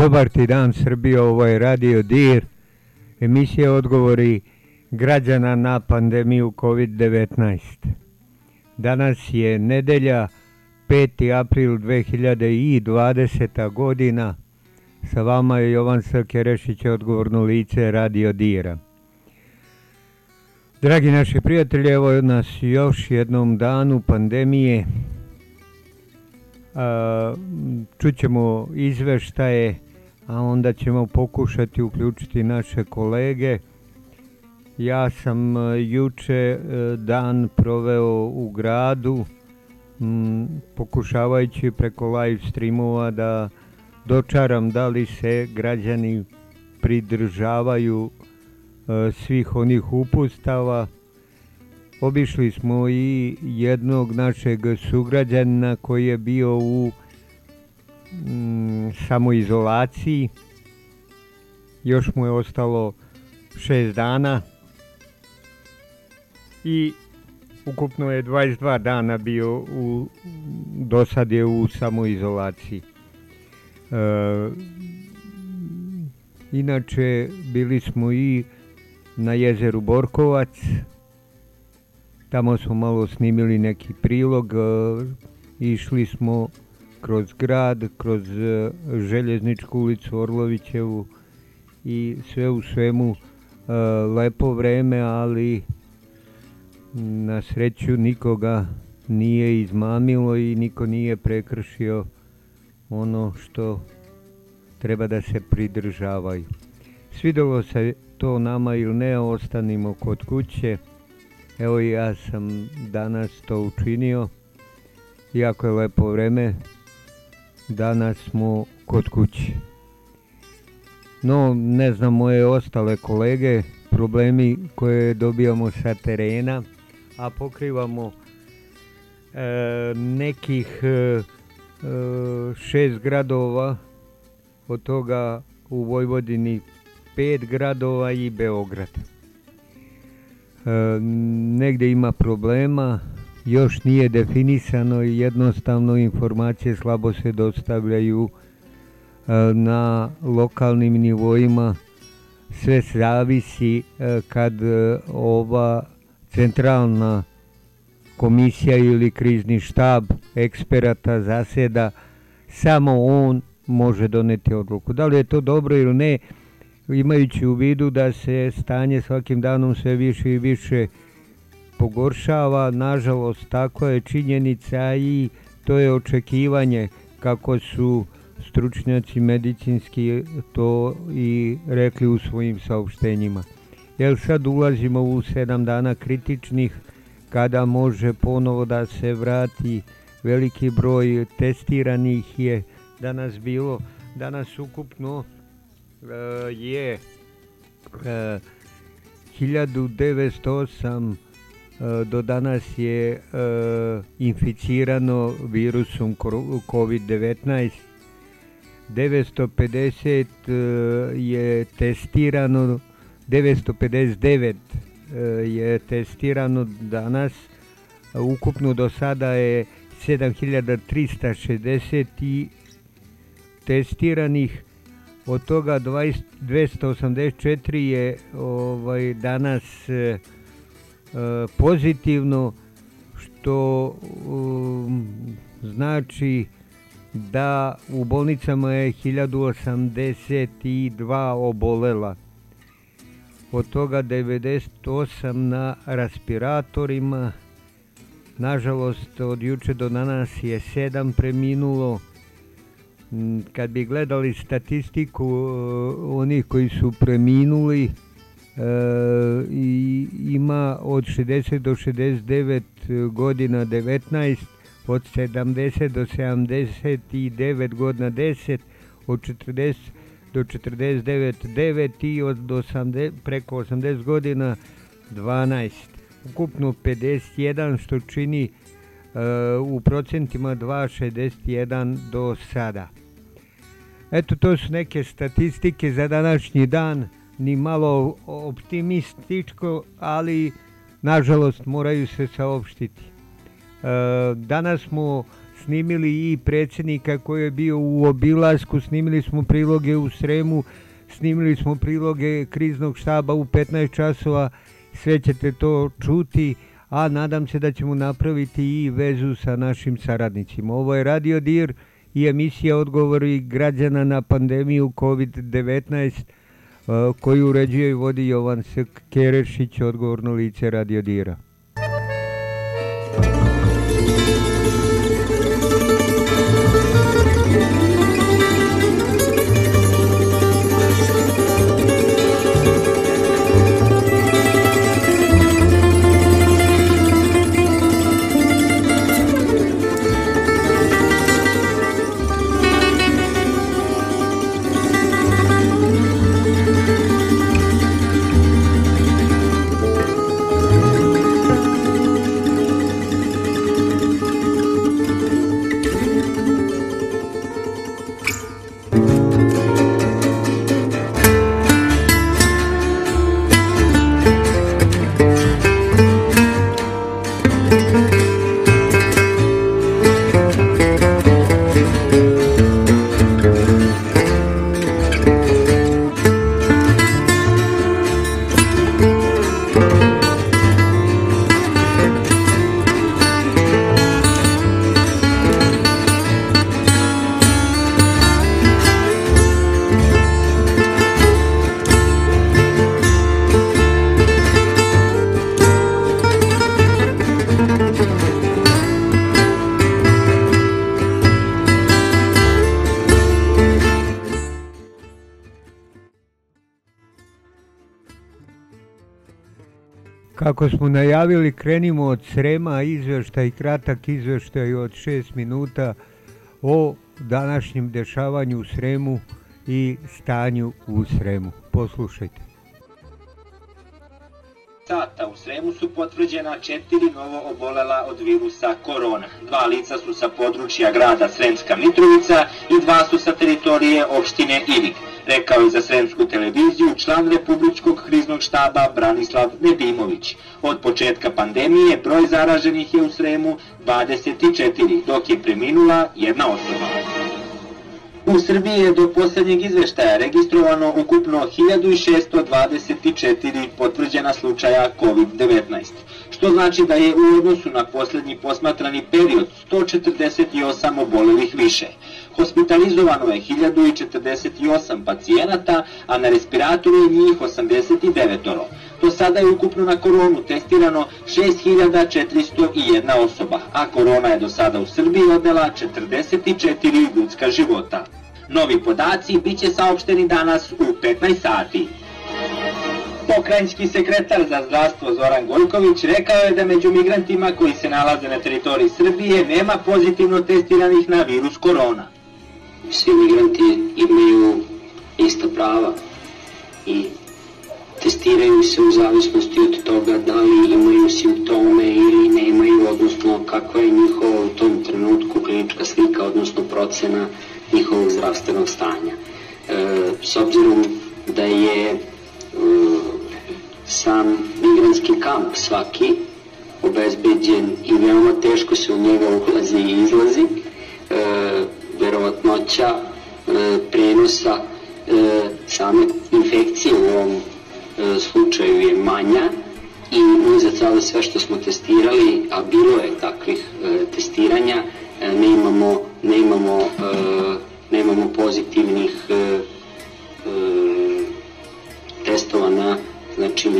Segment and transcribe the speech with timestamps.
[0.00, 2.44] Dobar ti dan Srbijo, ovo je Radio DIR,
[3.20, 4.40] emisija odgovori
[4.90, 7.58] građana na pandemiju COVID-19.
[8.76, 10.28] Danas je nedelja,
[10.88, 11.40] 5.
[11.40, 13.72] april 2020.
[13.72, 14.36] godina.
[15.04, 18.78] Sa vama je Jovan Srkerešić, odgovorno lice Radio Dira.
[20.82, 24.86] Dragi naši prijatelji, evo nas još jednom danu pandemije.
[26.74, 27.34] A,
[27.98, 29.89] čućemo izveštaje,
[30.30, 33.58] a onda ćemo pokušati uključiti naše kolege.
[34.78, 35.54] Ja sam
[35.90, 36.58] juče
[36.98, 39.24] dan proveo u gradu,
[40.74, 43.48] pokušavajući preko live streamova da
[44.04, 46.24] dočaram da li se građani
[46.80, 48.10] pridržavaju
[49.12, 50.86] svih onih upustava.
[52.00, 54.60] Obišli smo i jednog našeg
[54.90, 56.90] sugrađana koji je bio u
[58.12, 60.28] mm, samoizolaciji.
[61.84, 62.92] Još mu je ostalo
[63.58, 64.42] šest dana
[66.64, 66.92] i
[67.66, 70.08] ukupno je 22 dana bio u,
[70.76, 72.82] do sad je u samoizolaciji.
[73.90, 74.50] E,
[76.52, 78.44] inače, bili smo i
[79.16, 80.58] na jezeru Borkovac.
[82.28, 84.52] Tamo smo malo snimili neki prilog.
[85.58, 86.48] Išli smo
[87.00, 88.22] kroz grad, kroz
[88.96, 91.06] željezničku ulicu Orlovićevu
[91.84, 93.16] i sve u svemu
[94.16, 95.62] lepo vreme, ali
[96.94, 98.66] na sreću nikoga
[99.08, 102.04] nije izmamilo i niko nije prekršio
[102.90, 103.80] ono što
[104.78, 106.44] treba da se pridržavaju.
[107.12, 110.78] Svidelo se to nama ili ne, ostanimo kod kuće.
[111.58, 114.28] Evo ja sam danas to učinio.
[115.32, 116.54] Jako je lepo vreme.
[117.70, 119.52] Danas smo kod kuće.
[121.22, 126.62] No, ne znam moje ostale kolege, problemi koje dobijamo sa terena,
[127.16, 128.12] a pokrivamo
[129.34, 131.22] e, nekih e,
[132.56, 133.76] šest gradova,
[134.68, 136.60] od toga u Vojvodini
[137.16, 138.90] pet gradova i Beograd.
[138.98, 140.70] E,
[141.58, 143.00] negde ima problema,
[143.44, 151.74] još nije definisano i jednostavno informacije slabo se dostavljaju e, na lokalnim nivoima.
[152.50, 155.82] Sve zavisi e, kad e, ova
[156.30, 157.22] centralna
[158.16, 161.90] komisija ili krizni štab eksperata zaseda,
[162.48, 164.92] samo on može doneti odluku.
[164.92, 166.18] Da li je to dobro ili ne,
[166.88, 170.86] imajući u vidu da se stanje svakim danom sve više i više
[171.80, 175.28] pogoršava, nažalost tako je činjenica i
[175.64, 176.88] to je očekivanje
[177.20, 178.04] kako su
[178.48, 183.42] stručnjaci medicinski to i rekli u svojim saopštenjima.
[183.98, 186.76] Jer sad ulazimo u sedam dana kritičnih
[187.30, 189.82] kada može ponovo da se vrati
[190.22, 192.62] veliki broj testiranih je
[193.00, 193.78] danas bilo,
[194.14, 195.24] danas ukupno
[196.50, 196.98] je
[199.40, 201.29] 1908
[202.06, 203.20] do danas je
[204.18, 207.70] inficirano virusom COVID-19
[208.94, 210.26] 950
[211.16, 212.80] je testirano
[213.28, 214.54] 959
[215.46, 217.32] je testirano danas.
[218.14, 219.64] Ukupno do sada je
[220.06, 222.48] 7360
[223.64, 224.62] testiranih.
[225.26, 230.18] Od toga 20, 284 je ovaj danas e,
[231.56, 232.52] pozitivno
[233.16, 233.86] što
[234.26, 235.06] um,
[235.62, 236.46] znači
[237.12, 242.16] da u bolnicama je 1082 obolela.
[243.52, 247.32] Od toga 98 na respiratorima.
[248.38, 252.00] Nažalost, od juče do danas je 7 preminulo
[253.52, 255.26] kad bi gledali statistiku
[256.02, 257.90] onih koji su preminuli
[259.50, 262.62] i ima od 60 do 69
[263.12, 264.36] godina 19
[264.86, 268.58] od 70 do 79 godina 10
[269.06, 269.74] od 40
[270.34, 274.56] do 49 9 i od 80, preko 80 godina
[275.10, 275.70] 12
[276.24, 282.88] ukupno 51 što čini uh, u procentima 2,61 do sada.
[284.10, 287.08] Eto, to su neke statistike za današnji dan,
[287.40, 290.52] ni malo optimističko, ali
[291.02, 293.02] nažalost moraju se saopštiti.
[293.02, 293.86] E,
[294.34, 295.24] danas smo
[295.64, 300.64] snimili i predsjednika koji je bio u obilasku, snimili smo priloge u Sremu,
[301.08, 304.50] snimili smo priloge kriznog štaba u 15 časova,
[304.94, 306.54] sve ćete to čuti,
[306.88, 310.74] a nadam se da ćemo napraviti i vezu sa našim saradnicima.
[310.74, 311.74] Ovo je Radio Dir
[312.14, 316.24] i emisija odgovori građana na pandemiju COVID-19
[317.20, 318.62] koju uređuje i vodi Jovan
[319.10, 321.49] Kerešić, odgovorno lice Radio Dira.
[410.60, 415.94] Kako smo najavili, krenimo od Srema, izveštaj, kratak izveštaj od 6 minuta
[416.62, 419.20] o današnjem dešavanju u Sremu
[419.66, 421.52] i stanju u Sremu.
[421.72, 422.40] Poslušajte.
[424.88, 429.26] Sata u Sremu su potvrđena četiri novo obolela od virusa korona.
[429.46, 434.96] Dva lica su sa područja grada Sremska Mitrovica i dva su sa teritorije opštine Ivik
[435.26, 440.36] rekao je za Sremsku televiziju član Republičkog kriznog štaba Branislav Nedimović.
[440.62, 443.56] Od početka pandemije broj zaraženih je u Sremu
[443.86, 446.86] 24, dok je preminula jedna osoba.
[448.26, 455.84] U Srbiji je do poslednjeg izveštaja registrovano ukupno 1624 potvrđena slučaja COVID-19,
[456.40, 461.86] što znači da je u odnosu na poslednji posmatrani period 148 obolelih više.
[462.36, 468.64] Hospitalizovano je 1048 pacijenata, a na respiratoru je njih 89 oro.
[469.02, 474.86] Do sada je ukupno na koronu testirano 6401 osoba, a korona je do sada u
[474.86, 478.04] Srbiji odnela 44 ljudska života.
[478.48, 481.88] Novi podaci biće saopšteni danas u 15 sati.
[483.36, 488.38] Pokrajinski sekretar za zdravstvo Zoran Gojković rekao je da među migrantima koji se nalaze na
[488.38, 492.06] teritoriji Srbije nema pozitivno testiranih na virus korona
[492.90, 494.60] svi migranti imaju
[495.18, 495.92] ista prava
[496.86, 497.04] i
[498.02, 503.90] testiraju se u zavisnosti od toga da li imaju simptome ili nemaju, odnosno kakva je
[503.90, 507.26] njihova u tom trenutku klinička slika, odnosno procena
[507.72, 509.14] njihovog zdravstvenog stanja.
[509.68, 510.84] E, s obzirom
[511.26, 511.98] da je
[513.90, 514.26] sam
[514.62, 516.14] migrantski kamp svaki
[516.82, 520.46] obezbeđen i veoma teško se u njega ulazi i izlazi, e,
[522.00, 529.50] verovatnoća e, prenosa e, same infekcije u ovom e, slučaju je manja
[530.10, 534.82] i mi za sada sve što smo testirali, a bilo je takvih e, testiranja,
[535.20, 537.56] e, nemamo, nemamo, e,
[537.90, 539.49] nemamo pozitivnih e,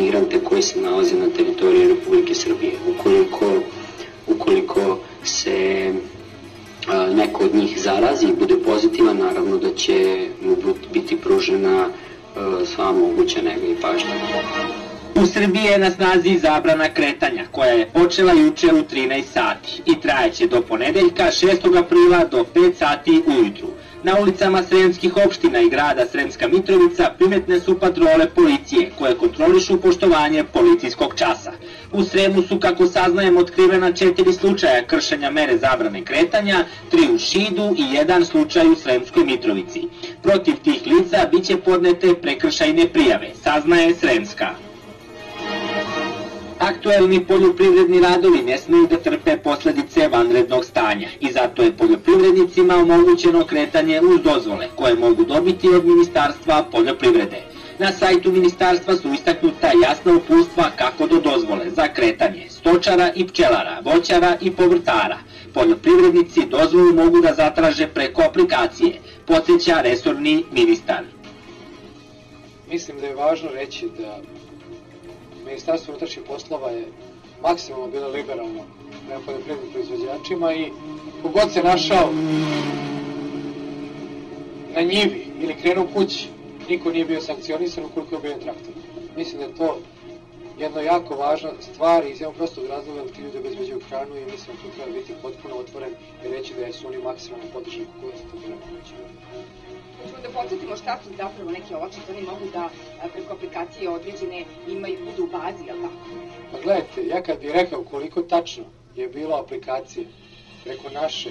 [0.01, 2.73] migrante koji se nalaze na teritoriji Republike Srbije.
[2.89, 3.47] Ukoliko,
[4.27, 5.93] ukoliko se
[7.15, 10.57] neko od njih zarazi i bude pozitivan, naravno da će mu
[10.93, 11.89] biti pružena
[12.75, 14.15] sva moguća nega i pažnja.
[15.15, 20.01] U Srbiji je na snazi zabrana kretanja, koja je počela juče u 13 sati i
[20.01, 21.79] trajeće do ponedeljka 6.
[21.79, 23.69] aprila do 5 sati ujutru.
[24.03, 30.45] Na ulicama sremskih opština i grada Sremska Mitrovica primetne su patrole policije koje kontrolišu poštovanje
[30.45, 31.53] policijskog časa.
[31.93, 37.75] U Sremu su, kako saznajem, otkrivena četiri slučaja kršenja mere zabrane kretanja, tri u Šidu
[37.79, 39.83] i jedan slučaj u Sremskoj Mitrovici.
[40.23, 44.70] Protiv tih lica biće podnete prekršajne prijave, saznaje Sremska.
[46.61, 53.45] Aktuelni poljoprivredni radovi ne smeju da trpe posledice vanrednog stanja i zato je poljoprivrednicima omogućeno
[53.47, 57.43] kretanje uz dozvole koje mogu dobiti od Ministarstva poljoprivrede.
[57.79, 63.81] Na sajtu ministarstva su istaknuta jasna upustva kako do dozvole za kretanje stočara i pčelara,
[63.85, 65.19] voćara i povrtara.
[65.55, 71.05] Poljoprivrednici dozvolu mogu da zatraže preko aplikacije, podsjeća resorni ministar.
[72.71, 74.19] Mislim da je važno reći da
[75.51, 76.85] Ministarstvo unutrašnjih poslova je
[77.43, 78.63] maksimalno bilo liberalno
[79.07, 80.71] prema poljoprivrednim proizvođačima i
[81.23, 82.13] kogod se našao
[84.75, 86.29] na njivi ili krenuo kući,
[86.69, 88.75] niko nije bio sankcionisan ukoliko je bio traktor.
[89.17, 89.79] Mislim da je to
[90.59, 94.57] jedna jako važna stvar iz jednog prostog razloga da ti ljudi obezbeđuju hranu i mislim
[94.57, 95.91] da tu treba biti potpuno otvoren
[96.25, 98.95] i reći da su oni maksimalno podržani kogod se to moći.
[100.03, 102.69] Možemo da podsjetimo šta su zapravo neke olakšice, oni mogu da
[103.13, 105.95] preko aplikacije određene imaju, budu u bazi, jel tako?
[106.53, 108.65] Pa gledajte, ja kad bih rekao koliko tačno
[108.97, 110.07] je bilo aplikacije
[110.65, 111.31] preko naše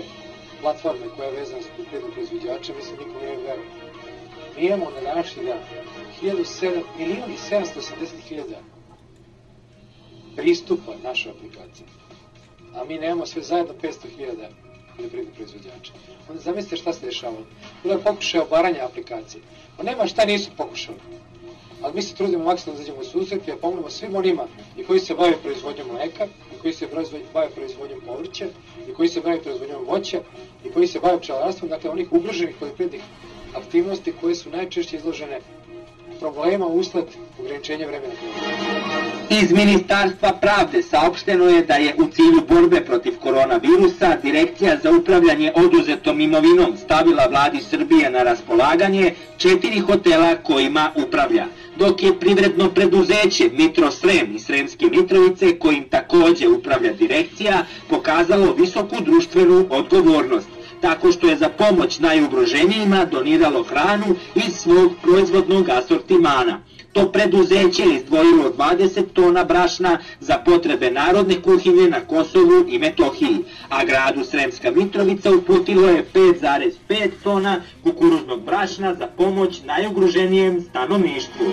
[0.61, 3.65] platforme koja je vezana sa poljoprivrednim proizvođačem, mislim nikom nije verovao.
[4.55, 5.59] Mi imamo na današnji dan
[6.21, 8.59] 1700, milijuni 780 hiljada
[10.35, 11.87] pristupa našoj aplikaciji.
[12.75, 14.49] A mi nemamo sve zajedno 500 hiljada
[14.99, 15.93] poljoprivrednih proizvođača.
[16.29, 17.45] Onda zamislite šta se dešavalo.
[17.83, 19.41] Bilo je pokušaj obaranja aplikacije.
[19.77, 20.97] Pa nema šta nisu pokušali.
[21.81, 24.83] Ali mi se trudimo maksimalno da zađemo u susret i da pomognemo svim onima i
[24.83, 26.87] koji se bave proizvodnjom mleka, i koji se
[27.33, 28.45] bave proizvodnjom povrća,
[28.89, 30.21] i koji se bave proizvodnjom voća,
[30.65, 33.01] i koji se bave pčelarstvom, dakle onih ugroženih poljoprivrednih
[33.55, 35.39] aktivnosti koje su najčešće izložene
[36.19, 37.05] problema usled
[37.39, 38.13] ograničenja vremena.
[39.29, 45.51] Iz Ministarstva pravde saopšteno je da je u cilju borbe protiv koronavirusa Direkcija za upravljanje
[45.55, 51.45] oduzetom imovinom stavila vladi Srbije na raspolaganje četiri hotela kojima upravlja,
[51.77, 58.95] dok je privredno preduzeće Mitro Srem i Sremske Mitrovice, kojim takođe upravlja direkcija, pokazalo visoku
[59.01, 60.49] društvenu odgovornost
[60.81, 66.61] tako što je za pomoć najugroženijima doniralo hranu iz svog proizvodnog asortimana.
[66.93, 73.37] To preduzeće je izdvojilo 20 tona brašna za potrebe narodne kuhinje na Kosovu i Metohiji,
[73.69, 81.45] a gradu Sremska Mitrovica uputilo je 5,5 tona kukuruznog brašna za pomoć najugroženijem stanovništvu.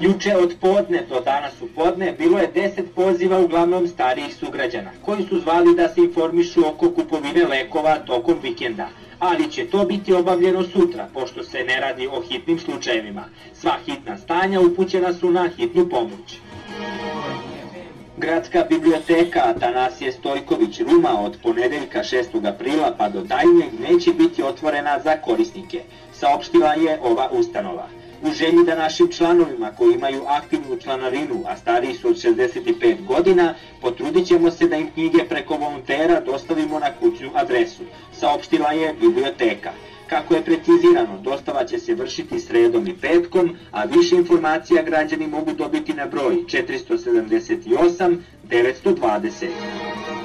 [0.00, 5.26] Juče od podne do danas u podne bilo je 10 poziva uglavnom starijih sugrađana, koji
[5.28, 8.88] su zvali da se informišu oko kupovine lekova tokom vikenda,
[9.20, 13.24] ali će to biti obavljeno sutra, pošto se ne radi o hitnim slučajevima.
[13.54, 16.38] Sva hitna stanja upućena su na hitnu pomoć.
[18.16, 22.48] Gradska biblioteka Atanasije Stojković Ruma od ponedeljka 6.
[22.48, 25.80] aprila pa do daljnjeg neće biti otvorena za korisnike,
[26.12, 31.94] saopštila je ova ustanova u želji da našim članovima koji imaju aktivnu članarinu, a stariji
[31.94, 37.30] su od 65 godina, potrudit ćemo se da im knjige preko volontera dostavimo na kućnu
[37.34, 39.70] adresu, saopštila je biblioteka.
[40.06, 45.52] Kako je precizirano, dostava će se vršiti sredom i petkom, a više informacija građani mogu
[45.52, 48.16] dobiti na broj 478
[48.48, 50.19] 920.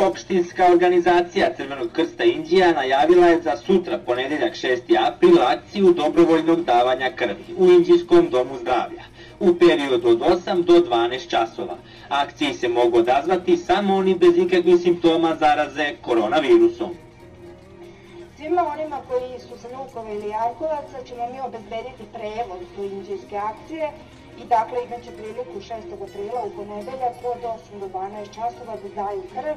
[0.00, 5.08] Opštinska organizacija Crvenog krsta Indija najavila je za sutra, ponedeljak 6.
[5.08, 9.02] april, akciju dobrovoljnog davanja krvi u Indijskom domu zdravlja
[9.40, 11.76] u periodu od 8 do 12 časova.
[12.08, 16.90] Akciji se mogu odazvati samo oni bez ikakvih simptoma zaraze koronavirusom.
[18.36, 23.90] Svima onima koji su sa Nukova ili Jarkovaca ćemo mi obezbediti prevoz do indijske akcije
[24.42, 25.72] i dakle imaće priliku 6.
[25.94, 27.40] aprila u ponedeljak od
[27.76, 29.54] 8 do 12 časova da daju krv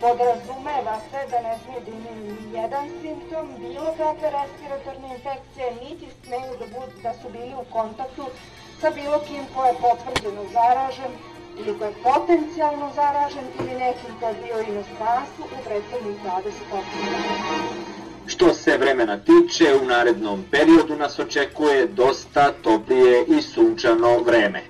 [0.00, 6.06] podrazumeva se da ne smije da imaju ni jedan simptom, bilo kakve respiratorne infekcije, niti
[6.24, 8.24] smeju da, bud, da su bili u kontaktu
[8.80, 11.12] sa bilo kim ko je potvrđeno zaražen
[11.58, 16.52] ili ko je potencijalno zaražen ili nekim ko je bio inostranstvu u prethodnih 28
[17.04, 17.98] dana.
[18.26, 24.62] Što se vremena tiče, u narednom periodu nas očekuje dosta toplije i sunčano vreme.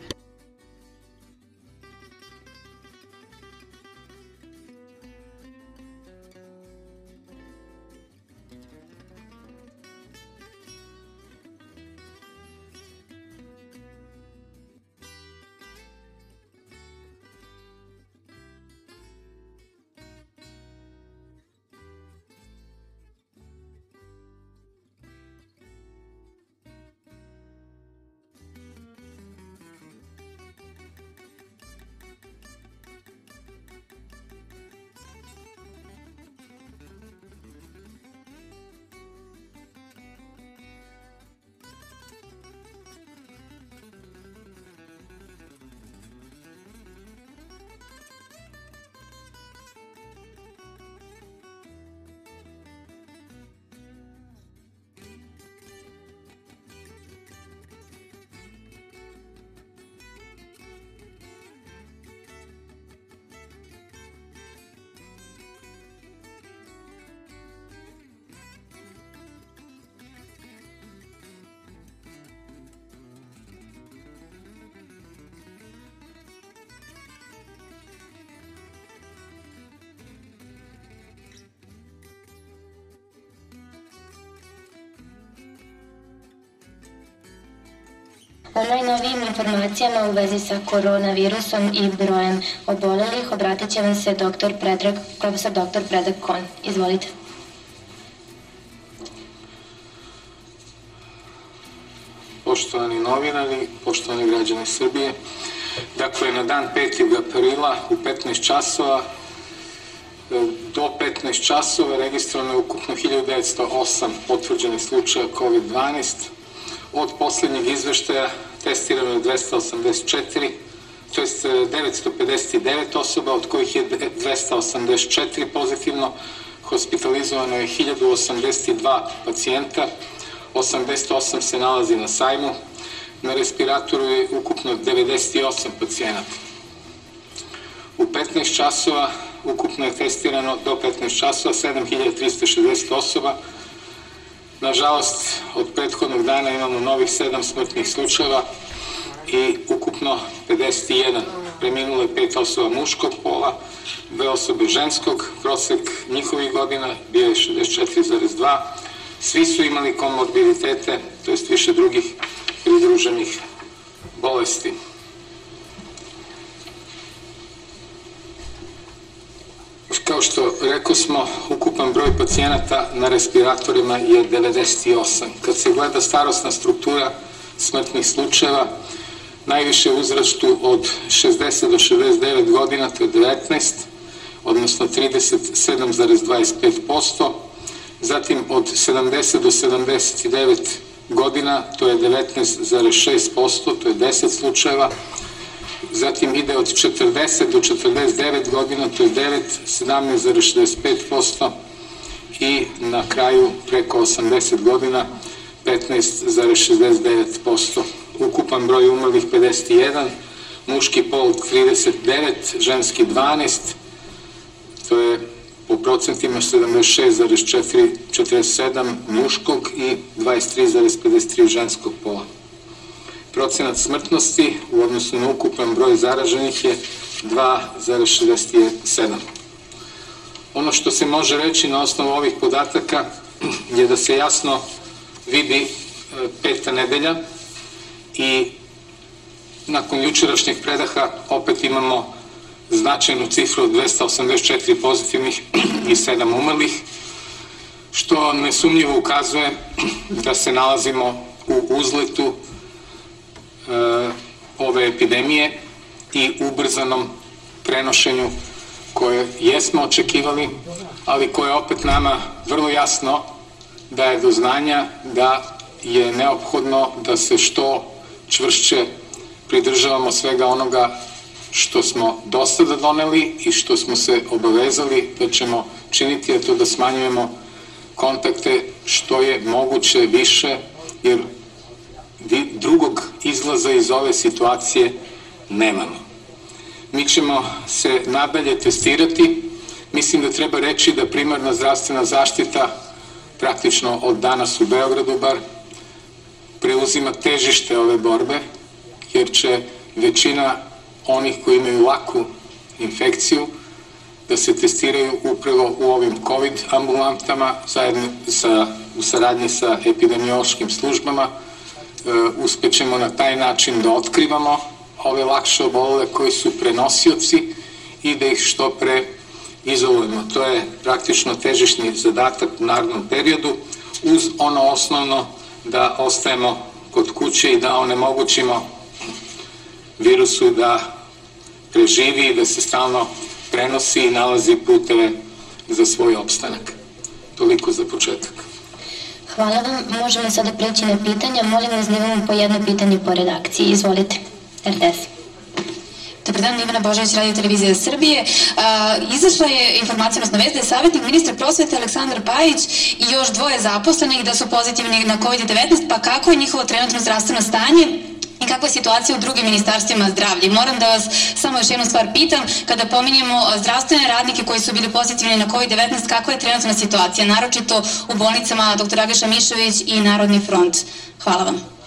[88.58, 94.52] O najnovijim informacijama u vezi sa koronavirusom i brojem obolelih obratit će vam se dr.
[94.60, 95.80] Predrag, profesor dr.
[95.88, 96.40] Predrag Kon.
[96.64, 97.06] Izvolite.
[102.44, 105.12] Poštovani novinari, poštovani građani Srbije,
[105.98, 107.18] dakle na dan 5.
[107.18, 109.02] aprila u 15 časova
[110.74, 116.37] do 15 časova registrovano je ukupno 1908 potvrđenih slučaja COVID-12.
[116.98, 118.30] Od poslednjeg izveštaja
[118.64, 120.50] testirano je 284,
[121.14, 126.12] to je 959 osoba, od kojih je 284 pozitivno,
[126.62, 129.86] hospitalizovano je 1082 pacijenta,
[130.54, 132.54] 88 se nalazi na sajmu,
[133.22, 136.34] na respiratoru je ukupno 98 pacijenata.
[137.98, 139.10] U 15 časova
[139.44, 143.38] ukupno je testirano do 15 časova 7360 osoba.
[144.68, 148.42] Nažalost, od prethodnog dana imamo novih 7 smrtnih slučajeva
[149.26, 151.20] i ukupno 51.
[151.60, 153.60] Preminulo je 5 osoba muškog pola,
[154.10, 158.58] dve osobe ženskog, prosek njihovih godina bio je 64,2,
[159.20, 162.04] Svi su imali komorbiditete, to jest više drugih
[162.64, 163.40] pridruženih
[164.20, 164.72] bolesti.
[170.18, 175.24] Kao što rekao smo, ukupan broj pacijenata na respiratorima je 98.
[175.42, 177.12] Kad se gleda starostna struktura
[177.58, 178.66] smrtnih slučajeva,
[179.46, 183.72] najviše uzrastu od 60 do 69 godina, to je 19,
[184.44, 187.30] odnosno 37,25%,
[188.00, 190.58] zatim od 70 do 79
[191.08, 194.90] godina, to je 19,6%, to je 10 slučajeva,
[195.92, 201.50] zatim ide od 40 do 49 godina, to je 9, 17,65%
[202.40, 205.06] i na kraju preko 80 godina
[205.64, 207.80] 15,69%.
[208.18, 210.08] Ukupan broj umrlih 51,
[210.66, 213.50] muški pol 39, ženski 12,
[214.88, 215.28] to je
[215.68, 222.37] po procentima 76,47 muškog i 23,53 ženskog pola.
[223.38, 226.76] Procenat smrtnosti u odnosu na ukupan broj zaraženih je
[227.22, 229.14] 2,67.
[230.54, 233.10] Ono što se može reći na osnovu ovih podataka
[233.76, 234.60] je da se jasno
[235.26, 235.66] vidi e,
[236.42, 237.16] peta nedelja
[238.14, 238.50] i
[239.66, 242.14] nakon jučerašnjeg predaha opet imamo
[242.70, 245.42] značajnu cifru od 284 pozitivnih
[245.88, 246.82] i 7 umrlih,
[247.92, 249.56] što nesumnjivo ukazuje
[250.08, 252.34] da se nalazimo u uzletu
[254.58, 255.60] ove epidemije
[256.12, 257.08] i ubrzanom
[257.64, 258.30] prenošenju
[258.92, 260.48] koje jesmo očekivali,
[261.04, 263.20] ali koje opet nama vrlo jasno
[263.90, 267.92] daje do znanja da je neophodno da se što
[268.28, 268.86] čvršće
[269.48, 271.00] pridržavamo svega onoga
[271.50, 276.54] što smo do sada doneli i što smo se obavezali da ćemo činiti, je to
[276.54, 277.30] da smanjujemo
[277.94, 280.56] kontakte što je moguće više,
[281.02, 281.18] jer
[282.52, 284.92] drugog izlaza iz ove situacije
[285.48, 285.96] nemamo.
[286.92, 289.42] Mi ćemo se nadalje testirati.
[289.92, 292.76] Mislim da treba reći da primarna zdravstvena zaštita
[293.38, 295.38] praktično od danas u Beogradu bar
[296.60, 298.40] preuzima težište ove borbe,
[299.12, 299.60] jer će
[299.96, 300.56] većina
[301.06, 302.24] onih koji imaju laku
[302.78, 303.46] infekciju
[304.28, 308.66] da se testiraju upravo u ovim COVID ambulantama zajedno sa,
[308.98, 311.28] u saradnji sa epidemiološkim službama.
[312.06, 312.10] E,
[312.44, 314.60] uspećemo na taj način da otkrivamo
[315.04, 317.54] ove lakše obolele koji su prenosioci
[318.02, 319.06] i da ih što pre
[319.64, 320.24] izolujemo.
[320.34, 323.56] To je praktično težišni zadatak u narodnom periodu
[324.02, 325.26] uz ono osnovno
[325.64, 328.68] da ostajemo kod kuće i da onemogućimo
[329.98, 330.96] virusu da
[331.72, 333.06] preživi i da se stalno
[333.50, 335.10] prenosi i nalazi puteve
[335.68, 336.72] za svoj opstanak.
[337.34, 338.47] Toliko za početak.
[339.38, 340.00] Hvala vam.
[340.00, 341.42] Možemo sada preći na pitanja.
[341.42, 343.66] Molim vas da imamo po jedno pitanje po redakciji.
[343.66, 344.16] Izvolite.
[344.66, 344.98] RTS.
[346.26, 348.22] Dobar dan, Ivana Božović, Radio Televizija Srbije.
[348.22, 352.60] Uh, izašla je informacija, odnosno vest da je savjetnik ministra prosvete Aleksandar Pajić
[352.98, 357.42] i još dvoje zaposlenih da su pozitivni na COVID-19, pa kako je njihovo trenutno zdravstveno
[357.42, 357.86] stanje?
[358.40, 360.52] I kakva je situacija u drugim ministarstvima zdravlja.
[360.52, 364.92] Moram da vas samo još jednu stvar pitam, kada pominjemo zdravstvene radnike koji su bili
[364.92, 369.00] pozitivni na COVID-19, kakva je trenutna situacija, naročito u bolnicama dr.
[369.00, 370.76] Agaša Mišović i Narodni front.
[371.22, 371.78] Hvala vam.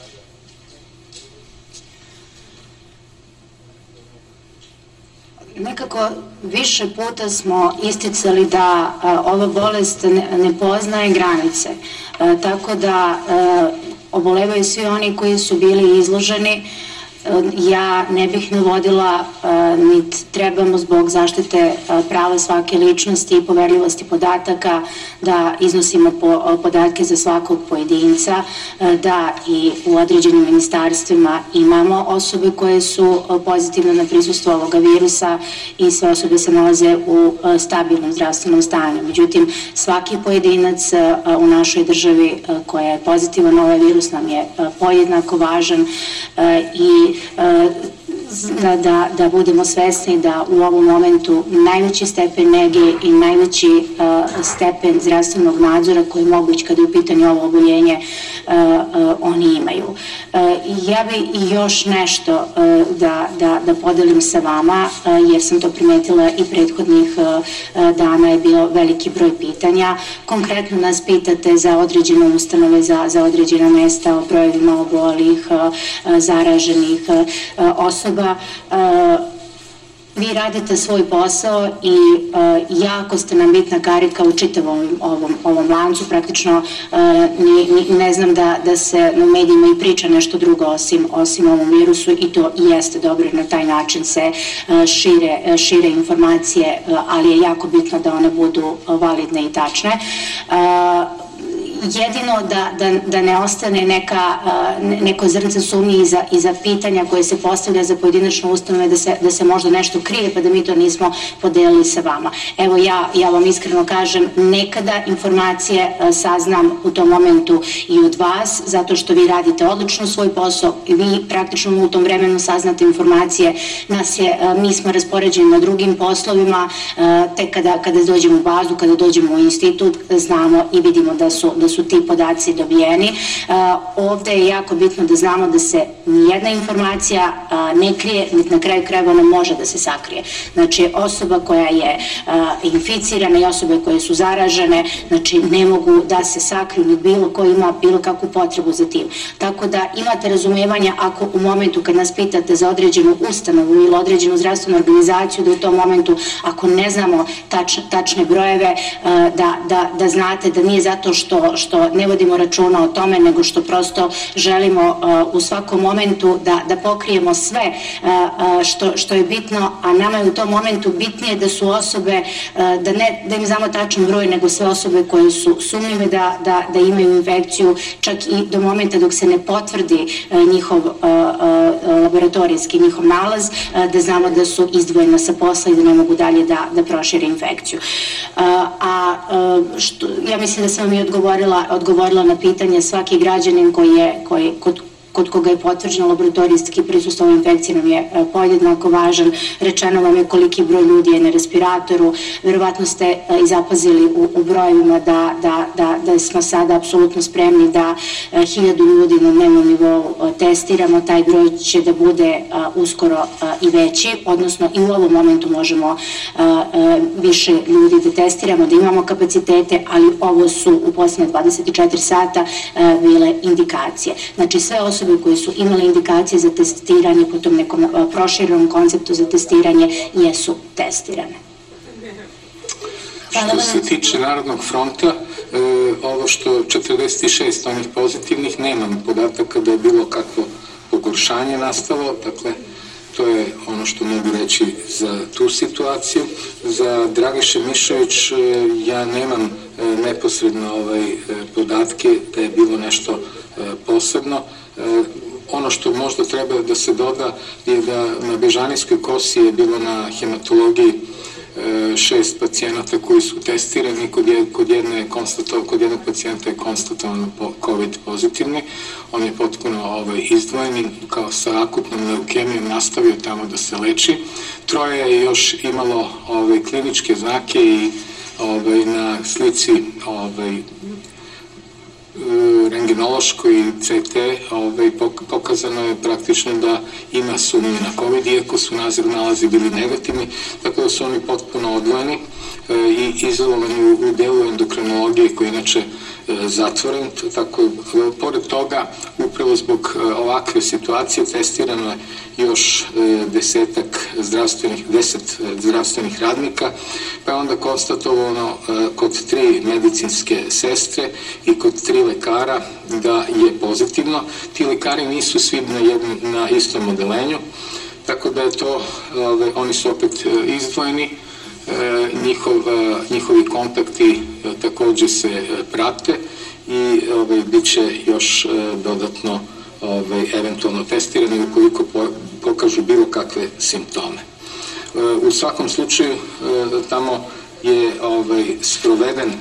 [5.58, 6.10] Nekako
[6.44, 11.70] više puta smo isticali da a, ova bolest ne, ne poznaje granice.
[12.20, 13.72] A, tako da a,
[14.12, 16.64] obolevaju svi oni koji su bili izloženi
[17.58, 19.26] ja ne bih navodila
[19.78, 21.74] niti trebamo zbog zaštite
[22.10, 24.82] prava svake ličnosti i poverljivosti podataka
[25.22, 26.12] da iznosimo
[26.64, 28.44] podatke za svakog pojedinca,
[29.04, 35.40] da i u određenim ministarstvima imamo osobe koje su pozitivne na prisustvo ovoga virusa
[35.78, 39.04] i sve osobe se nalaze u stabilnom zdravstvenom stanju.
[39.04, 40.92] Međutim, svaki pojedinac
[41.40, 44.46] u našoj državi koja je pozitivan na ovaj virus nam je
[44.80, 45.86] pojednako važan
[46.74, 47.92] i 嗯
[48.84, 55.00] da, da budemo svesni da u ovom momentu najveći stepen nege i najveći uh, stepen
[55.02, 57.98] zdravstvenog nadzora koji je moguć kada je u pitanju ovo oboljenje
[58.48, 59.84] uh, uh, oni imaju.
[60.88, 62.48] Ja bi još nešto
[63.00, 64.90] da, da, da podelim sa vama,
[65.32, 67.10] jer sam to primetila i prethodnih
[67.98, 69.98] dana je bilo veliki broj pitanja.
[70.26, 75.48] Konkretno nas pitate za određene ustanove, za, za određena mesta o brojevima obolih,
[76.18, 77.02] zaraženih
[77.78, 78.21] osoba
[80.16, 85.72] vi radite svoj posao i uh, jako ste nam bitna karika u čitavom ovom, ovom
[85.72, 86.64] lancu, praktično
[87.40, 91.70] ni, ne znam da, da se u medijima i priča nešto drugo osim, osim ovom
[91.70, 97.38] virusu i to jeste dobro na taj način se uh, šire, šire informacije, ali je
[97.38, 100.00] jako bitno da one budu validne i tačne
[101.82, 104.38] jedino da, da, da ne ostane neka,
[105.02, 109.32] neko zrnce sumnje iza, iza pitanja koje se postavlja za pojedinačnu ustanove da se, da
[109.32, 112.32] se možda nešto krije pa da mi to nismo podelili sa vama.
[112.58, 118.62] Evo ja, ja vam iskreno kažem, nekada informacije saznam u tom momentu i od vas,
[118.66, 123.56] zato što vi radite odlično svoj posao i vi praktično u tom vremenu saznate informacije,
[123.88, 126.70] nas je, mi smo raspoređeni na drugim poslovima,
[127.38, 131.52] te kada, kada dođemo u bazu, kada dođemo u institut, znamo i vidimo da su,
[131.56, 133.08] da su ti podaci dobijeni.
[133.08, 133.14] E,
[133.96, 137.34] ovde je jako bitno da znamo da se nijedna informacija
[137.76, 140.24] ne krije, niti na kraju krajeva ona može da se sakrije.
[140.54, 141.98] Znači, osoba koja je
[142.64, 147.46] inficirana i osobe koje su zaražene, znači ne mogu da se sakriju, ni bilo ko
[147.46, 149.08] ima bilo kakvu potrebu za tim.
[149.38, 154.38] Tako da imate razumevanja ako u momentu kad nas pitate za određenu ustanovu ili određenu
[154.38, 158.76] zdravstvenu organizaciju, da u tom momentu ako ne znamo tač, tačne brojeve,
[159.36, 163.44] da, da, da znate da nije zato što, što ne vodimo računa o tome, nego
[163.44, 169.16] što prosto želimo uh, u svakom momentu da, da pokrijemo sve uh, uh, što, što
[169.16, 172.22] je bitno, a nama je u tom momentu bitnije da su osobe,
[172.56, 176.64] da, ne, da im znamo tačan broj, nego sve osobe koje su sumnjive da, da,
[176.74, 180.82] da imaju infekciju, čak i do momenta dok se ne potvrdi njihov
[182.04, 183.50] laboratorijski njihov nalaz,
[183.94, 187.26] da znamo da su izdvojena sa posla i da ne mogu dalje da, da prošire
[187.28, 187.80] infekciju.
[188.82, 189.16] A
[189.78, 194.24] što, ja mislim da sam vam i odgovorila odgovorila na pitanje svaki građanin koji je,
[194.28, 199.32] koji, kod kod koga je potvrđeno laboratorijski prisustvo infekcije nam je e, podjednako važan.
[199.60, 202.14] Rečeno vam je koliki broj ljudi je na respiratoru.
[202.44, 207.22] Verovatno ste e, i zapazili u, u brojevima da, da, da, da smo sada apsolutno
[207.22, 207.96] spremni da
[208.32, 210.04] e, hiljadu ljudi na dnevnom nivou
[210.40, 211.02] testiramo.
[211.02, 212.42] Taj broj će da bude
[212.76, 213.24] uskoro
[213.62, 215.98] i veći, odnosno i u ovom momentu možemo
[217.18, 222.46] više ljudi da testiramo, da imamo kapacitete, ali ovo su u posljednje 24 sata
[223.02, 224.16] bile indikacije.
[224.36, 229.14] Znači sve osobe osobe koje su imale indikacije za testiranje po tom nekom proširenom konceptu
[229.14, 231.36] za testiranje jesu testirane.
[233.30, 235.58] Što se tiče Narodnog fronta, e,
[236.04, 240.44] ovo što 46 onih pozitivnih, nemam podataka da je bilo kakvo
[240.92, 242.52] pogoršanje nastalo, dakle,
[243.18, 244.66] to je ono što mogu reći
[245.00, 246.24] za tu situaciju.
[246.64, 248.36] Za Dragiše Mišović e,
[248.86, 251.16] ja nemam e, neposredno ovaj,
[251.56, 253.20] podatke da je bilo nešto
[253.86, 254.44] posebno.
[254.78, 255.04] E,
[255.52, 260.10] ono što možda treba da se doda je da na Bežanijskoj kosi je bilo na
[260.20, 266.50] hematologiji e, šest pacijenata koji su testirani, kod, je, kod, jedne konstato, kod jednog pacijenta
[266.50, 267.28] je konstatovano
[267.66, 268.62] COVID pozitivni,
[269.12, 274.18] on je potpuno ovaj, izdvojen kao sa akutnom leukemijom nastavio tamo da se leči.
[274.66, 277.92] Troje je još imalo ovaj, kliničke znake i
[278.40, 279.72] ovaj, na slici
[280.06, 280.58] ovaj,
[282.72, 284.16] rengenološkoj CT
[284.52, 284.92] ovaj,
[285.30, 290.28] pokazano je praktično da ima sumnje na COVID, iako su nazir nalazi bili negativni,
[290.64, 292.20] tako da su oni potpuno odvojeni e,
[292.90, 295.84] i izolovani u, delu endokrinologije koji inače
[296.48, 297.68] zatvoren, tako e,
[298.20, 301.98] pored toga upravo zbog ovakve situacije testirano je
[302.38, 302.86] još
[303.28, 306.72] desetak zdravstvenih, deset zdravstvenih radnika,
[307.26, 308.58] pa je onda konstatovano
[308.96, 311.10] kod tri medicinske sestre
[311.46, 314.24] i kod tri lekara da je pozitivno.
[314.54, 317.38] Ti lekari nisu svi na, jednom, na istom odelenju,
[318.06, 318.82] tako da je to,
[319.16, 321.31] ove, oni su opet izdvojeni, e,
[322.24, 322.54] njihov,
[323.10, 324.20] njihovi kontakti
[324.62, 326.20] takođe se prate
[326.68, 328.48] i ove, bit će još
[328.84, 329.40] dodatno
[329.82, 331.84] ove, eventualno testirani ukoliko
[332.42, 334.22] pokažu bilo kakve simptome.
[335.22, 336.16] U svakom slučaju
[336.90, 337.26] tamo
[337.64, 339.32] je ovaj, sproveden,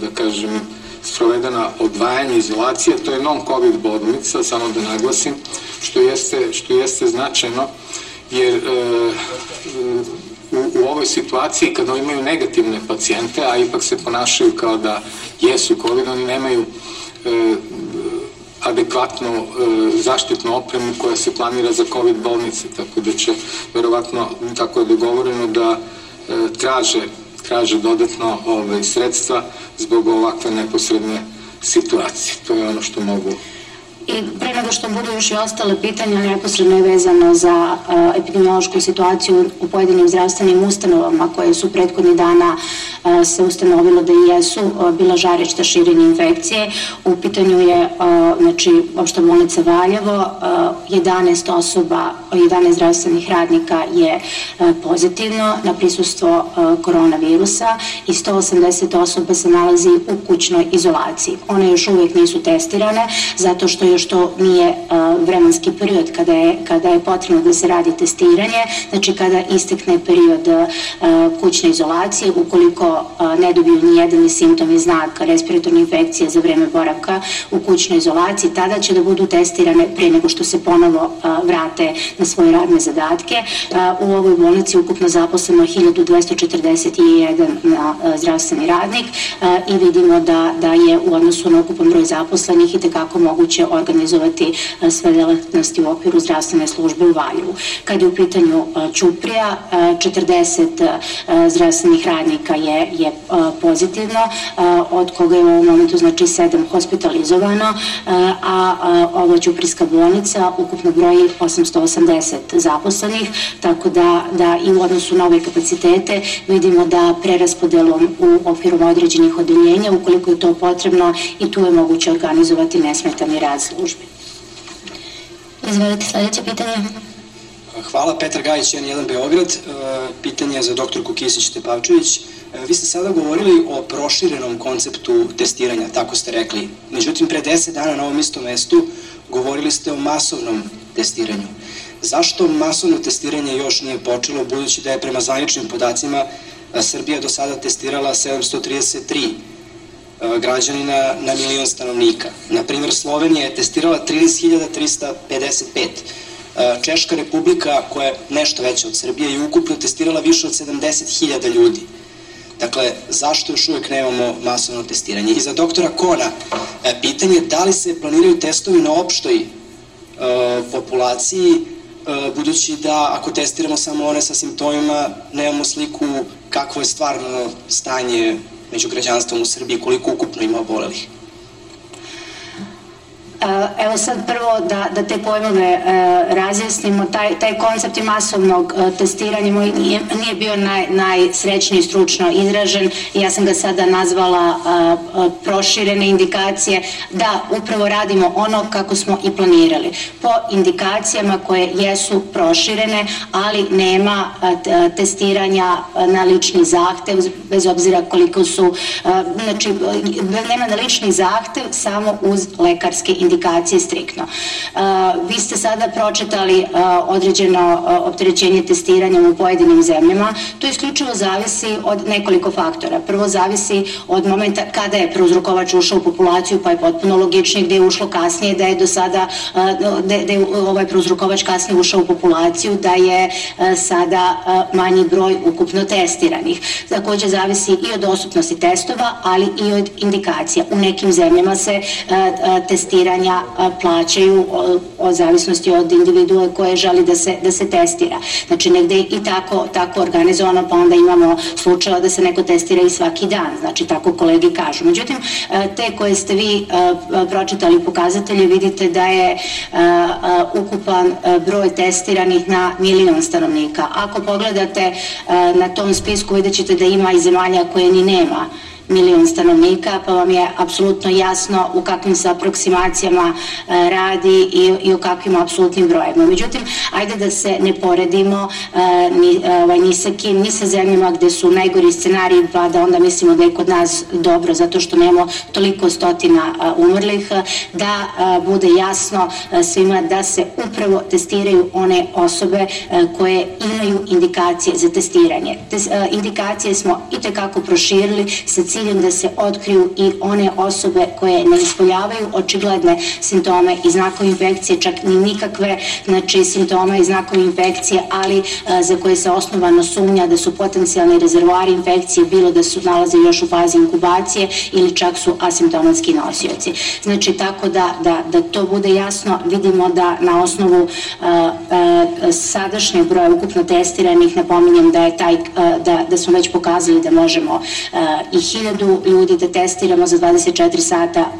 [0.00, 0.60] da kažem,
[1.02, 5.34] sprovedena odvajanje izolacije, to je non-covid bolnica, samo da naglasim,
[5.82, 7.68] što jeste, što jeste značajno,
[8.30, 8.60] jer e,
[10.52, 15.02] u, u ovoj situaciji kada imaju negativne pacijente, a ipak se ponašaju kao da
[15.40, 16.64] jesu COVID, oni nemaju
[17.24, 17.54] e,
[18.60, 19.42] adekvatnu e,
[20.02, 23.32] zaštitnu opremu koja se planira za COVID bolnice, tako da će
[23.74, 25.78] verovatno, tako je dogovoreno da
[26.28, 27.02] e, traže
[27.42, 29.44] traže dodatno ovaj, sredstva
[29.78, 31.22] zbog ovakve neposredne
[31.60, 32.34] situacije.
[32.46, 33.32] To je ono što mogu
[34.06, 38.80] I pre nego što budu još i ostale pitanja, neposredno je vezano za uh, epidemiološku
[38.80, 44.60] situaciju u pojedinim zdravstvenim ustanovama koje su prethodnih dana uh, se ustanovilo da i jesu
[44.60, 46.70] uh, bila žarišta širenja infekcije.
[47.04, 47.88] U pitanju je
[48.40, 50.26] znači, opšta bolnica Valjevo,
[50.92, 54.20] 11 osoba, 11 zdravstvenih radnika je
[54.82, 56.44] pozitivno na prisustvo
[56.82, 61.36] koronavirusa i 180 osoba se nalazi u kućnoj izolaciji.
[61.48, 64.74] One još uvijek nisu testirane zato što još to nije
[65.26, 70.68] vremenski period kada je, kada je potrebno da se radi testiranje, znači kada istekne period
[71.40, 73.04] kućne izolacije, ukoliko
[73.38, 78.50] ne dobiju ni jedan simptom i znak respiratorne infekcije za vreme boravka u kućnoj izolaciji,
[78.54, 81.10] tada će da budu testirane pre nego što se ponovo
[81.44, 83.34] vrate na svoje radne zadatke.
[84.00, 89.06] U ovoj bolnici ukupno zaposleno 1241 na zdravstveni radnik
[89.68, 94.54] i vidimo da, da je u odnosu na ukupan broj zaposlenih i tekako moguće organizovati
[94.90, 97.54] sve delatnosti u okviru zdravstvene službe u Valjevu.
[97.84, 100.98] Kad je u pitanju Ćuprija, 40
[101.48, 103.12] zdravstvenih radnika je, je
[103.60, 104.20] pozitivno,
[104.90, 107.74] od koga je u ovom momentu znači 7 hospitalizovano,
[108.42, 108.74] a
[109.14, 113.30] ova Ćuprijska bolnica ukupno broji 880 zaposlenih,
[113.60, 119.38] tako da, da i u odnosu na ove kapacitete vidimo da preraspodelom u okviru određenih
[119.38, 124.02] odeljenja, ukoliko je to potrebno, i tu je moguće organizovati nesmetani rad službe.
[125.70, 126.76] Izvolite sledeće pitanje.
[127.90, 129.52] Hvala, Petar Gajić, 1 Beograd.
[129.52, 129.58] E,
[130.22, 132.20] pitanje je za doktorku Kisić-Tepavčević.
[132.54, 136.68] E, vi ste sada govorili o proširenom konceptu testiranja, tako ste rekli.
[136.90, 138.86] Međutim, pre 10 dana na ovom istom mestu
[139.32, 140.62] govorili ste o masovnom
[140.96, 141.48] testiranju.
[142.02, 146.24] Zašto masovno testiranje još nije počelo, budući da je prema zvaničnim podacima
[146.80, 149.28] Srbija do sada testirala 733
[150.40, 152.30] građanina na milion stanovnika.
[152.50, 155.88] Naprimer, Slovenija je testirala 30.355.
[156.82, 161.80] Češka republika, koja je nešto veća od Srbije, je ukupno testirala više od 70.000 ljudi.
[162.62, 165.32] Dakle, zašto još uvek nemamo masovno testiranje?
[165.32, 166.30] I za doktora Kona,
[166.84, 169.46] e, pitanje je da li se planiraju testovi na opštoj e,
[170.72, 171.60] populaciji, e,
[172.36, 176.06] budući da ako testiramo samo one sa simptomima, nemamo sliku
[176.50, 178.36] kakvo je stvarno stanje
[178.72, 181.08] među građanstvom u Srbiji, koliko ukupno ima obolelih?
[183.78, 185.80] Evo sad prvo da, da te pojmove e,
[186.34, 191.82] razjasnimo, taj, taj koncept i masovnog e, testiranja moj nije, nije bio naj, najsrećniji i
[191.82, 192.90] stručno izražen.
[193.14, 199.30] Ja sam ga sada nazvala e, proširene indikacije da upravo radimo ono kako smo i
[199.30, 199.92] planirali.
[200.22, 204.30] Po indikacijama koje jesu proširene, ali nema
[204.96, 205.76] testiranja
[206.08, 207.16] na lični zahtev,
[207.50, 208.74] bez obzira koliko su,
[209.44, 209.68] znači
[210.48, 214.26] nema na lični zahtev samo uz lekarske indikacije indikacije striktno.
[215.28, 216.66] Vi ste sada pročitali
[217.06, 220.34] određeno opterećenje testiranjem u pojedinim zemljama.
[220.58, 223.00] To isključivo zavisi od nekoliko faktora.
[223.06, 227.74] Prvo zavisi od momenta kada je prouzrokovač ušao u populaciju, pa je potpuno logičnije gde
[227.74, 229.28] je ušlo kasnije, da je do sada,
[230.04, 233.30] da je ovaj prouzrokovač kasnije ušao u populaciju, da je
[233.76, 234.36] sada
[234.72, 236.60] manji broj ukupno testiranih.
[236.88, 240.64] Takođe zavisi i od dostupnosti testova, ali i od indikacija.
[240.70, 241.80] U nekim zemljama se
[242.68, 243.42] testiranje testiranja
[243.80, 248.16] plaćaju o, o zavisnosti od individue koje želi da se, da se testira.
[248.46, 252.90] Znači negde i tako, tako organizovano, pa onda imamo slučajeva da se neko testira i
[252.90, 254.84] svaki dan, znači tako kolegi kažu.
[254.84, 255.16] Međutim,
[255.76, 256.66] te koje ste vi
[257.30, 259.38] pročitali pokazatelje, vidite da je
[260.54, 261.14] ukupan
[261.46, 263.86] broj testiranih na milion stanovnika.
[263.94, 264.94] Ako pogledate
[265.54, 268.46] na tom spisku vidjet ćete da ima i zemalja koje ni nema
[268.88, 273.34] milion stanovnika, pa vam je apsolutno jasno u kakvim se aproksimacijama
[273.68, 276.26] e, radi i, i u kakvim apsolutnim brojima.
[276.26, 276.60] Međutim,
[276.92, 281.30] ajde da se ne poredimo e, ni, ovaj, ni sa kim, ni sa zemljama gde
[281.30, 285.26] su najgori scenariji, pa da onda mislimo da je kod nas dobro, zato što nemamo
[285.52, 287.28] toliko stotina umrlih,
[287.72, 288.06] da
[288.46, 289.30] bude jasno
[289.72, 292.66] svima da se upravo testiraju one osobe
[293.18, 295.58] koje imaju indikacije za testiranje.
[295.70, 295.76] Te,
[296.10, 301.56] indikacije smo i tekako proširili sa ciljem da se otkriju i one osobe koje ne
[301.62, 308.42] ispoljavaju očigledne simptome i znakove infekcije, čak ni nikakve znači, simptome i znakove infekcije, ali
[308.66, 313.16] a, za koje se osnovano sumnja da su potencijalni rezervoari infekcije, bilo da su nalaze
[313.26, 316.72] još u fazi inkubacije ili čak su asimptomatski nosioci.
[317.02, 320.88] Znači, tako da, da, da to bude jasno, vidimo da na osnovu
[321.20, 325.36] a, a, sadašnjeg broja ukupno testiranih, napominjem da je taj,
[325.84, 327.60] da, da smo već pokazali da možemo
[328.32, 331.32] i hiljadu ljudi da testiramo za 24 sata,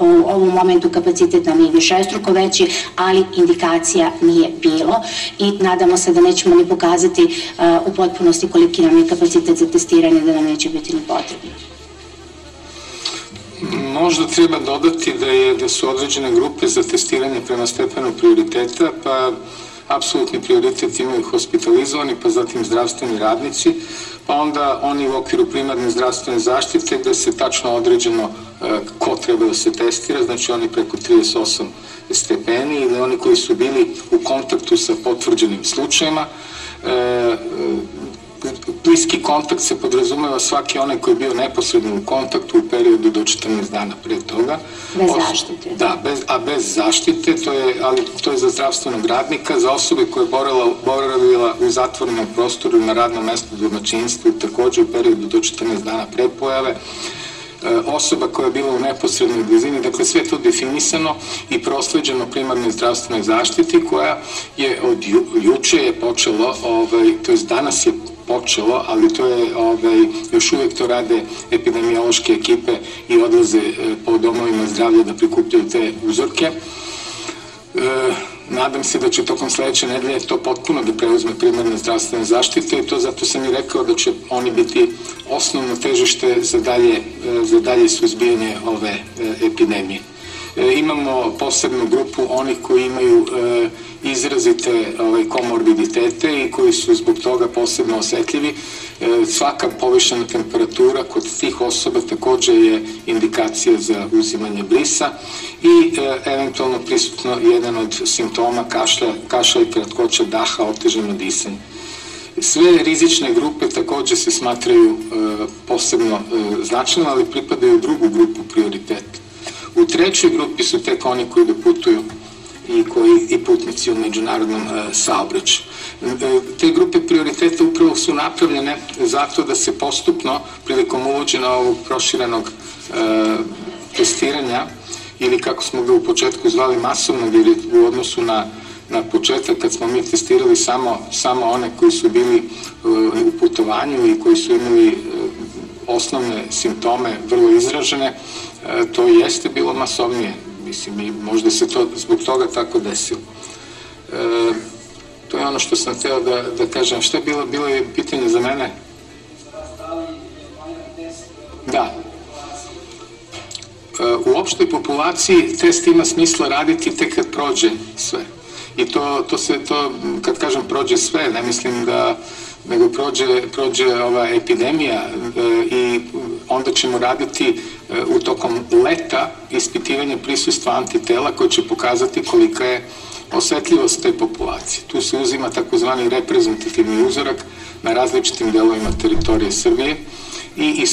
[0.00, 4.94] u ovom momentu kapacitet nam je višestruko veći, ali indikacija nije bilo
[5.38, 7.44] i nadamo se da nećemo ni pokazati
[7.86, 11.50] u potpunosti koliki nam je kapacitet za testiranje, da nam neće biti ni potrebno.
[14.00, 19.32] Možda treba dodati da, je, da su određene grupe za testiranje prema stepenu prioriteta, pa
[19.88, 23.74] apsolutni prioritet imaju hospitalizovani, pa zatim zdravstveni radnici,
[24.26, 29.46] pa onda oni u okviru primarne zdravstvene zaštite gde se tačno određeno e, ko treba
[29.46, 31.64] da se testira, znači oni preko 38
[32.10, 36.26] stepeni ili oni koji su bili u kontaktu sa potvrđenim slučajima,
[36.84, 37.36] e,
[38.84, 43.20] bliski kontakt se podrazumeva svaki onaj koji je bio neposredno u kontaktu u periodu do
[43.20, 44.58] 14 dana pre toga.
[44.94, 45.70] Bez zaštite.
[45.78, 50.06] Da, bez, a bez zaštite, to je, ali to je za zdravstvenog radnika, za osobe
[50.10, 55.38] koje je borala, boravila u zatvorenom prostoru na radnom mestu domaćinstvu, takođe u periodu do
[55.38, 56.76] 14 dana pre pojave
[57.86, 61.14] osoba koja je bila u neposrednoj blizini, dakle sve to definisano
[61.50, 64.22] i prosleđeno primarnoj zdravstvenoj zaštiti koja
[64.56, 67.92] je od ju, juče je počelo, ovaj, to je danas je
[68.26, 72.72] počelo, ali to je ovaj, još uvek to rade epidemiološke ekipe
[73.08, 73.72] i odlaze e,
[74.04, 76.50] po domovima zdravlja da prikupljaju te uzorke.
[77.74, 82.78] E, nadam se da će tokom sledeće nedelje to potpuno da preuzme primarne zdravstvene zaštite
[82.78, 84.88] i to zato sam i rekao da će oni biti
[85.30, 87.02] osnovno težište za dalje,
[87.42, 90.00] za dalje suzbijanje ove e, epidemije.
[90.56, 93.26] E, imamo posebnu grupu onih koji imaju
[94.02, 98.54] izrazite ovaj, komorbiditete i koji su zbog toga posebno osetljivi.
[99.26, 105.10] Svaka povišena temperatura kod tih osoba takođe je indikacija za uzimanje brisa
[105.62, 111.56] i eventualno prisutno jedan od simptoma kašlja, kašlja i kratkoća daha, oteženo disanje.
[112.40, 114.96] Sve rizične grupe takođe se smatraju e,
[115.66, 116.20] posebno e,
[116.64, 119.25] značajno, ali pripadaju drugu grupu prioriteta.
[119.76, 122.02] U trećoj grupi su tek oni koji doputuju
[122.68, 125.68] i koji i putnici u međunarodnom e, saobraćaju.
[126.02, 132.42] E, te grupe prioriteta upravo su napravljene zato da se postupno prilikom uvođena ovog proširenog
[132.42, 133.36] e,
[133.96, 134.66] testiranja
[135.18, 138.46] ili kako smo ga u početku zvali masovnog ili u odnosu na
[138.90, 142.42] na početak kad smo mi testirali samo, samo one koji su bili
[142.84, 142.90] uh,
[143.26, 144.94] u putovanju i koji su imali uh,
[145.86, 148.18] osnovne simptome vrlo izražene,
[148.92, 150.34] to jeste bilo masovnije.
[150.64, 153.20] Mislim, i možda se to zbog toga tako desilo.
[155.28, 157.02] To je ono što sam hteo da, da kažem.
[157.02, 157.46] Šta je bilo?
[157.46, 158.70] Bilo je pitanje za mene?
[161.66, 161.94] Da.
[164.26, 168.24] U opštoj populaciji test ima smisla raditi tek kad prođe sve
[168.76, 169.92] i to, to se, to,
[170.22, 172.18] kad kažem prođe sve, ne mislim da
[172.68, 175.10] nego prođe, prođe ova epidemija e,
[175.70, 176.00] i
[176.48, 177.54] onda ćemo raditi e,
[178.16, 182.88] u tokom leta ispitivanje prisustva antitela koje će pokazati kolika je
[183.32, 184.84] osetljivost te populacije.
[184.86, 187.44] Tu se uzima takozvani reprezentativni uzorak
[187.82, 189.96] na različitim delovima teritorije Srbije
[190.56, 190.84] i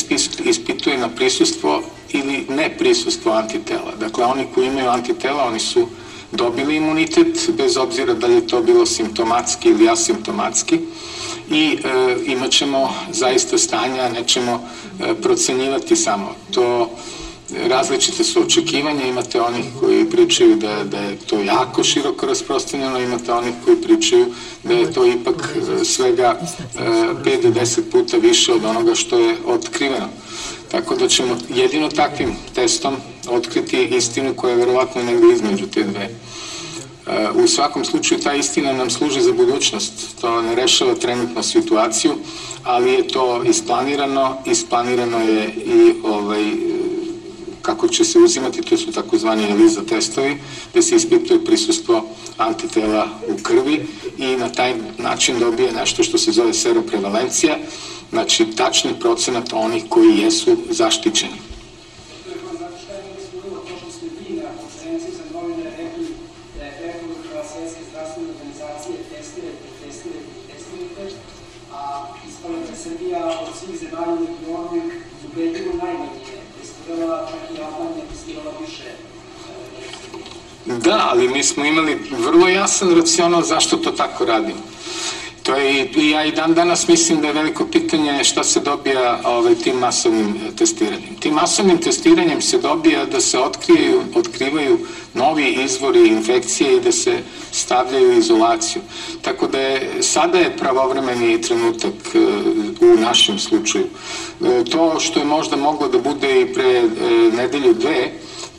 [0.45, 3.93] ispituje na prisustvo ili ne prisustvo antitela.
[3.99, 5.87] Dakle, oni koji imaju antitela, oni su
[6.33, 10.79] dobili imunitet, bez obzira da li je to bilo simptomatski ili asimptomatski
[11.51, 14.69] i e, imat ćemo zaista stanja, nećemo
[14.99, 16.35] e, procenjivati samo.
[16.51, 16.89] To
[17.67, 23.33] različite su očekivanja, imate onih koji pričaju da, da je to jako široko rasprostranjeno, imate
[23.33, 24.25] onih koji pričaju
[24.63, 26.39] da je to ipak e, svega
[26.75, 30.09] 5 do 10 puta više od onoga što je otkriveno.
[30.73, 32.95] Tako da ćemo jedino takvim testom
[33.27, 36.09] otkriti istinu koja je verovatno negde između te dve.
[37.43, 39.93] U svakom slučaju ta istina nam služi za budućnost.
[40.21, 42.13] To ne rešava trenutno situaciju,
[42.63, 46.43] ali je to isplanirano, isplanirano je i ovaj,
[47.61, 50.37] kako će se uzimati, to su takozvani ELISA testovi,
[50.71, 52.05] gde se ispituje prisustvo
[52.37, 53.85] antitela u krvi
[54.17, 57.57] i na taj način dobije nešto što se zove seroprevalencija,
[58.09, 61.53] znači tačni procenat onih koji jesu zaštićeni.
[80.65, 84.72] Da, ali mi smo imali vrlo jasan racional zašto to tako radimo.
[85.43, 89.21] To je, i ja i dan danas mislim da je veliko pitanje šta se dobija
[89.23, 91.15] ovaj, tim masovnim testiranjem.
[91.19, 94.79] Tim masovnim testiranjem se dobija da se otkriju, otkrivaju
[95.13, 97.17] novi izvori infekcije i da se
[97.51, 98.81] stavljaju izolaciju.
[99.21, 102.19] Tako da je, sada je pravovremeni trenutak e,
[102.85, 103.85] u našem slučaju.
[104.41, 106.83] E, to što je možda moglo da bude i pre
[107.37, 108.11] nedelju dve,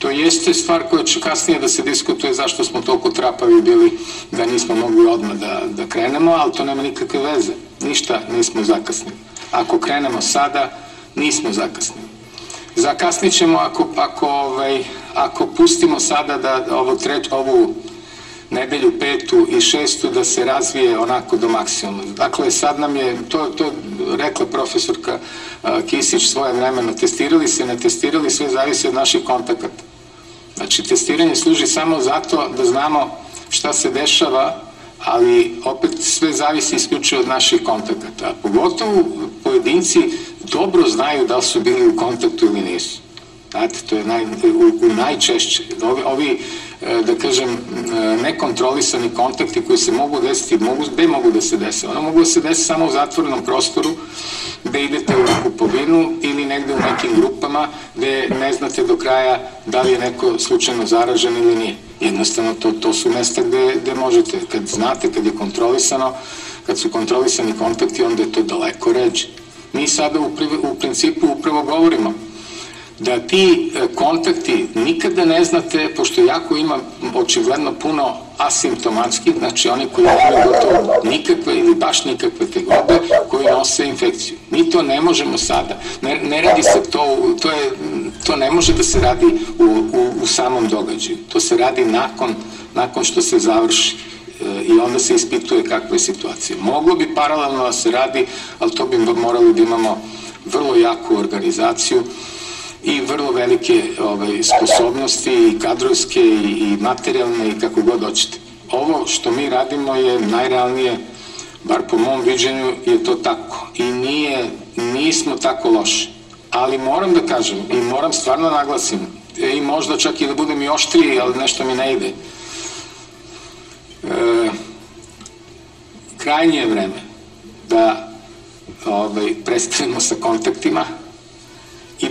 [0.05, 3.99] To jeste stvar koja će kasnije da se diskutuje zašto smo toliko trapavi bili
[4.31, 7.53] da nismo mogli odmah da, da krenemo, ali to nema nikakve veze.
[7.81, 9.17] Ništa nismo zakasnili.
[9.51, 10.79] Ako krenemo sada,
[11.15, 12.09] nismo zakasnili.
[12.77, 14.85] Zakasnit ćemo ako, ako, ovaj,
[15.15, 17.75] ako pustimo sada da ovo treć, ovu
[18.51, 22.03] nedelju petu i šestu da se razvije onako do maksimuma.
[22.17, 23.73] Dakle, sad nam je, to, to
[24.17, 25.19] rekla profesorka
[25.87, 29.94] Kisić svoje vremeno, testirali se, ne testirali, sve zavisi od naših kontakata.
[30.57, 33.17] Znači, testiranje služi samo zato da znamo
[33.51, 34.61] šta se dešava,
[35.05, 38.35] ali opet sve zavisi isključivo od naših kontakata.
[38.43, 39.05] Pogotovo
[39.45, 40.01] pojedinci
[40.53, 42.99] dobro znaju da li su bili u kontaktu ili nisu.
[43.51, 45.63] Znate, to je naj, u, u najčešće.
[45.83, 46.39] Ovi, ovi,
[47.07, 47.59] da kažem,
[48.23, 51.89] nekontrolisani kontakti koji se mogu desiti, mogu, gde mogu da se dese?
[51.89, 53.91] Ono mogu da se desi samo u zatvorenom prostoru,
[54.65, 59.83] gde idete u kupovinu ili negde u nekim grupama gde ne znate do kraja da
[59.83, 61.77] li je neko slučajno zaražen ili nije.
[62.01, 66.13] Jednostavno to, to su mesta gde, gde možete, kad znate, kad je kontrolisano,
[66.67, 69.27] kad su kontrolisani kontakti, onda je to daleko ređe.
[69.73, 70.31] Mi sada u,
[70.63, 72.15] u principu upravo govorimo
[72.99, 76.79] da ti e, kontakti nikada ne znate, pošto jako ima
[77.15, 83.87] očigledno puno asimptomatski, znači oni koji nemaju gotovo nikakve ili baš nikakve tegobe, koji nose
[83.87, 84.37] infekciju.
[84.51, 85.81] Mi to ne možemo sada.
[86.03, 87.71] Ne, ne radi se to, to, je,
[88.27, 89.27] to ne može da se radi
[89.59, 91.19] u, u, u samom događaju.
[91.29, 92.35] To se radi nakon,
[92.75, 96.57] nakon što se završi e, i onda se ispituje kakva je situacija.
[96.61, 98.27] Moglo bi paralelno da se radi,
[98.59, 99.99] ali to bi morali da imamo
[100.45, 102.03] vrlo jaku organizaciju
[102.85, 108.39] i vrlo velike ovaj, sposobnosti i kadrovske i, materijalne i kako god hoćete.
[108.71, 110.99] Ovo što mi radimo je najrealnije,
[111.65, 116.09] bar po mom viđenju je to tako i nije, nismo tako loši.
[116.51, 118.99] Ali moram da kažem i moram stvarno naglasim
[119.43, 122.07] e, i možda čak i da budem i oštriji, ali nešto mi ne ide.
[122.07, 122.13] E,
[126.17, 127.03] krajnje je vreme
[127.69, 128.09] da
[128.87, 130.85] ovaj, prestanemo sa kontaktima,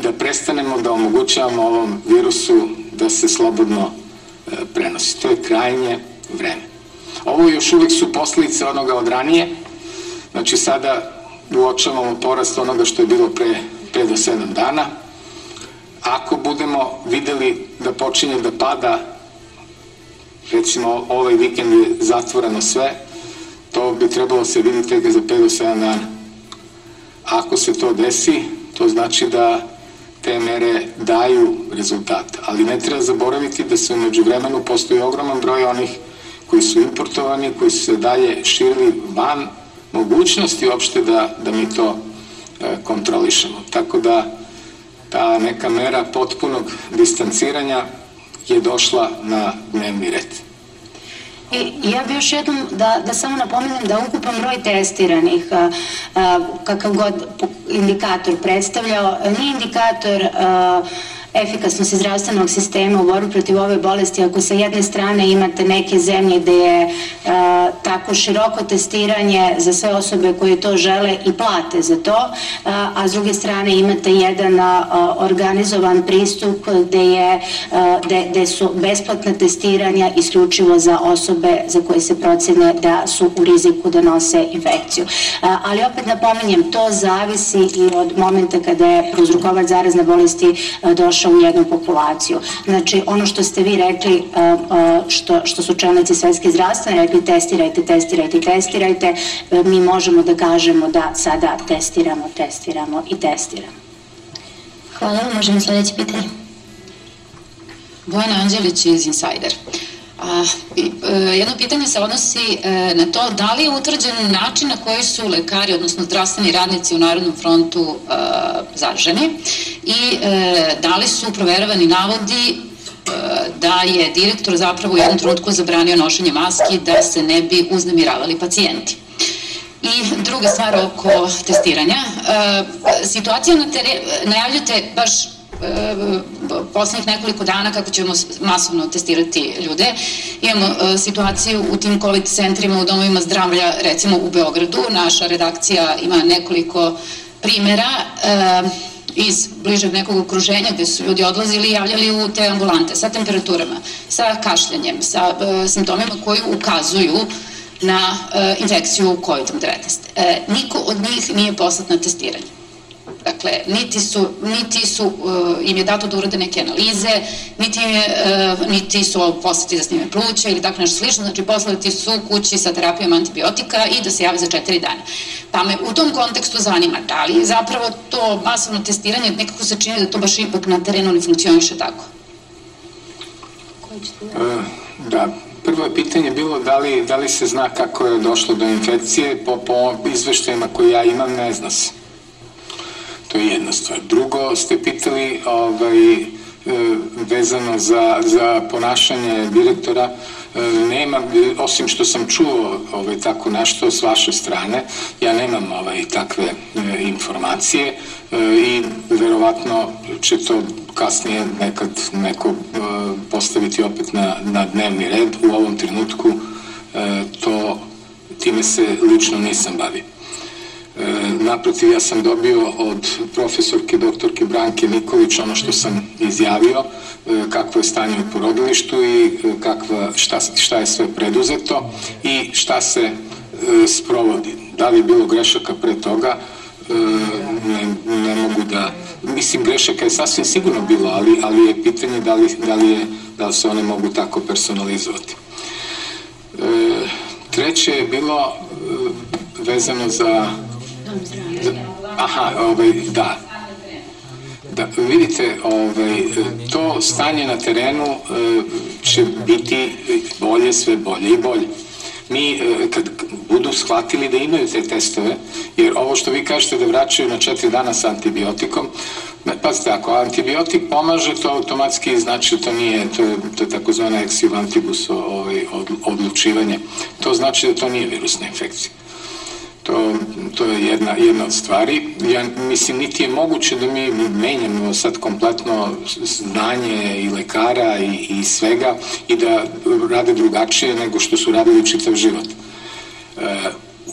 [0.04, 5.20] da prestanemo da omogućavamo ovom virusu da se slobodno e, prenosi.
[5.22, 6.00] To je krajnje
[6.34, 6.62] vreme.
[7.26, 9.56] Ovo još uvek su posledice onoga od ranije,
[10.32, 11.12] znači sada
[11.56, 13.56] uočavamo porast onoga što je bilo pre
[13.94, 14.86] 5 do 7 dana.
[16.02, 19.00] Ako budemo videli da počinje da pada,
[20.52, 23.06] recimo ovaj vikend je zatvoreno sve,
[23.72, 26.00] to bi trebalo se vidjeti tek za 5 do 7 dana.
[27.26, 28.44] Ako se to desi,
[28.78, 29.73] to znači da
[30.24, 32.38] te mere daju rezultat.
[32.46, 35.90] Ali ne treba zaboraviti da se umeđu vremenu postoji ogroman broj onih
[36.48, 39.48] koji su importovani, koji su se dalje širili van
[39.92, 41.98] mogućnosti uopšte da, da mi to
[42.60, 43.64] e, kontrolišemo.
[43.70, 44.38] Tako da
[45.10, 47.86] ta neka mera potpunog distanciranja
[48.48, 50.43] je došla na dnevni red.
[51.54, 55.72] I ja bih još jednom da, da samo napomenem da ukupan broj testiranih, a,
[56.16, 57.14] a, kakav god
[57.70, 60.82] indikator predstavljao, nije indikator a,
[61.34, 66.40] efikasnosti zdravstvenog sistema u borbi protiv ove bolesti, ako sa jedne strane imate neke zemlje
[66.40, 66.90] gde je
[67.26, 72.18] a, tako široko testiranje za sve osobe koje to žele i plate za to,
[72.66, 78.46] a, a s druge strane imate jedan a, organizovan pristup gde, je, a, gde, gde
[78.46, 84.02] su besplatna testiranja isključivo za osobe za koje se procene da su u riziku da
[84.02, 85.06] nose infekciju.
[85.42, 90.94] A, ali opet napominjem, to zavisi i od momenta kada je prouzrukovač zarazne bolesti a,
[91.24, 92.40] došao u jednu populaciju.
[92.66, 97.26] Znači, ono što ste vi rekli, a, a, što, što su čelnici svetske zdravstvene rekli,
[97.26, 99.16] testirajte, testirajte, testirajte,
[99.52, 103.78] a, mi možemo da kažemo da sada testiramo, testiramo i testiramo.
[105.00, 106.30] Hvala vam, možemo sledeće pitanje.
[108.06, 109.54] Bojana Anđelić iz Insider.
[110.24, 110.46] A,
[110.78, 115.04] e, jedno pitanje se odnosi e, na to da li je utvrđen način na koji
[115.04, 118.14] su lekari, odnosno zdravstveni radnici u Narodnom frontu e,
[118.76, 119.30] zaraženi
[119.84, 120.18] i
[120.82, 122.58] da li su proveravani navodi
[123.60, 128.40] da je direktor zapravo u jednom trenutku zabranio nošenje maski da se ne bi uznemiravali
[128.40, 128.98] pacijenti.
[129.82, 131.96] I druga stvar oko testiranja.
[133.06, 135.33] Situacija na terenu, najavljate baš
[136.74, 139.94] poslednjih nekoliko dana kako ćemo masovno testirati ljude.
[140.42, 144.80] Imamo e, situaciju u tim COVID centrima u domovima zdravlja, recimo u Beogradu.
[144.90, 146.98] Naša redakcija ima nekoliko
[147.42, 147.90] primera
[149.16, 153.76] iz bližeg nekog okruženja gde su ljudi odlazili i javljali u te ambulante sa temperaturama,
[154.10, 155.36] sa kašljanjem, sa
[155.68, 157.20] simptomima koji ukazuju
[157.82, 159.70] na e, infekciju COVID-19.
[160.16, 162.63] E, niko od njih nije poslat na testiranje.
[163.24, 167.22] Dakle, niti su, niti su uh, im je dato da urade neke analize,
[167.58, 168.06] niti, im je,
[168.60, 172.58] uh, niti su poslati da snime pluća ili tako nešto slično, znači poslati su kući
[172.58, 175.02] sa terapijom antibiotika i da se jave za četiri dana.
[175.52, 180.00] Pa me u tom kontekstu zanima da li zapravo to masovno testiranje, nekako se čini
[180.00, 182.04] da to baš ipak na terenu ne funkcioniše tako.
[183.92, 184.64] Uh,
[185.10, 185.28] da,
[185.64, 189.46] Prvo je pitanje bilo da li, da li se zna kako je došlo do infekcije,
[189.46, 192.03] po, po izveštajima koje ja imam ne zna se.
[193.34, 194.00] To je jedna stvar.
[194.10, 196.26] Drugo ste pitali ovaj, e,
[197.30, 200.10] vezano za, za ponašanje direktora,
[200.56, 201.22] e, nema,
[201.58, 204.84] osim što sam čuo ovaj, tako nešto s vaše strane,
[205.22, 206.54] ja nemam ovaj, takve e,
[207.02, 207.98] informacije
[208.66, 210.62] i verovatno će to
[210.94, 212.54] kasnije nekad neko
[213.32, 215.36] postaviti opet na, na dnevni red.
[215.44, 216.32] U ovom trenutku
[217.40, 217.80] to,
[218.40, 220.04] time se lično nisam bavio.
[221.40, 226.84] Naprotiv, ja sam dobio od profesorke doktorke Branke Nikolić ono što sam izjavio,
[227.28, 231.92] e, kakvo je stanje u porodilištu i e, kakva, šta, šta je sve preduzeto
[232.24, 234.54] i šta se e, sprovodi.
[234.78, 236.38] Da li je bilo grešaka pre toga,
[237.68, 238.92] ne, ne mogu da
[239.36, 243.00] mislim grešaka je sasvim sigurno bilo, ali, ali je pitanje da li, da li, je,
[243.38, 245.36] da li se one mogu tako personalizovati.
[247.52, 248.54] Treće je bilo
[249.66, 250.52] vezano za...
[252.18, 253.38] aha, ovaj, da.
[254.72, 256.24] Da, vidite, ovaj,
[256.72, 258.16] to stanje na terenu e,
[259.04, 259.92] će biti
[260.40, 261.68] bolje, sve bolje i bolje
[262.30, 263.10] mi e, kad
[263.50, 265.36] budu shvatili da imaju te testove,
[265.78, 268.88] jer ovo što vi kažete da vraćaju na četiri dana sa antibiotikom,
[269.62, 274.22] Pazite, ako antibiotik pomaže, to automatski znači to nije, to je, to je takozvana
[274.56, 275.66] antibus ovaj,
[276.06, 276.80] odlučivanje.
[277.20, 278.92] To znači da to nije virusna infekcija.
[279.84, 280.14] To,
[280.56, 282.02] to je jedna, jedna od stvari.
[282.34, 288.44] Ja mislim, niti je moguće da mi menjamo sad kompletno znanje i lekara i, i
[288.44, 289.64] svega i da
[290.10, 292.46] rade drugačije nego što su radili čitav život.
[293.38, 293.56] E,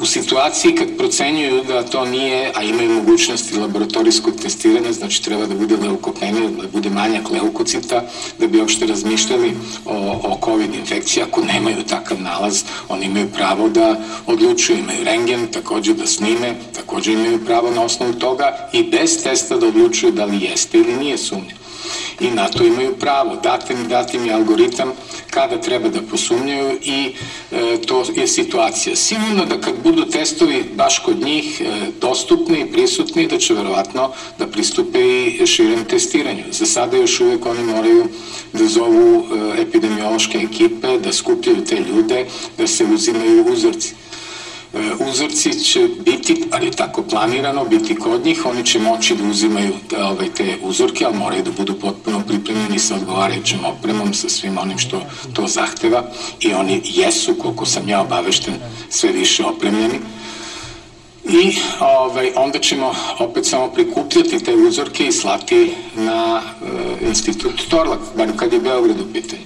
[0.00, 5.54] u situaciji kad procenjuju da to nije, a imaju mogućnosti laboratorijskog testiranja, znači treba da
[5.54, 8.04] bude leukopenija, da bude manjak leukocita,
[8.38, 9.52] da bi uopšte razmišljali
[9.84, 11.22] o, o COVID infekciji.
[11.22, 17.12] Ako nemaju takav nalaz, oni imaju pravo da odlučuju, imaju rengen, takođe da snime, takođe
[17.12, 21.18] imaju pravo na osnovu toga i bez testa da odlučuju da li jeste ili nije
[21.18, 21.59] sumnja
[22.20, 23.36] i na to imaju pravo.
[23.36, 24.92] Date mi, date mi algoritam
[25.30, 27.14] kada treba da posumnjaju i
[27.52, 28.96] e, to je situacija.
[28.96, 31.64] Sigurno da kad budu testovi baš kod njih e,
[32.00, 36.44] dostupni i prisutni, da će verovatno da pristupe i širem testiranju.
[36.50, 38.06] Za sada još uvek oni moraju
[38.52, 42.26] da zovu e, epidemiološke ekipe, da skupljaju te ljude,
[42.58, 43.94] da se uzimaju uzorci.
[44.74, 49.24] E, uzorci će biti, ali je tako planirano, biti kod njih, oni će moći da
[49.24, 54.58] uzimaju ovaj, te uzorke, ali moraju da budu potpuno pripremljeni sa odgovarajućom opremom, sa svim
[54.58, 55.02] onim što
[55.32, 56.04] to zahteva.
[56.40, 58.54] I oni jesu, koliko sam ja obavešten,
[58.88, 59.98] sve više opremljeni.
[61.24, 68.00] I ovaj, onda ćemo opet samo prikupljati te uzorke i slati na e, institut Torlak,
[68.16, 69.42] bar kad je Beograd u pitanju.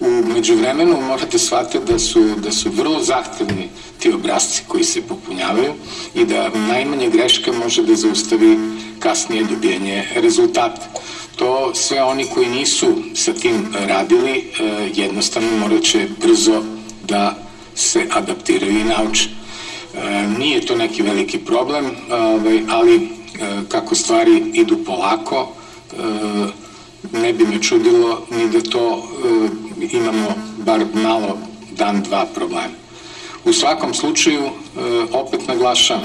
[0.00, 3.68] U međuvremenu morate shvatiti da su, da su vrlo zahtevni
[3.98, 5.72] ti obrazci koji se popunjavaju
[6.14, 8.58] i da najmanje greška može da zaustavi
[8.98, 10.88] kasnije dobijenje rezultata.
[11.36, 14.44] To sve oni koji nisu sa tim radili e,
[14.94, 16.62] jednostavno morat će brzo
[17.08, 17.36] da
[17.74, 19.28] se adaptiraju i nauče.
[19.94, 23.08] E, nije to neki veliki problem, ovaj, ali e,
[23.68, 25.52] kako stvari idu polako,
[27.12, 29.08] ne bi me čudilo ni da to
[29.92, 31.38] imamo bar malo
[31.70, 32.74] dan, dva problema.
[33.44, 34.42] U svakom slučaju,
[35.12, 36.00] opet naglašam,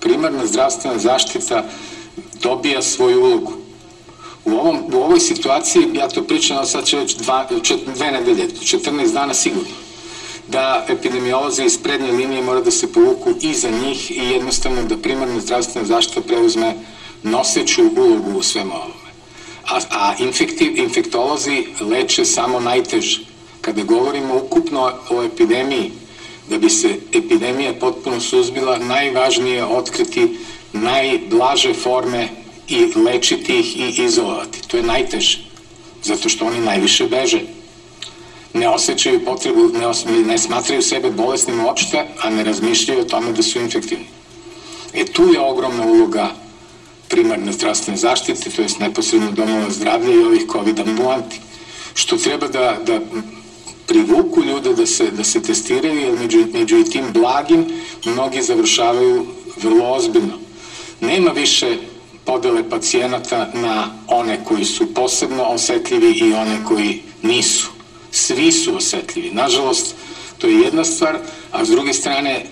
[0.00, 1.64] primarna zdravstvena zaštita
[2.42, 3.52] dobija svoju ulogu.
[4.44, 8.48] U, ovom, u ovoj situaciji, ja to pričam, sad će već dva, čet, dve nedelje,
[8.48, 9.74] 14 dana sigurno,
[10.48, 14.96] da epidemiolozi iz prednje linije mora da se povuku i za njih i jednostavno da
[14.96, 16.74] primarna zdravstvena zaštita preuzme
[17.22, 19.05] noseću ulogu u svemu ovome.
[19.68, 23.20] A, a infektiv, infektolozi leče samo najteže.
[23.60, 25.92] Kada govorimo ukupno o epidemiji,
[26.50, 30.38] da bi se epidemija potpuno suzbila, najvažnije je otkriti
[30.72, 32.28] najblaže forme
[32.68, 34.68] i lečiti ih i izolovati.
[34.68, 35.38] To je najteže,
[36.02, 37.40] zato što oni najviše beže.
[38.54, 43.32] Ne osjećaju potrebu, ne, os, ne smatraju sebe bolesnim uopšte, a ne razmišljaju o tome
[43.32, 44.06] da su infektivni.
[44.94, 46.34] E tu je ogromna uloga
[47.08, 51.40] primarne zdravstvene zaštite, to je neposredno domova zdravlja i ovih COVID ambulanti,
[51.94, 53.00] što treba da, da
[53.86, 57.66] privuku ljude da se, da se testiraju, jer među, među i tim blagim
[58.04, 59.26] mnogi završavaju
[59.62, 60.38] vrlo ozbiljno.
[61.00, 61.76] Nema više
[62.24, 67.68] podele pacijenata na one koji su posebno osetljivi i one koji nisu.
[68.10, 69.30] Svi su osetljivi.
[69.30, 69.94] Nažalost,
[70.38, 71.18] to je jedna stvar,
[71.52, 72.46] a s druge strane,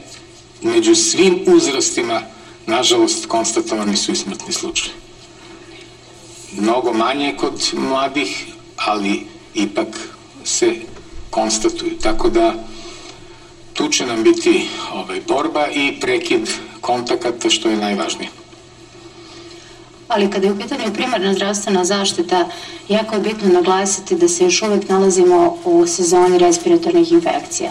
[0.62, 2.22] među svim uzrastima,
[2.66, 4.90] nažalost, konstatovani su i smrtni slučaj.
[6.52, 8.46] Mnogo manje kod mladih,
[8.76, 9.88] ali ipak
[10.44, 10.74] se
[11.30, 11.98] konstatuju.
[12.02, 12.54] Tako da,
[13.72, 16.50] tu će nam biti ovaj, borba i prekid
[16.80, 18.43] kontakata, što je najvažnije
[20.08, 22.48] ali kada je u pitanju primarna zdravstvena zaštita,
[22.88, 27.70] jako je bitno naglasiti da se još uvek nalazimo u sezoni respiratornih infekcija.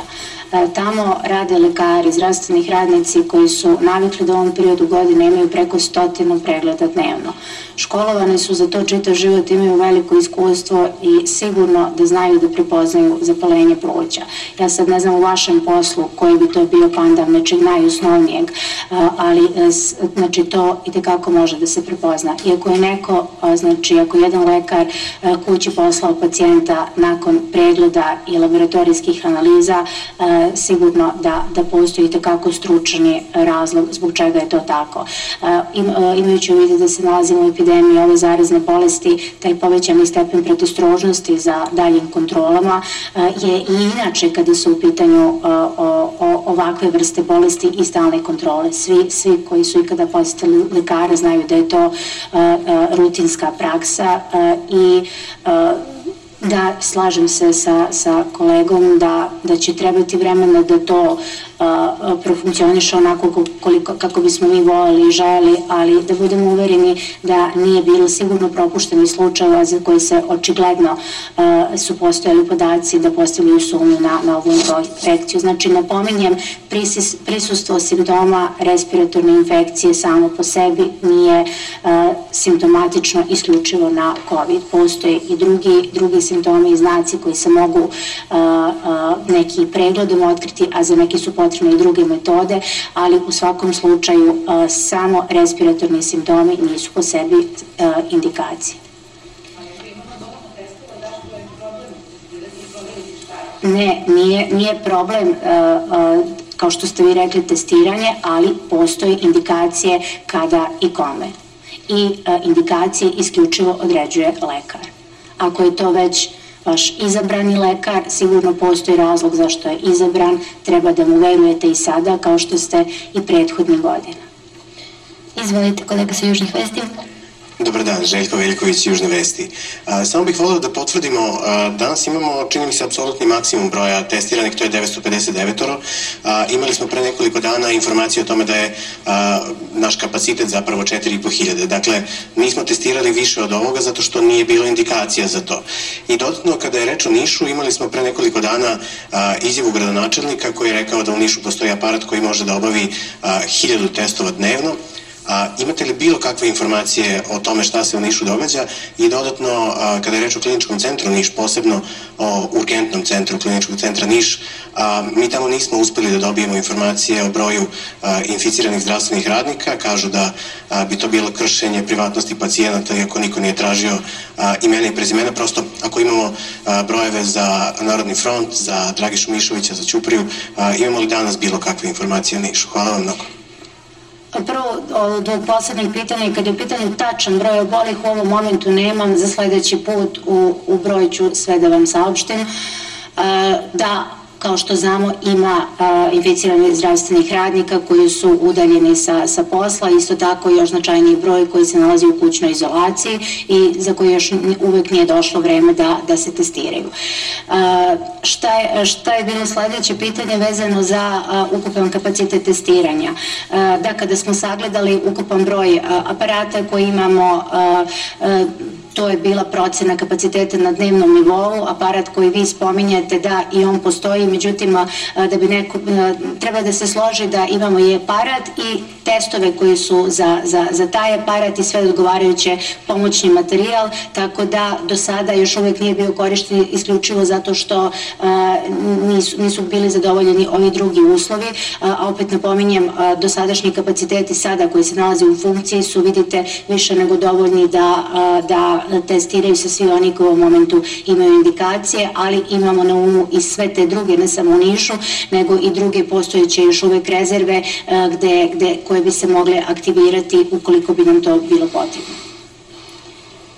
[0.51, 5.49] E, tamo rade lekari, zdravstvenih radnici koji su navikli da u ovom periodu godine imaju
[5.49, 7.33] preko stotinu pregleda dnevno.
[7.75, 13.17] Školovane su za to čitav život, imaju veliko iskustvo i sigurno da znaju da prepoznaju
[13.21, 14.21] zapalenje pluća.
[14.59, 18.53] Ja sad ne znam u vašem poslu koji bi to bio pandav nečeg najosnovnijeg, e,
[19.17, 19.69] ali e,
[20.15, 22.35] znači to i tekako može da se prepozna.
[22.45, 24.87] Iako je neko, znači ako jedan lekar
[25.45, 29.85] kući poslao pacijenta nakon pregleda i laboratorijskih analiza,
[30.55, 35.05] sigurno da, da postoji takako stručni razlog zbog čega je to tako.
[35.73, 35.85] Im,
[36.17, 41.37] imajući u vidu da se nalazimo u epidemiji ove zarazne bolesti, taj povećani stepen predostrožnosti
[41.39, 42.81] za daljim kontrolama
[43.15, 48.73] je i inače kada su u pitanju o, ovakve vrste bolesti i stalne kontrole.
[48.73, 51.93] Svi, svi koji su ikada posetili lekara znaju da je to
[52.91, 54.21] rutinska praksa
[54.69, 55.03] i
[56.43, 61.17] Da, slažem se sa, sa kolegom da, da će trebati vremena da to
[62.23, 67.83] profunkcioniše onako koliko, kako bismo mi voleli i želi, ali da budemo uvereni da nije
[67.83, 70.97] bilo sigurno propušteni slučajeva za koji se očigledno
[71.77, 75.39] su postojali podaci da postavljaju sumnju na, na ovu infekciju.
[75.39, 76.35] Znači, napominjem,
[76.69, 81.45] prisis, prisustvo simptoma respiratorne infekcije samo po sebi nije
[82.31, 84.61] simptomatično isključivo na COVID.
[84.71, 87.89] Postoje i drugi, drugi simptomi i znaci koji se mogu
[89.27, 92.61] neki pregledom otkriti, a za neki su potrebni potrebne i druge metode,
[92.93, 97.47] ali u svakom slučaju samo respiratorni simptomi nisu po sebi
[98.09, 98.77] indikacije.
[103.61, 105.35] Ne, nije, nije problem
[106.57, 111.27] kao što ste vi rekli testiranje, ali postoje indikacije kada i kome.
[111.87, 112.09] I
[112.43, 114.81] indikacije isključivo određuje lekar.
[115.37, 116.29] Ako je to već
[116.65, 122.17] vaš izabrani lekar, sigurno postoji razlog zašto je izabran, treba da mu verujete i sada
[122.17, 124.23] kao što ste i prethodnih godina.
[125.43, 126.81] Izvolite, kolega sa Južnih vesti.
[127.59, 129.49] Dobar dan, Željko Veljković, Južne vesti.
[130.05, 131.39] Samo bih volio da potvrdimo,
[131.77, 135.77] danas imamo, čini mi se, apsolutni maksimum broja testiranih, to je 959
[136.23, 138.77] a, Imali smo pre nekoliko dana informaciju o tome da je
[139.73, 141.65] naš kapacitet zapravo 4500.
[141.65, 142.03] Dakle,
[142.35, 145.63] nismo testirali više od ovoga zato što nije bilo indikacija za to.
[146.07, 148.79] I dodatno, kada je reč o Nišu, imali smo pre nekoliko dana
[149.41, 153.39] izjavu gradonačelnika koji je rekao da u Nišu postoji aparat koji može da obavi a,
[153.47, 154.75] 1000 testova dnevno
[155.27, 158.65] A, imate li bilo kakve informacije o tome šta se u Nišu događa
[158.97, 161.81] i dodatno a, kada je reč o kliničkom centru Niš, posebno
[162.17, 164.39] o urgentnom centru kliničkog centra Niš,
[164.75, 167.65] a, mi tamo nismo uspeli da dobijemo informacije o broju
[168.01, 170.33] a, inficiranih zdravstvenih radnika, kažu da
[170.69, 173.97] a, bi to bilo kršenje privatnosti pacijenata iako niko nije tražio
[174.37, 176.33] a, imena i prezimena, prosto ako imamo
[176.65, 181.59] a, brojeve za Narodni front, za Dragišu Mišovića, za Ćupriju, a, imamo li danas bilo
[181.59, 182.67] kakve informacije o Nišu?
[182.69, 183.42] Hvala vam mnogo.
[184.33, 189.17] Prvo, ovog poslednjeg pitanja, kad je u pitanju tačan broj obolih, u ovom momentu nemam,
[189.17, 192.39] za sledeći put u, u broj ću sve da vam saopštim.
[192.39, 192.45] E,
[193.73, 194.05] da,
[194.43, 200.15] kao što znamo, ima a, inficiranih zdravstvenih radnika koji su udaljeni sa, sa posla, isto
[200.15, 204.31] tako još značajniji broj koji se nalazi u kućnoj izolaciji i za koji još
[204.61, 206.89] uvek nije došlo vreme da, da se testiraju.
[207.49, 213.11] A, šta, je, šta je bilo sledeće pitanje vezano za a, ukupan kapacitet testiranja?
[213.51, 217.85] A, da, kada smo sagledali ukupan broj a, aparata koji imamo a,
[218.21, 218.45] a,
[218.93, 223.79] to je bila procena kapaciteta na dnevnom nivou, aparat koji vi spominjete da i on
[223.79, 224.77] postoji, međutim
[225.15, 225.79] da bi neko,
[226.39, 230.87] treba da se složi da imamo i aparat i testove koji su za, za, za
[230.87, 236.13] taj aparat i sve odgovarajuće pomoćni materijal, tako da do sada još uvek nije bio
[236.13, 237.91] korišten isključivo zato što
[238.21, 238.57] a,
[239.07, 241.47] nisu, nisu bili zadovoljeni ovi drugi uslovi,
[241.81, 246.45] a, a opet napominjem, a, dosadašnji kapaciteti sada koji se nalaze u funkciji su, vidite,
[246.67, 252.09] više nego dovoljni da, a, da testiraju se svi oni koji u momentu imaju indikacije,
[252.15, 254.93] ali imamo na umu i sve te druge, ne samo u Nišu,
[255.31, 257.63] nego i druge postojeće još uvek rezerve
[258.11, 262.15] gde, gde, koje bi se mogle aktivirati ukoliko bi nam to bilo potrebno.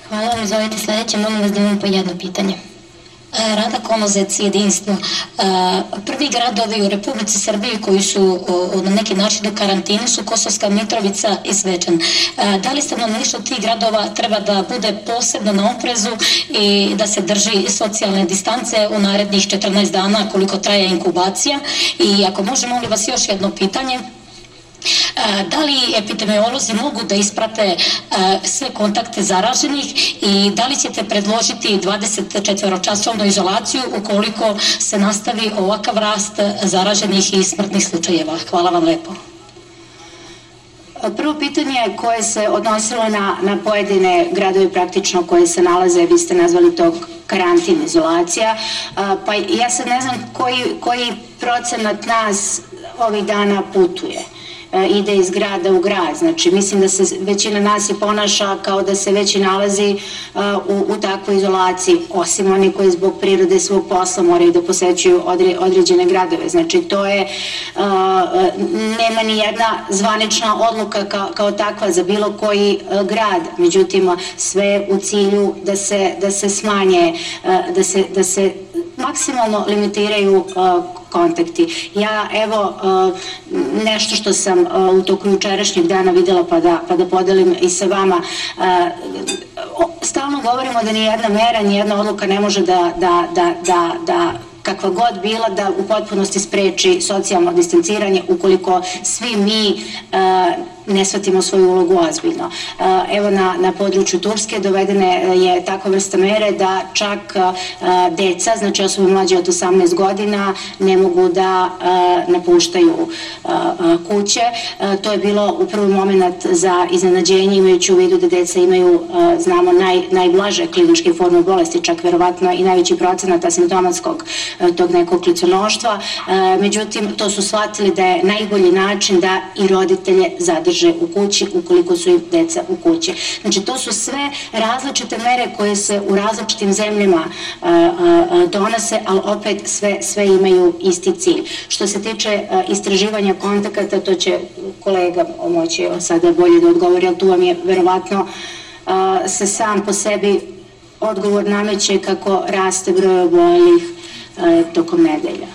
[0.10, 2.75] Hvala vam, izvolite sledeće, molim vas da imamo po jedno pitanje.
[3.38, 4.96] Rada Komozec jedinstvo.
[6.06, 8.40] Prvi gradovi u Republici Srbiji koji su
[8.84, 12.00] na neki način u karantini su Kosovska Mitrovica i Zvečan.
[12.64, 16.10] Da li stanovništvo tih gradova treba da bude posebno na oprezu
[16.50, 21.60] i da se drži socijalne distance u narednih 14 dana koliko traje inkubacija?
[22.00, 24.00] I ako može, molim vas još jedno pitanje.
[25.50, 27.78] Da li epidemiolozi mogu da isprate
[28.44, 36.34] sve kontakte zaraženih i da li ćete predložiti 24-časovnu izolaciju ukoliko se nastavi ovakav rast
[36.64, 38.38] zaraženih i smrtnih slučajeva?
[38.50, 39.16] Hvala vam lepo.
[41.18, 46.34] Prvo pitanje koje se odnosilo na, na pojedine gradove praktično koje se nalaze, vi ste
[46.34, 46.94] nazvali to
[47.28, 48.58] karantin, izolacija,
[49.26, 52.62] pa ja sad ne znam koji, koji procenat nas
[53.00, 54.22] ovih dana putuje.
[54.76, 56.16] E, ide iz grada u grad.
[56.16, 59.98] Znači, mislim da se većina nas i ponaša kao da se već i nalazi e,
[60.68, 65.56] u, u takvoj izolaciji, osim oni koji zbog prirode svog posla moraju da posećuju odre,
[65.60, 66.50] određene gradove.
[66.50, 67.28] Znači, to je, e,
[68.98, 73.42] nema ni jedna zvanična odluka kao, kao takva za bilo koji grad.
[73.58, 77.14] Međutim, sve u cilju da se, da se smanje,
[77.76, 78.54] da se, da se
[78.98, 80.46] maksimalno limitiraju
[81.10, 81.92] kontakti.
[81.96, 83.18] Ja evo uh,
[83.84, 87.70] nešto što sam uh, u toku jučerašnjeg dana videla pa da, pa da podelim i
[87.70, 88.22] sa vama.
[88.58, 88.64] Uh,
[90.02, 94.34] stalno govorimo da nijedna mera, nijedna odluka ne može da, da, da, da, da
[94.64, 101.42] kakva god bila da u potpunosti spreči socijalno distanciranje ukoliko svi mi uh, ne shvatimo
[101.42, 102.52] svoju ulogu ozbiljno.
[103.12, 107.20] Evo na, na području Turske dovedene je takva vrsta mere da čak
[108.12, 111.70] deca, znači osobe mlađe od 18 godina, ne mogu da
[112.28, 113.08] napuštaju
[114.08, 114.42] kuće.
[115.02, 119.02] To je bilo u prvi moment za iznenađenje imajući u vidu da deca imaju,
[119.40, 124.26] znamo, naj, najblaže kliničke forme bolesti, čak verovatno i najveći procenat asimptomatskog
[124.78, 126.00] tog nekog kliconoštva.
[126.60, 131.48] Međutim, to su shvatili da je najbolji način da i roditelje zadrže drže u kući
[131.54, 133.14] ukoliko su im deca u kući.
[133.42, 137.24] Znači to su sve različite mere koje se u različitim zemljama
[137.62, 141.44] a, a, donose, ali opet sve, sve imaju isti cilj.
[141.68, 144.40] Što se tiče a, istraživanja kontakata, to će
[144.80, 148.28] kolega moći sada bolje da odgovori, ali tu vam je verovatno
[149.28, 150.42] se sam po sebi
[151.00, 153.84] odgovor nameće kako raste broj obolih
[154.74, 155.55] tokom nedelja.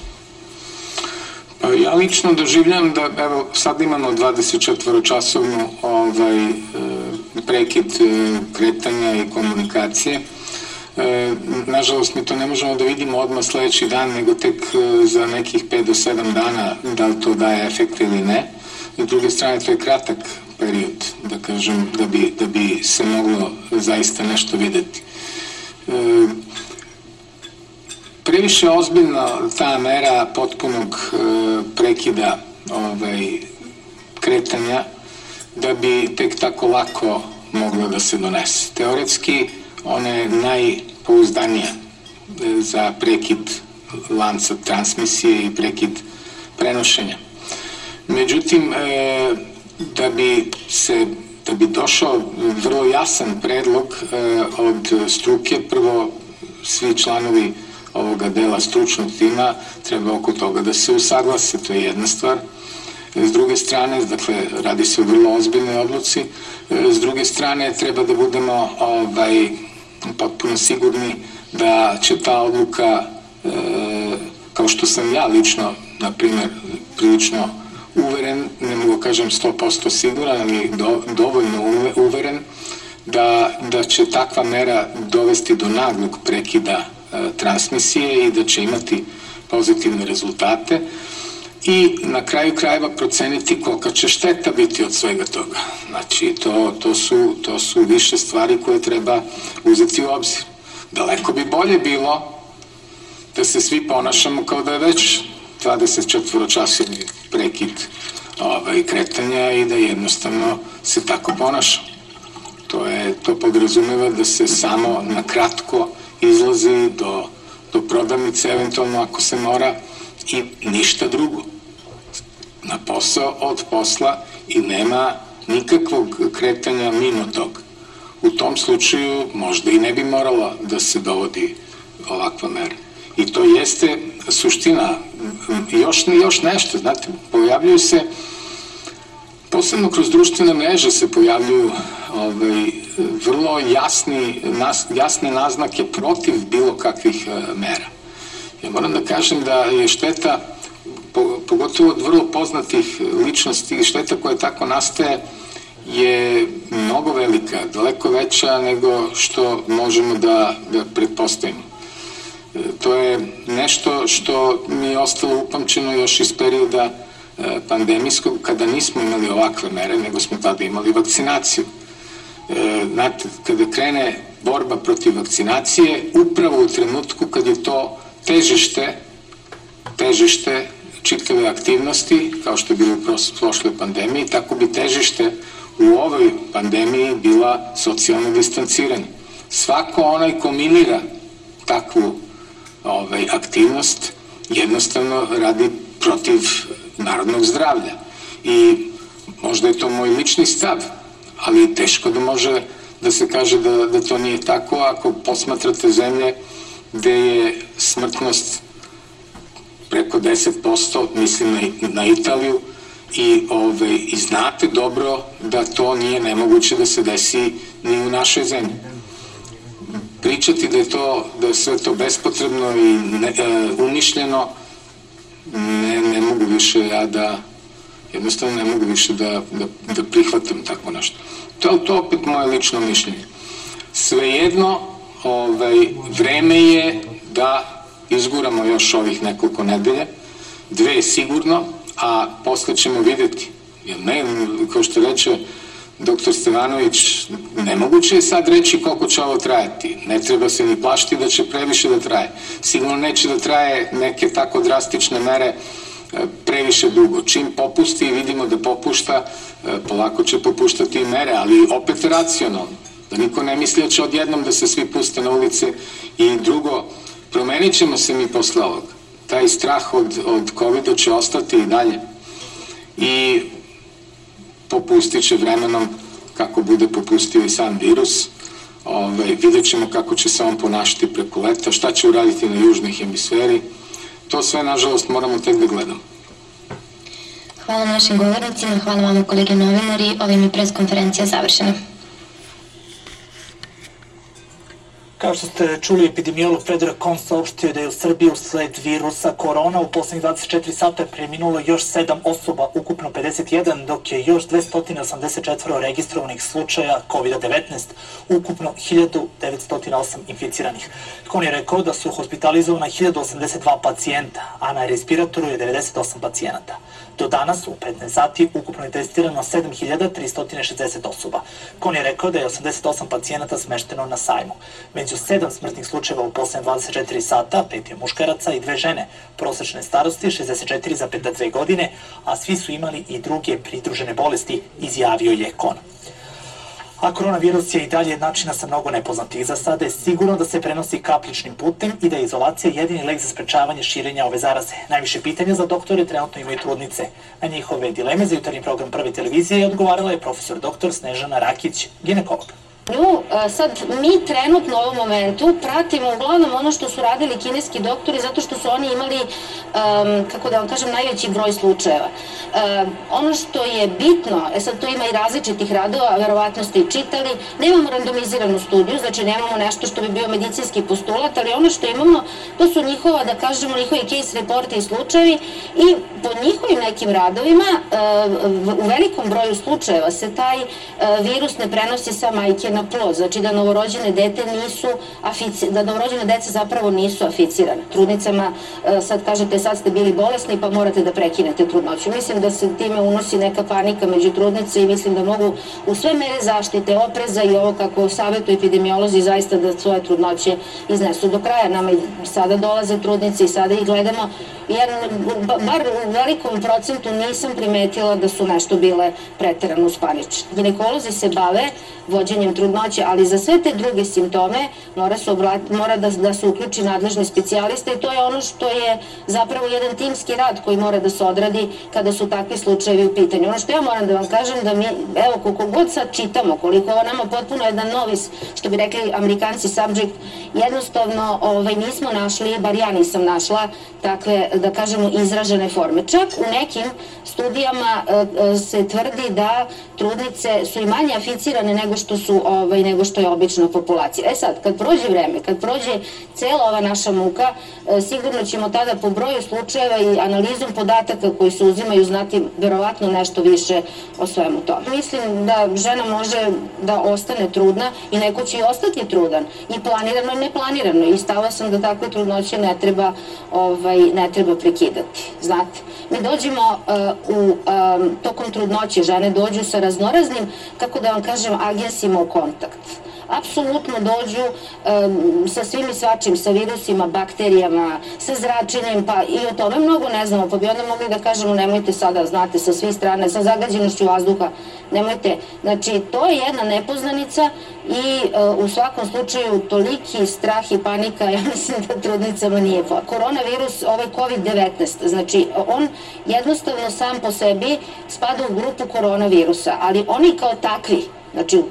[1.62, 6.52] Ja lično doživljam da, evo, sad imamo 24 časovnu ovaj, e,
[7.46, 10.20] prekid e, kretanja i komunikacije.
[10.96, 11.34] E,
[11.66, 14.54] nažalost, mi to ne možemo da vidimo odmah sledeći dan, nego tek
[15.04, 18.52] za nekih 5 do 7 dana da li to daje efekt ili ne.
[18.98, 20.18] S druge strane, to je kratak
[20.58, 25.02] period, da kažem, da bi, da bi se moglo zaista nešto videti.
[28.24, 31.16] Previše ozbiljna ta mera potpunog e,
[31.76, 32.38] prekida
[32.72, 33.40] ovaj,
[34.20, 34.84] kretanja
[35.56, 38.74] da bi tek tako lako moglo da se donese.
[38.74, 39.48] Teoretski
[39.84, 43.50] ona je najpouzdanija e, za prekid
[44.10, 45.98] lanca transmisije i prekid
[46.58, 47.16] prenošenja.
[48.08, 49.34] Međutim, e,
[49.96, 51.06] da bi se
[51.46, 52.22] da bi došao
[52.64, 53.96] vrlo jasan predlog
[54.58, 56.10] od struke, prvo
[56.62, 57.52] svi članovi
[57.95, 62.38] ovoga dela stručnog tima treba oko toga da se usaglase, to je jedna stvar.
[63.14, 66.24] S druge strane, dakle, radi se o vrlo ozbiljnoj odluci,
[66.70, 69.49] s druge strane treba da budemo ovaj,
[70.18, 71.14] potpuno sigurni
[71.53, 73.03] da će ta odluka,
[73.45, 73.51] e,
[74.55, 76.49] kao što sam ja lično, na primjer,
[76.97, 77.49] prilično
[77.95, 82.38] uveren, ne mogu kažem 100% siguran, ali do, dovoljno uveren,
[83.07, 86.99] da, da će takva mera dovesti do naglog prekida e,
[87.36, 89.04] transmisije i da će imati
[89.50, 90.80] pozitivne rezultate
[91.64, 95.58] i na kraju krajeva proceniti kolika će šteta biti od svega toga.
[95.88, 99.22] Znači, to, to, su, to su više stvari koje treba
[99.64, 100.42] uzeti u obzir.
[100.90, 102.40] Daleko bi bolje bilo
[103.36, 105.20] da se svi ponašamo kao da je već
[105.64, 106.98] 24 časovni
[107.30, 107.72] prekid
[108.40, 111.80] ovaj, kretanja i da jednostavno se tako ponaša.
[112.66, 115.88] To, je, to podrazumeva da se samo na kratko
[116.20, 117.28] izlazi do,
[117.72, 119.76] do prodavnice, eventualno ako se mora,
[120.32, 121.42] i ništa drugo.
[122.62, 125.12] Na posao od posla i nema
[125.46, 127.62] nikakvog kretanja mimo tog.
[128.22, 131.54] U tom slučaju možda i ne bi morala da se dovodi
[132.08, 132.76] ovakva mera.
[133.16, 133.98] I to jeste
[134.28, 134.98] suština.
[135.70, 138.02] Još, još nešto, znate, pojavljuju se,
[139.51, 141.70] posebno kroz društvene mreže se pojavljuju
[142.14, 142.70] ovaj,
[143.24, 147.86] vrlo jasni, nas, jasne naznake protiv bilo kakvih uh, mera.
[148.62, 150.40] Ja moram da kažem da je šteta,
[151.48, 155.22] pogotovo od vrlo poznatih ličnosti, šteta koja tako nastaje,
[155.86, 161.62] je mnogo velika, daleko veća nego što možemo da, da pretpostavimo.
[162.55, 167.09] E, to je nešto što mi je ostalo upamćeno još iz perioda e,
[167.68, 171.64] pandemijskog, kada nismo imali ovakve mere, nego smo tada imali vakcinaciju.
[172.49, 178.97] E, znate, kada krene borba protiv vakcinacije, upravo u trenutku kad je to težište,
[179.97, 180.68] težište
[181.03, 185.32] čitave aktivnosti, kao što je bilo u prošloj pandemiji, tako bi težište
[185.78, 189.05] u ovoj pandemiji bila socijalno distanciranje.
[189.49, 191.01] Svako onaj ko minira
[191.64, 192.20] takvu
[192.84, 194.12] ovaj, aktivnost
[194.49, 195.70] jednostavno radi
[196.01, 196.40] protiv
[196.96, 197.92] narodnog zdravlja.
[198.44, 198.76] I
[199.42, 200.78] možda je to moj lični stav,
[201.36, 202.62] ali teško da može
[203.01, 206.34] da se kaže da, da to nije tako ako posmatrate zemlje
[206.92, 208.62] gde je smrtnost
[209.90, 212.61] preko 10%, mislim na, na Italiju,
[213.14, 218.44] i, ove, i znate dobro da to nije nemoguće da se desi ni u našoj
[218.44, 218.74] zemlji.
[220.22, 224.48] Pričati da je to, da je sve to bespotrebno i ne, e, umišljeno,
[225.55, 227.38] ne, ne mogu više ja da,
[228.12, 231.16] jednostavno ne mogu više da, da, da prihvatam tako nešto.
[231.59, 233.24] To je to opet moje lično mišljenje.
[233.92, 234.80] Svejedno,
[235.22, 235.74] ovaj,
[236.18, 237.03] vreme je
[237.34, 240.07] da izguramo još ovih nekoliko nedelja,
[240.70, 241.64] dve sigurno,
[241.96, 243.48] a posle ćemo videti.
[243.84, 244.24] Jer ne,
[244.72, 245.38] kao što reče
[246.05, 247.26] doktor Stevanović,
[247.57, 249.96] nemoguće je sad reći koliko će ovo trajati.
[250.07, 252.32] Ne treba se ni plašiti da će previše da traje.
[252.61, 255.55] Sigurno neće da traje neke tako drastične mere e,
[256.44, 257.22] previše dugo.
[257.22, 259.24] Čim popusti i vidimo da popušta,
[259.66, 262.76] e, polako će popuštati i mere, ali opet racionalno.
[263.11, 265.72] Da niko ne misli da će odjednom da se svi puste na ulice
[266.18, 266.84] i drugo,
[267.30, 272.01] promenit ćemo se mi posle ovoga taj strah od, od COVID-a će ostati i dalje
[272.96, 273.42] i
[274.70, 275.88] popustit će vremenom
[276.34, 278.28] kako bude popustio i sam virus.
[278.84, 282.92] Ove, vidjet ćemo kako će se on ponašati preko leta, šta će uraditi na južnoj
[282.92, 283.60] hemisferi.
[284.28, 286.00] To sve, nažalost, moramo tek da gledamo.
[287.66, 290.16] Hvala našim govornicima, hvala vama kolege novinari.
[290.20, 291.72] Ovim je preskonferencija završena.
[295.20, 299.80] Kao što ste čuli, epidemiolog Predrag Kon saopštio da je u Srbiji usled virusa korona
[299.80, 306.42] u poslednjih 24 sata preminulo još 7 osoba, ukupno 51, dok je još 284 registrovanih
[306.42, 307.62] slučaja COVID-19,
[308.28, 310.88] ukupno 1908 inficiranih.
[311.28, 316.78] Kon je rekao da su hospitalizovana 1082 pacijenta, a na respiratoru je 98 pacijenata.
[317.20, 321.40] Do danas, u 15 sati, ukupno je testirano 7360 osoba.
[321.78, 324.54] Kon je rekao da je 88 pacijenata smešteno na sajmu.
[324.94, 329.82] Među sedam smrtnih slučajeva u poslednje 24 sata, pet je muškaraca i dve žene, prosečne
[329.82, 331.92] starosti 64,2 godine,
[332.24, 335.76] a svi su imali i druge pridružene bolesti, izjavio je Kon.
[337.01, 339.46] A koronavirus je i dalje jednačina sa mnogo nepoznatih.
[339.46, 343.20] Za sada je sigurno da se prenosi kapličnim putem i da je izolacija jedini lek
[343.20, 344.74] za sprečavanje širenja ove zaraze.
[344.88, 347.09] Najviše pitanja za doktore trenutno imaju trudnice.
[347.42, 352.53] Na njihove dileme za jutarnji program prve televizije odgovarala je profesor doktor Snežana Rakić, ginekolog.
[352.93, 353.70] Nju e, sad
[354.01, 358.59] mi trenutno u ovom momentu pratimo uglavnom ono što su radili kineski doktori zato što
[358.59, 362.09] su oni imali, um, kako da vam kažem, najveći broj slučajeva.
[362.09, 366.91] Um, ono što je bitno, e sad to ima i različitih radova, verovatno ste i
[366.91, 371.86] čitali, nemamo randomiziranu studiju, znači nemamo nešto što bi bio medicinski postulat, ali ono što
[371.86, 372.24] imamo,
[372.59, 375.38] to su njihova, da kažemo, njihovi case reporti i slučajevi
[375.76, 380.59] i po njihovim nekim radovima uh, u velikom broju slučajeva se taj
[381.20, 384.88] virus ne prenosi sa majke na plod, znači da novorođene dete nisu
[385.22, 387.82] afici, da novorođene deca zapravo nisu aficirane.
[387.92, 388.52] Trudnicama
[388.86, 392.10] e, sad kažete sad ste bili bolesni pa morate da prekinete trudnoću.
[392.10, 395.54] Mislim da se time unosi neka panika među trudnice i mislim da mogu
[395.86, 400.56] u sve mere zaštite, opreza i ovo kako savjetu epidemiolozi zaista da svoje trudnoće
[400.88, 401.68] iznesu do kraja.
[401.68, 404.30] Nama i sada dolaze trudnice i sada ih gledamo
[404.68, 404.88] jer
[405.46, 410.48] bar u velikom procentu nisam primetila da su nešto bile preterano uspanične.
[410.56, 411.70] Ginekolozi se bave
[412.08, 416.46] vođenjem trudnoće, ali za sve te druge simptome mora, se obrat, mora da, da se
[416.46, 420.98] uključi nadležni specijalista i to je ono što je zapravo jedan timski rad koji mora
[420.98, 423.48] da se odradi kada su takvi slučajevi u pitanju.
[423.48, 424.84] Ono što ja moram da vam kažem da mi,
[425.14, 429.68] evo koliko god sad čitamo, koliko ovo nama potpuno jedan novis, što bi rekli amerikanci
[429.68, 430.14] subject,
[430.54, 433.68] jednostavno ovaj, nismo našli, bar ja nisam našla
[434.02, 436.06] takve, da kažemo, izražene forme.
[436.06, 436.86] Čak u nekim
[437.24, 442.82] studijama e, e, se tvrdi da trudnice su i manje aficirane nego što su ovaj,
[442.82, 444.30] nego što je obična populacija.
[444.30, 446.01] E sad, kad prođe vreme, kad prođe
[446.34, 447.55] cela ova naša muka,
[447.88, 453.11] e, sigurno ćemo tada po broju slučajeva i analizom podataka koji se uzimaju znati verovatno
[453.11, 453.82] nešto više
[454.18, 454.96] o svemu tome.
[454.96, 456.46] Mislim da žena može
[456.82, 461.51] da ostane trudna i neko će i ostati trudan i planirano i neplanirano i stava
[461.51, 463.12] sam da takve trudnoće ne treba,
[463.53, 465.30] ovaj, ne treba prekidati.
[465.42, 465.80] Znate,
[466.11, 471.59] mi dođemo uh, u, um, tokom trudnoće, žene dođu sa raznoraznim, kako da vam kažem,
[471.62, 479.07] agensima u kontakt apsolutno dođu um, sa svim i svačim, sa virusima, bakterijama, sa zračenjem,
[479.07, 482.26] pa i o tome mnogo ne znamo, pa bi onda mogli da kažemo nemojte sada,
[482.26, 484.49] znate, sa svih strane, sa zagađenošću vazduha,
[484.91, 485.36] nemojte.
[485.62, 487.51] Znači, to je jedna nepoznanica
[487.88, 492.84] i uh, u svakom slučaju toliki strah i panika, ja mislim da trudnicama nije.
[493.07, 495.88] Koronavirus, ovaj COVID-19, znači on
[496.26, 497.78] jednostavno sam po sebi
[498.09, 501.62] spada u grupu koronavirusa, ali oni kao takvi, znači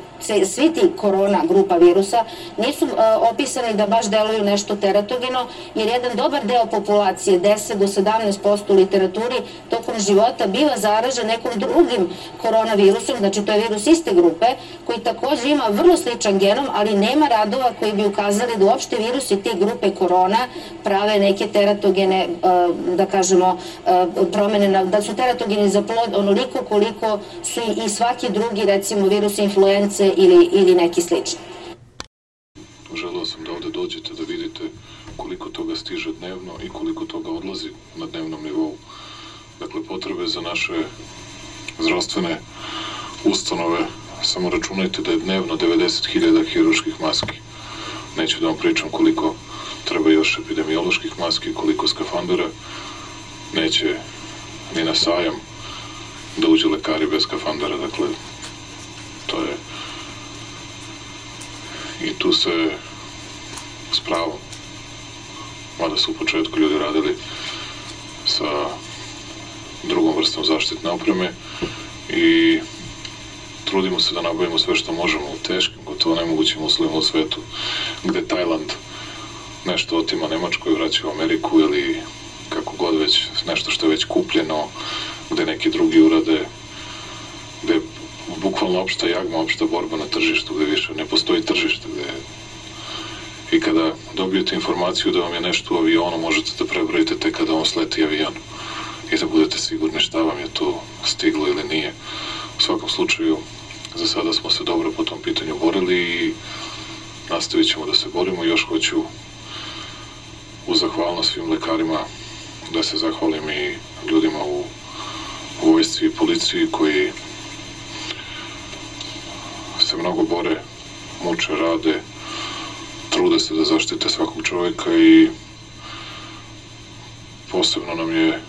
[0.46, 2.26] svi ti korona grupa virusa
[2.58, 2.92] nisu uh,
[3.32, 8.76] opisani da baš deluju nešto teratogeno, jer jedan dobar deo populacije, 10 do 17% u
[8.76, 9.36] literaturi,
[9.70, 12.10] tokom života biva zaražen nekom drugim
[12.42, 14.46] koronavirusom, znači to je virus iste grupe,
[14.86, 19.44] koji takođe ima vrlo sličan genom, ali nema radova koji bi ukazali da uopšte virusi
[19.44, 20.48] te grupe korona
[20.84, 27.20] prave neke teratogene, uh, da kažemo, uh, promene, da su teratogeni za plod onoliko koliko
[27.44, 31.40] su i svaki drugi, recimo virus influence ili, ili neki slični.
[32.96, 34.64] Želeo sam da ovde dođete da vidite
[35.18, 38.74] koliko toga stiže dnevno i koliko toga odlazi na dnevnom nivou.
[39.60, 40.74] Dakle, potrebe za naše
[41.80, 42.42] zdravstvene
[43.24, 43.88] ustanove,
[44.24, 47.34] samo računajte da je dnevno 90.000 hiruških maski.
[48.18, 49.36] Neću da vam pričam koliko
[49.86, 52.48] treba još epidemioloških maski, koliko skafandera.
[53.54, 53.96] Neće
[54.76, 55.36] ni na sajam
[56.38, 58.08] da uđe lekari bez skafandera, dakle,
[59.28, 59.58] to je
[62.02, 62.72] i tu se
[63.92, 64.38] s pravom,
[65.80, 67.18] mada su u početku ljudi radili
[68.26, 68.70] sa
[69.84, 71.34] drugom vrstom zaštitne opreme
[72.10, 72.60] i
[73.66, 77.42] trudimo se da nabavimo sve što možemo u teškim, gotovo nemogućim uslovima u svetu,
[78.04, 78.74] gde Tajland
[79.66, 81.96] nešto otima Nemačkoj, vraća u Ameriku ili
[82.50, 84.68] kako god već, nešto što je već kupljeno,
[85.30, 86.46] gde neki drugi urade,
[87.64, 87.80] gde
[88.38, 92.04] bukvalno opšta jagma, opšta borba na tržištu, gde više ne postoji tržište, gde
[93.52, 97.54] I kada dobijete informaciju da vam je nešto u avionu, možete da prebrojite tek kada
[97.54, 98.34] on sleti avion.
[99.12, 101.94] I da budete sigurni šta vam je to stiglo ili nije.
[102.58, 103.38] U svakom slučaju,
[103.96, 106.34] za sada smo se dobro po tom pitanju borili i
[107.30, 108.44] nastavit ćemo da se borimo.
[108.44, 109.04] Još hoću
[110.68, 112.00] u zahvalnost svim lekarima
[112.74, 113.76] da se zahvalim i
[114.12, 114.64] ljudima u,
[115.64, 117.12] vojsci i policiji koji
[119.80, 120.62] se mnogo bore,
[121.24, 122.02] muče, rade,
[123.10, 125.30] trude se da zaštite svakog čovjeka i
[127.52, 128.42] posebno nam je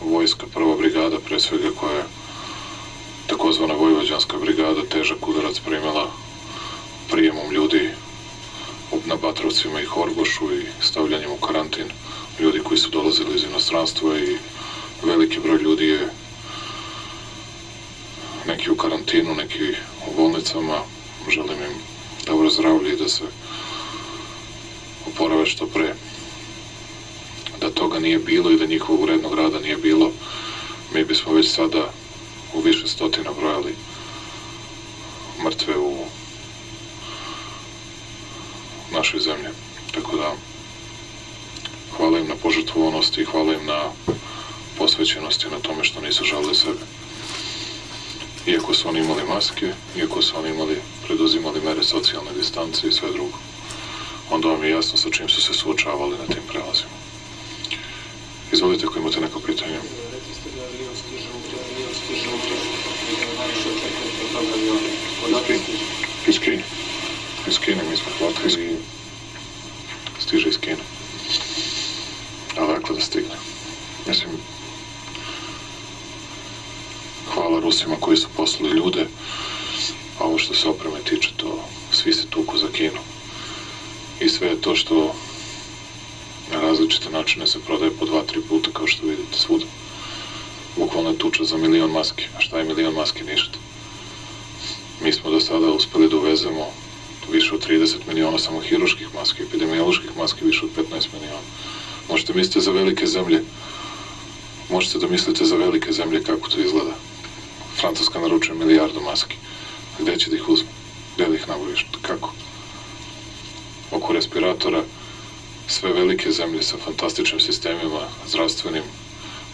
[0.00, 2.04] vojska prva brigada pre svega koja je
[3.26, 6.10] takozvana vojvođanska brigada težak udarac primjela
[7.10, 7.88] prijemom ljudi
[9.04, 11.86] na Batrovcima i Horgošu i stavljanjem u karantin
[12.40, 14.36] ljudi koji su dolazili iz inostranstva i
[15.02, 16.08] veliki broj ljudi je
[18.46, 19.72] neki u karantinu, neki
[20.06, 20.82] u bolnicama.
[21.28, 21.74] Želim im
[22.26, 23.24] dobro zdravlje i da se
[25.06, 25.94] oporave što pre.
[27.60, 30.10] Da toga nije bilo i da njihovog urednog rada nije bilo,
[30.94, 31.92] mi bismo već sada
[32.54, 33.74] u više stotina brojali
[35.44, 35.96] mrtve u
[38.92, 39.48] našoj zemlji.
[39.94, 40.34] Tako da,
[41.96, 43.90] hvala im na požrtvovanosti i hvala im na
[44.78, 46.84] posvećenosti na tome što nisu žalili sebe.
[48.46, 53.12] Iako su oni imali maske, iako su oni imali, preduzimali mere socijalne distance i sve
[53.12, 53.38] drugo,
[54.30, 57.09] onda vam je jasno sa čim su se suočavali na tim prelazima.
[58.52, 59.78] Izvolite ako imate neko pitanje.
[66.40, 66.62] Kine.
[67.48, 68.76] Iz Kine mi smo platili
[100.40, 101.46] maski više od 15 miliona.
[102.08, 103.42] Možete mislite za velike zemlje,
[104.70, 106.94] možete da mislite za velike zemlje kako to izgleda.
[107.80, 109.36] Francuska naručuje milijardu maski.
[109.98, 110.68] Gde će da ih uzme?
[111.16, 111.86] Gde da ih nabaviš?
[112.02, 112.32] Kako?
[113.90, 114.84] Oko respiratora
[115.66, 118.82] sve velike zemlje sa fantastičnim sistemima, zdravstvenim,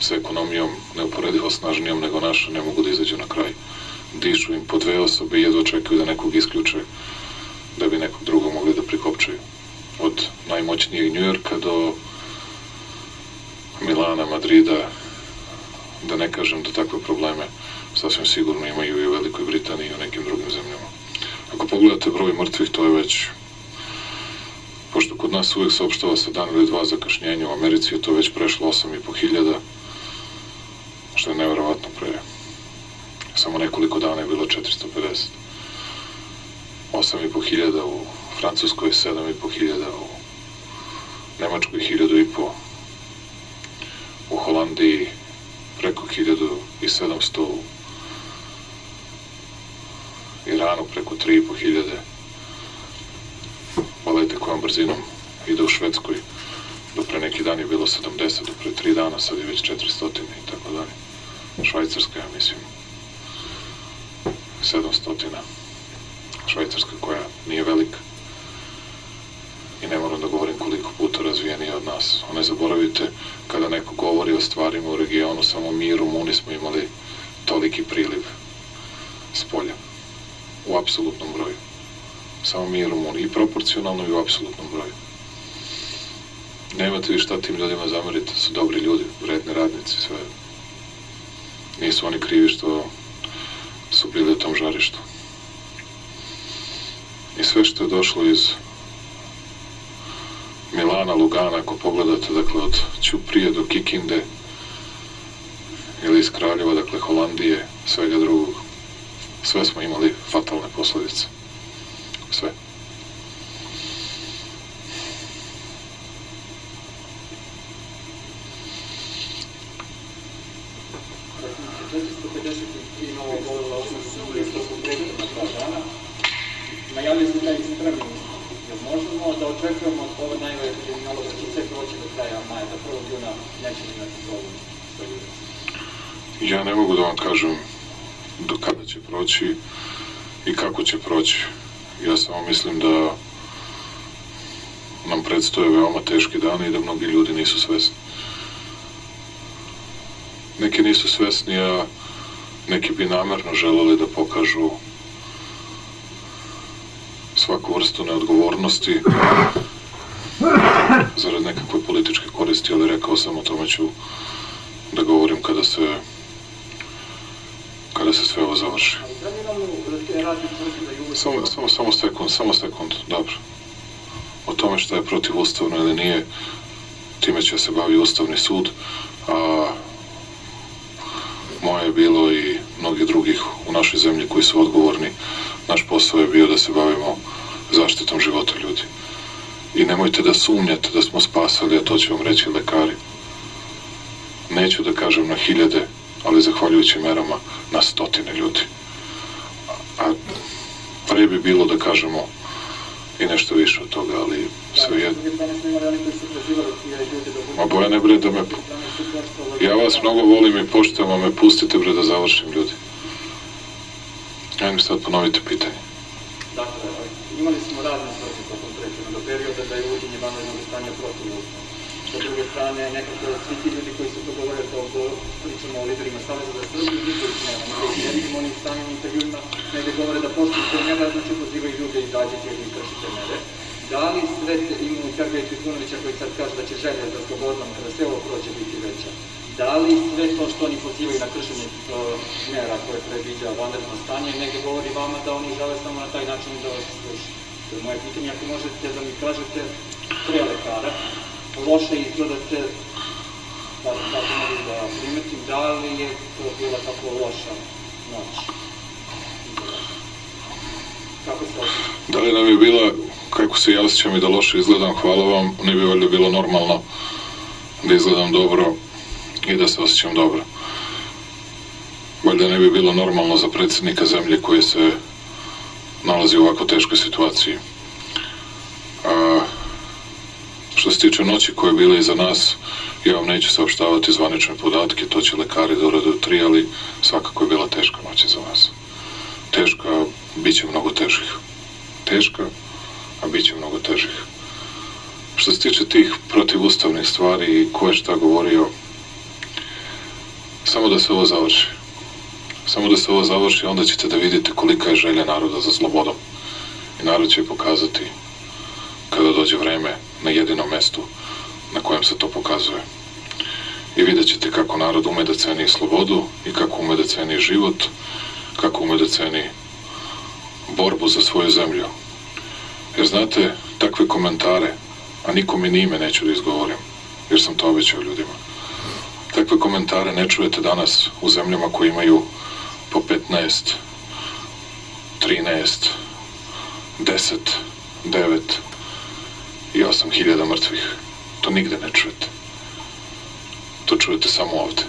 [0.00, 3.52] sa ekonomijom neuporedivo snažnijom nego naša, ne mogu da izađu na kraj.
[4.14, 6.84] Dišu im po dve osobe i jedva čekaju da nekog isključe
[7.76, 9.38] da bi nekog drugog mogli da prikopčaju.
[9.98, 10.12] Od
[10.48, 11.92] najmoćnijeg Njujorka do
[13.80, 14.90] Milana, Madrida,
[16.02, 17.46] da ne kažem da takve probleme
[17.94, 20.88] sasvim sigurno imaju i u Velikoj Britaniji i u nekim drugim zemljama.
[21.54, 23.26] Ako pogledate broj mrtvih, to je već
[24.92, 28.28] pošto kod nas uvek saopštava sa dan ili dva zakašnjenja, u Americi je to već
[28.28, 29.58] prešlo 8.500,
[31.14, 32.12] što je nevjerovatno pre.
[33.34, 35.26] Samo nekoliko dana je bilo 450.
[36.92, 38.04] 8.500 u
[38.40, 40.08] Francuskoj, 7.500 u
[41.40, 42.50] Nemačkoj, 1.500
[44.30, 45.08] u Holandiji,
[45.78, 47.58] preko 1.700 u
[50.46, 52.16] Iranu, preko 3.500
[54.04, 54.96] Pogledajte kojom brzinom
[55.46, 56.14] ide u Švedskoj.
[56.96, 60.10] Do pre neki dan je bilo 70, do pre 3 dana, sad je već 400
[60.20, 60.92] i tako dalje.
[61.70, 62.58] Švajcarska, ja mislim,
[64.62, 65.26] 700.
[66.46, 67.98] Švajcarska koja nije velika.
[69.82, 72.24] I ne moram da govorim koliko puta razvijenija od nas.
[72.34, 73.10] Ne zaboravite,
[73.46, 76.88] kada neko govori o stvarima u regionu, samo mi i Rumuni smo imali
[77.44, 78.22] toliki priliv
[79.34, 79.74] s polja.
[80.66, 81.54] U apsolutnom broju.
[82.44, 83.22] Samo mi i Rumuni.
[83.22, 84.92] I proporcionalno i u apsolutnom broju.
[86.78, 88.32] Nemate vi šta tim ljudima zameriti.
[88.40, 90.16] Su dobri ljudi, vredni radnici, sve.
[91.80, 92.86] Nisu oni krivi što
[93.90, 94.98] su bili u tom žarištu.
[97.38, 98.48] I sve što je došlo iz
[100.72, 104.24] Milana, Lugana, ako pogledate, dakle, od Ćuprije do Kikinde,
[106.04, 108.54] ili iz Kraljeva, dakle, Holandije, svega drugog,
[109.42, 111.26] sve smo imali fatalne posledice.
[112.30, 112.52] Sve.
[126.94, 128.25] Najavili ste taj Jel
[128.90, 133.12] možemo da očekujemo ove da će sve proći do kraja maja, da 1.
[133.12, 133.32] juna
[133.62, 134.54] nećemo imati problem
[134.96, 135.36] sa ljudima?
[136.40, 137.56] Ja ne mogu da vam kažem
[138.38, 139.54] do kada će proći
[140.46, 141.38] i kako će proći.
[142.06, 143.16] Ja samo mislim da
[145.26, 147.94] predstoje veoma teški dani i da mnogi ljudi nisu svesni.
[150.58, 151.84] Neki nisu svesni, a
[152.68, 154.70] neki bi namerno želeli da pokažu
[157.46, 159.00] svaku vrstu neodgovornosti
[161.16, 163.82] zarad nekakve političke koristi, ali rekao sam o tome ću
[164.92, 165.98] da govorim kada se
[167.92, 168.96] kada se sve ovo završi.
[171.14, 173.32] Samo, samo, samo sekund, samo sekund, dobro.
[174.46, 176.26] O tome šta je protivustavno ili nije,
[177.20, 178.70] time će se bavi Ustavni sud,
[179.28, 179.68] a
[181.62, 185.10] moje je bilo i mnogi drugih u našoj zemlji koji su odgovorni.
[185.68, 187.18] Naš posao je bio da se bavimo
[187.72, 188.82] zaštitom života ljudi.
[189.74, 192.94] I nemojte da sumnjate da smo spasali, a to će vam reći lekari.
[194.50, 195.86] Neću da kažem na hiljade,
[196.24, 197.36] ali zahvaljujući merama
[197.72, 198.60] na stotine ljudi.
[199.98, 200.12] A
[201.08, 202.28] pre bi bilo da kažemo
[203.18, 205.22] i nešto više od toga, ali sve jedno.
[207.56, 208.40] Ma boja ne bre da me...
[209.60, 212.72] Ja vas mnogo volim i poštujem, a me pustite bre da završim ljudi.
[214.60, 215.80] Ajde mi sad ponovite pitanje.
[216.56, 216.90] Dakle,
[217.40, 221.68] imali smo razne stvari tokom prethodnog perioda da je uvođenje vanrednog stanja protivustavno.
[222.10, 224.80] Sa druge strane, nekako svi ti ljudi koji su to govore, to
[225.44, 227.76] pričamo o liderima Saveza za Srbiju, njihovi smo na
[228.06, 229.40] jednim onim stanjim intervjuima,
[229.74, 233.36] negde govore da poštuju te mere, znači pozivaju ljude izađete ili kršite mere.
[233.92, 237.68] Da li sve te, imamo Sergeja Trifunovića koji sad kaže da će želja za slobodnom,
[237.76, 239.10] kada sve ovo prođe biti veća,
[239.58, 241.72] da li sve to što oni pozivaju na kršenje uh,
[242.52, 246.52] mera koje predviđa vanredno stanje, negde govori vama da oni žele samo na taj način
[246.62, 247.30] da vas sluši?
[247.66, 249.60] To je moje pitanje, ako možete da mi kažete
[250.26, 250.90] pre lekara,
[251.66, 252.58] loše izgledate,
[253.82, 257.54] pa tako mogu da primetim, da li je to bila tako loša
[258.12, 258.32] noć?
[261.24, 261.44] Kako?
[262.08, 262.90] Da li nam je bila,
[263.30, 266.82] kako se ja osjećam i da loše izgledam, hvala vam, ne bi valjda bilo normalno
[267.84, 268.74] da izgledam dobro
[269.46, 270.44] i da se osjećam dobro.
[272.24, 274.90] Valjda ne bi bilo normalno za predsjednika zemlje koji se
[276.04, 277.58] nalazi u ovako teškoj situaciji.
[279.04, 279.40] A,
[280.74, 282.56] što se tiče noći koja je bila iza nas,
[283.04, 286.68] ja vam neću saopštavati zvanične podatke, to će lekari da urade u tri, ali
[287.02, 288.70] svakako je bila teška noć iza vas.
[289.50, 290.04] Teška,
[290.36, 291.36] bit će mnogo težih.
[292.04, 292.44] Teška,
[293.22, 294.24] a bit će mnogo težih.
[295.36, 298.68] Što se tiče tih protivustavnih stvari i ko je šta govorio,
[300.66, 301.66] samo da se ovo završi.
[302.66, 306.14] Samo da se ovo završi, onda ćete da vidite kolika je želja naroda za slobodom.
[307.02, 308.00] I narod će pokazati
[309.10, 311.02] kada dođe vreme na jedinom mestu
[311.74, 312.82] na kojem se to pokazuje.
[313.96, 317.84] I vidjet ćete kako narod ume da ceni slobodu i kako ume da ceni život,
[318.56, 319.44] kako ume da ceni
[320.76, 321.84] borbu za svoju zemlju.
[322.96, 324.74] Jer znate, takve komentare,
[325.26, 326.76] a nikome ni ime neću da izgovorim,
[327.30, 328.55] jer sam to obećao ljudima.
[329.36, 332.22] Takve komentare ne čujete danas u zemljama koje imaju
[332.90, 333.00] po
[333.30, 333.74] 15,
[335.20, 335.88] 13,
[336.98, 337.36] 10,
[338.04, 338.38] 9
[339.74, 340.94] i 8 hiljada mrtvih.
[341.40, 342.26] To nigde ne čujete.
[343.84, 344.82] To čujete samo ovde.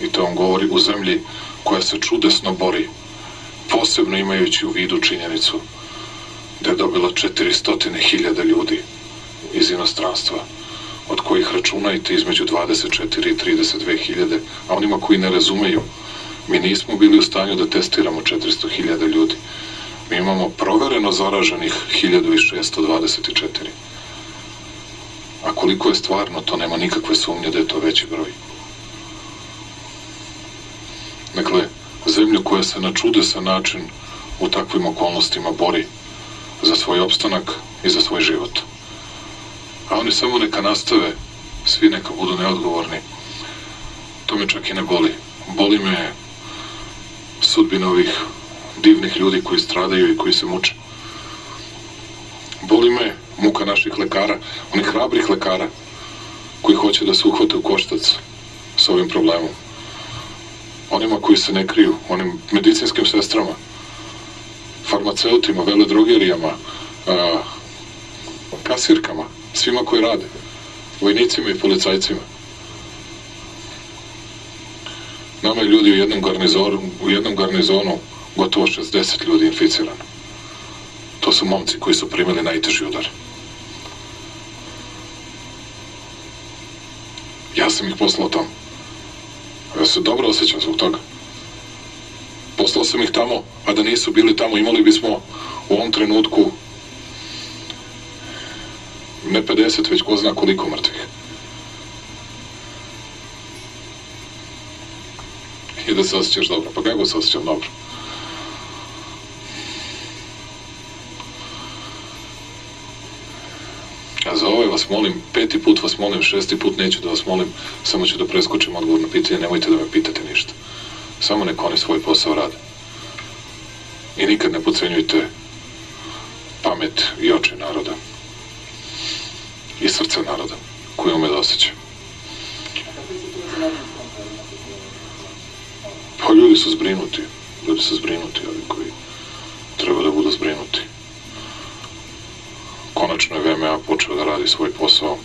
[0.00, 1.18] I to vam govori u zemlji
[1.64, 2.88] koja se čudesno bori,
[3.68, 5.60] posebno imajući u vidu činjenicu
[6.60, 8.80] da je dobila 400.000 ljudi
[9.52, 10.38] iz inostranstva,
[11.08, 15.82] od kojih računajte između 24 i 32 hiljade, a onima koji ne razumeju,
[16.48, 19.34] mi nismo bili u stanju da testiramo 400.000 ljudi.
[20.10, 21.72] Mi imamo provereno zaraženih
[22.02, 23.48] 1624.
[25.44, 28.30] A koliko je stvarno, to nema nikakve sumnje da je to veći broj.
[31.34, 31.68] Dakle,
[32.06, 33.88] zemlju koja se na čudesan način
[34.40, 35.84] u takvim okolnostima bori
[36.62, 37.52] za svoj opstanak
[37.84, 38.60] i za svoj život.
[39.90, 41.12] A oni samo neka nastave,
[41.66, 42.98] svi neka budu neodgovorni.
[44.26, 45.14] To me čak i ne boli.
[45.56, 46.12] Boli me
[47.40, 48.20] sudbina ovih
[48.82, 50.74] divnih ljudi koji stradaju i koji se muče.
[52.62, 54.38] Boli me muka naših lekara,
[54.74, 55.68] onih hrabrih lekara
[56.62, 58.16] koji hoće da se uhvate u koštac
[58.76, 59.50] sa ovim problemom.
[60.90, 63.54] Onima koji se ne kriju, onim medicinskim sestrama,
[64.90, 66.52] farmaceutima, veledrogerijama,
[68.62, 69.24] kasirkama,
[69.58, 70.24] svima koji rade,
[71.00, 72.20] vojnicima i policajcima.
[75.42, 77.98] Nama je ljudi u jednom garnizonu, u jednom garnizonu
[78.36, 80.04] gotovo 60 ljudi inficirano.
[81.20, 83.08] To su momci koji su primili najteži udar.
[87.56, 88.48] Ja sam ih poslao tamo.
[89.78, 90.98] Ja se dobro osjećam zbog toga.
[92.56, 95.08] Poslao sam ih tamo, a da nisu bili tamo, imali bismo
[95.68, 96.50] u ovom trenutku
[99.30, 101.06] Ne 50, već ko zna koliko mrtvih.
[105.88, 106.70] I da se osjećaš dobro.
[106.74, 107.68] Pa kako se osjećam dobro?
[114.24, 117.48] A za ovaj vas molim, peti put vas molim, šesti put neću da vas molim,
[117.84, 120.52] samo ću da preskočim odgovor na pitanje, nemojte da me pitate ništa.
[121.20, 122.56] Samo nek oni svoj posao rade.
[124.16, 125.28] I nikad ne pocenjujte
[126.62, 128.07] pamet i oči naroda.
[129.80, 130.54] I srce naroda,
[130.96, 131.70] koji ume da osjeća.
[136.18, 137.22] Pa ljudi su zbrinuti.
[137.68, 138.86] Ljudi su zbrinuti, ovi koji
[139.76, 140.80] treba da budu zbrinuti.
[142.94, 145.18] Konačno je VMA počeo da radi svoj posao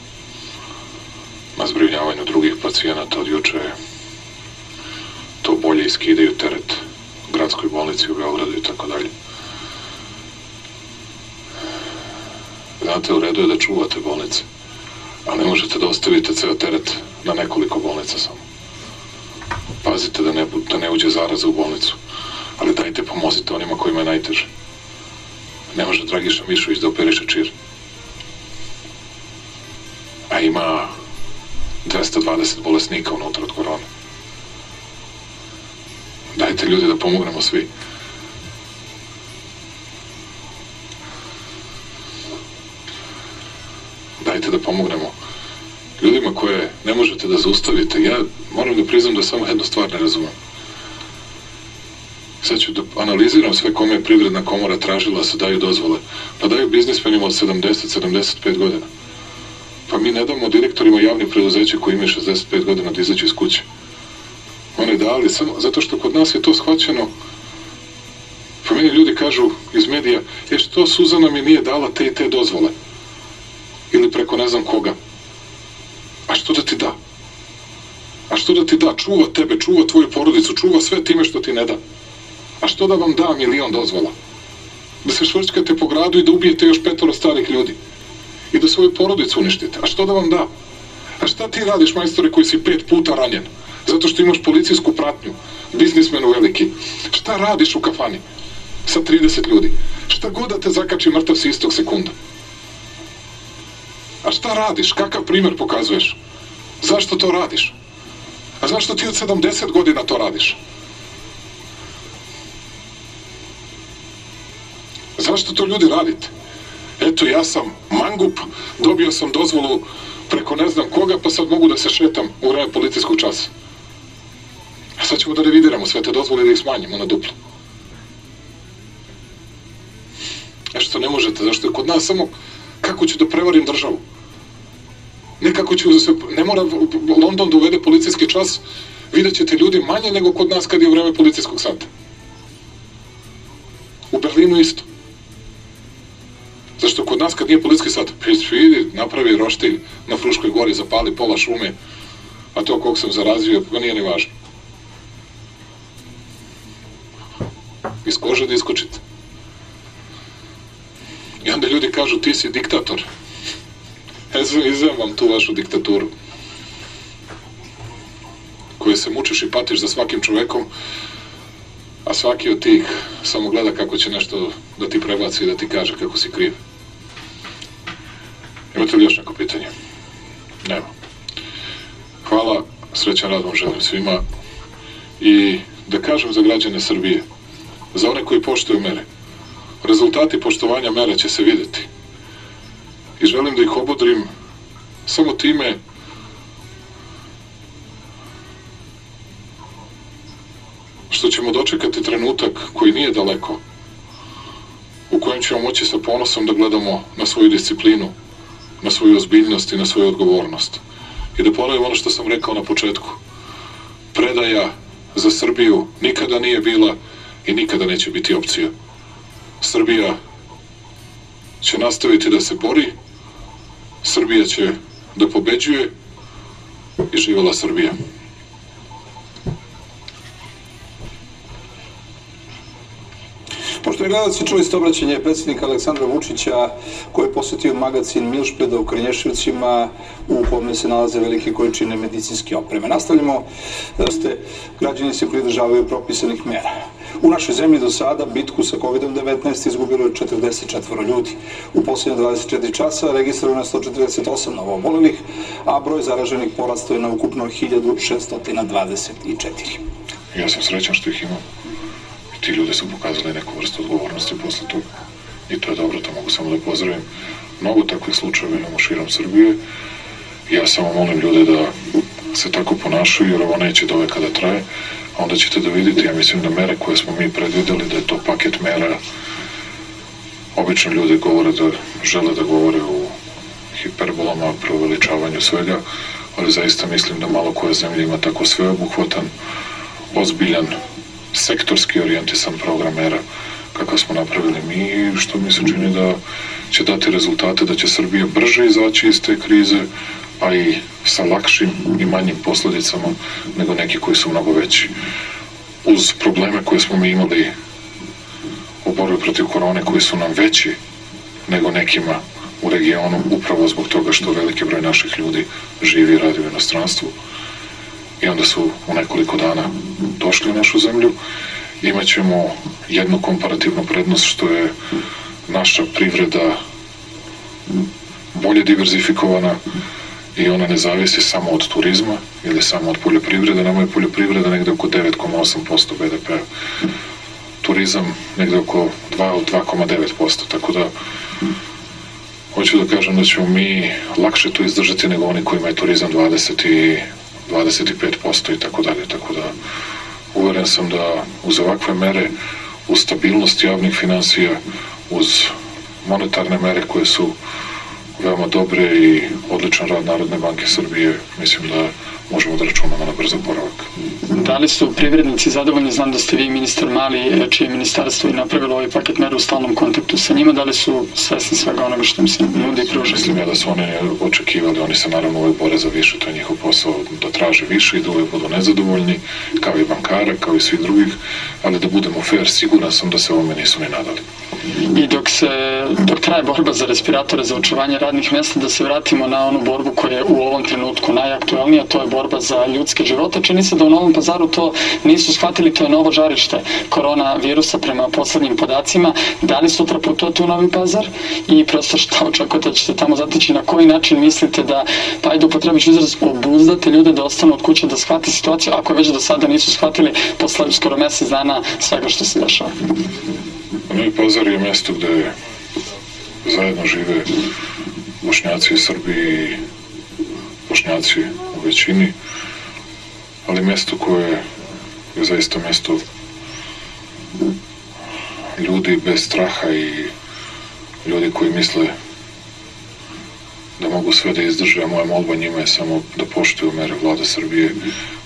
[1.58, 3.74] na zbrinjavanju drugih pacijenata od juče je
[5.42, 6.74] to bolje iskidaju teret
[7.34, 9.10] gradskoj bolnici u Beogradu i tako dalje.
[12.94, 14.44] Znate, u redu je da čuvate bolnice,
[15.28, 16.92] a ne možete da ostavite ceo teret
[17.24, 18.38] na nekoliko bolnica samo.
[19.84, 21.96] Pazite da ne, da ne uđe zaraza u bolnicu,
[22.60, 24.46] ali dajte pomozite onima kojima je najteže.
[25.76, 27.52] Ne može Dragiša Mišović da operiše čir.
[30.30, 30.88] A ima
[31.86, 33.84] 220 bolesnika unutra od korone.
[36.36, 37.68] Dajte ljudi da pomognemo svi.
[44.26, 45.14] Dajte da pomognemo
[46.02, 48.02] ljudima koje ne možete da zaustavite.
[48.02, 48.20] Ja
[48.56, 50.36] moram da priznam da samo jednu stvar ne razumem.
[52.42, 56.00] Sad ću da analiziram sve kome je privredna komora tražila da se daju dozvole.
[56.40, 58.86] Pa daju biznismenima od 70-75 godina.
[59.90, 63.62] Pa mi ne damo direktorima javnih preduzeća koji imaju 65 godina da izađu iz kuće.
[64.78, 67.08] Oni dali samo zato što kod nas je to shvaćeno
[68.68, 72.28] pa meni ljudi kažu iz medija je što Suzana mi nije dala te i te
[72.28, 72.70] dozvole
[73.94, 74.94] ili preko ne znam koga.
[76.28, 76.94] A što da ti da?
[78.30, 78.94] A što da ti da?
[78.98, 81.78] Čuva tebe, čuva tvoju porodicu čuva sve time što ti ne da.
[82.62, 84.12] A što da vam da milion dozvola?
[85.04, 87.74] Da se švrčkate po gradu i da ubijete još petoro starih ljudi.
[88.54, 89.80] I da svoju porodicu uništite.
[89.82, 90.48] A što da vam da?
[91.20, 93.44] A šta ti radiš majstore koji si pet puta ranjen?
[93.88, 95.34] Zato što imaš policijsku pratnju,
[95.74, 96.68] biznismenu veliki.
[97.12, 98.20] Šta radiš u kafani
[98.86, 99.72] sa 30 ljudi?
[100.08, 102.12] Šta god da te zakači mrtav si istog sekunda?
[104.24, 104.92] A šta radiš?
[104.92, 106.16] Kakav primer pokazuješ?
[106.82, 107.74] Zašto to radiš?
[108.62, 110.56] A zašto ti od 70 godina to radiš?
[115.18, 116.28] Zašto to ljudi radite?
[117.00, 118.40] Eto, ja sam mangup,
[118.80, 119.80] dobio sam dozvolu
[120.30, 123.50] preko ne znam koga, pa sad mogu da se šetam u vreme policijskog časa.
[125.00, 127.34] A sad ćemo da revidiramo sve te dozvole i da ih smanjimo na duplo.
[130.74, 132.28] E što ne možete, zašto je kod nas samo
[132.82, 134.00] kako ću da prevarim državu.
[135.44, 136.64] Ne kako ću da se, ne mora
[137.22, 138.60] London da uvede policijski čas,
[139.14, 141.86] vidjet ćete ljudi manje nego kod nas kad je vreme policijskog sata.
[144.12, 144.84] U Berlinu isto.
[146.80, 148.14] Zašto kod nas kad nije policijski sat,
[148.52, 151.74] vidi, napravi roštilj na Fruškoj gori, zapali pola šume,
[152.56, 154.32] a to kog sam zarazio, pa nije ni važno.
[158.06, 159.00] Iz kože da iskočite.
[161.46, 163.04] I onda ljudi kažu, ti si diktator.
[164.42, 166.08] Izvem vam tu vašu diktaturu.
[168.78, 170.66] Koje se mučiš i patiš za svakim čovekom,
[172.06, 172.84] a svaki od tih
[173.24, 176.54] samo gleda kako će nešto da ti prebaci i da ti kaže kako si kriv.
[178.76, 179.68] Imate li još neko pitanje?
[180.68, 180.86] Nema.
[182.24, 184.20] Hvala, srećan rad vam želim svima
[185.22, 187.24] i da kažem za građane Srbije,
[187.94, 189.04] za one koji poštuju mere,
[189.84, 191.88] rezultati poštovanja mera će se videti
[193.24, 194.24] i želim da ih obodrim
[195.06, 195.78] samo time
[201.10, 203.60] što ćemo dočekati trenutak koji nije daleko
[205.12, 208.10] u kojem ćemo moći sa ponosom da gledamo na svoju disciplinu,
[208.82, 210.80] na svoju ozbiljnost i na svoju odgovornost.
[211.38, 213.10] I da ponovim ono što sam rekao na početku.
[214.14, 214.70] Predaja
[215.16, 216.96] za Srbiju nikada nije bila
[217.46, 218.70] i nikada neće biti opcija.
[219.62, 220.16] Srbija
[221.62, 222.92] će nastaviti da se bori,
[224.04, 224.72] Srbija će
[225.16, 225.90] da pobeđuje
[227.14, 227.92] i živela Srbija.
[234.04, 236.70] Poštovani gledalci, čuli ste obraćanje predsjednika Aleksandra Vučića
[237.12, 239.90] koji je posjetio magazin Milšpeda u Krnješevcima
[240.28, 242.88] u kome se nalaze velike količine medicinske opreme.
[242.88, 243.44] Nastavljamo
[243.98, 244.38] da ste
[244.80, 246.72] građani se pridržavaju propisanih mera.
[247.22, 251.32] U našoj zemlji do sada bitku sa COVID-19 izgubilo je 44 ljudi.
[251.74, 255.22] U posljednje 24 časa registrovano je 148 novo obolelih,
[255.66, 259.78] a broj zaraženih porastao je na ukupno 1624.
[260.38, 261.63] Ja sam srećan što ih imam.
[262.46, 264.86] Ti ljudi su pokazali neku vrstu odgovornosti posle toga.
[265.50, 267.02] I to je dobro, to mogu samo da pozdravim.
[267.62, 269.56] Mnogo takvih slučajeva imamo širom Srbije.
[270.52, 271.72] Ja samo molim ljude da
[272.36, 274.64] se tako ponašaju, jer ovo neće do veka da traje.
[275.18, 278.08] A onda ćete da vidite, ja mislim da mere koje smo mi predvideli, da je
[278.08, 278.98] to paket mera.
[280.56, 281.72] Obično ljudi govore da
[282.04, 283.06] žele da govore u
[283.84, 285.82] hiperbolama, preuveličavanju svega,
[286.38, 289.30] ali zaista mislim da malo koja zemlja ima tako sveobuhvatan,
[290.16, 290.68] ozbiljan,
[291.34, 293.18] sektorski orijentisan program mera
[293.74, 296.14] kakav smo napravili mi i što mi se čini da
[296.72, 299.82] će dati rezultate, da će Srbija brže izaći iz te krize,
[300.40, 301.70] a i sa lakšim
[302.00, 303.08] i manjim posledicama
[303.58, 304.90] nego neki koji su mnogo veći.
[305.86, 307.48] Uz probleme koje smo mi imali
[308.86, 310.76] u borbi protiv korone koji su nam veći
[311.48, 312.20] nego nekima
[312.62, 315.46] u regionu upravo zbog toga što veliki broj naših ljudi
[315.82, 317.12] živi i radi u inostranstvu
[318.22, 319.70] i onda su u nekoliko dana
[320.18, 321.12] došli u našu zemlju.
[321.82, 322.56] Imaćemo
[322.90, 324.74] jednu komparativnu prednost što je
[325.48, 326.58] naša privreda
[328.34, 329.56] bolje diverzifikovana
[330.38, 334.72] i ona ne zavisi samo od turizma ili samo od poljoprivrede, nama je poljoprivreda negde
[334.72, 336.40] oko 9,8% BDP-a.
[337.62, 340.90] Turizam negde oko 2 od 2,9%, tako da
[342.56, 346.68] hoću da kažem da ćemo mi lakše to izdržati nego oni koji imaju turizam 20
[346.68, 346.98] i
[347.52, 349.52] 25% i tako dalje, tako da
[350.36, 352.30] uveren sam da uz ovakve mere,
[352.88, 354.52] uz stabilnost javnih finansija,
[355.10, 355.44] uz
[356.08, 357.30] monetarne mere koje su
[358.20, 361.90] veoma dobre i odličan rad Narodne banke Srbije, mislim da
[362.32, 363.84] možemo da računamo na brzo poravak.
[364.30, 365.92] Da li su privrednici zadovoljni?
[365.92, 369.76] Znam da ste vi ministar Mali, čije ministarstvo i napravilo ovaj paket mera u stalnom
[369.76, 370.52] kontaktu sa njima.
[370.52, 373.16] Da li su svesni svega onoga što im se nudi i pruža?
[373.16, 373.84] Mislim ja da su oni
[374.22, 377.98] očekivali, oni se naravno uvek bore za više, to je njihov posao da traže više
[377.98, 379.20] i da uvek budu nezadovoljni,
[379.62, 381.14] kao i bankara, kao i svih drugih,
[381.64, 384.20] ali da budemo fair, siguran sam da se ovome nisu ni nadali.
[385.04, 385.50] I dok se,
[386.00, 389.92] dok traje borba za respiratore, za očuvanje radnih mesta, da se vratimo na onu borbu
[389.96, 393.42] koja je u ovom trenutku najaktuelnija, to je borba za ljudske živote.
[393.42, 394.72] Čini se da u Novom pazaru to
[395.04, 399.14] nisu shvatili, to je novo žarište koronavirusa prema poslednjim podacima.
[399.42, 401.08] Da li sutra putujete u Novi pazar
[401.48, 404.86] i prosto šta očekujete da ćete tamo zatići, na koji način mislite da,
[405.22, 409.08] pa ajde upotrebiću izraz, obuzdate ljude da ostanu od kuće, da shvati situaciju, ako već
[409.08, 412.70] do sada nisu shvatili posle skoro mesec dana svega što se dešava.
[413.94, 415.32] Novi Pazar je mesto gde
[416.46, 417.24] zajedno žive
[418.22, 419.58] bošnjaci i Srbi i
[420.70, 421.20] bošnjaci
[421.66, 422.14] većini,
[423.48, 424.44] ali mesto koje
[425.16, 425.98] je zaista mesto
[428.60, 430.06] ljudi bez straha i
[431.06, 431.88] ljudi koji misle
[433.80, 437.26] da mogu sve da izdrže, a moja molba njima je samo da poštuju mere vlade
[437.26, 437.72] Srbije,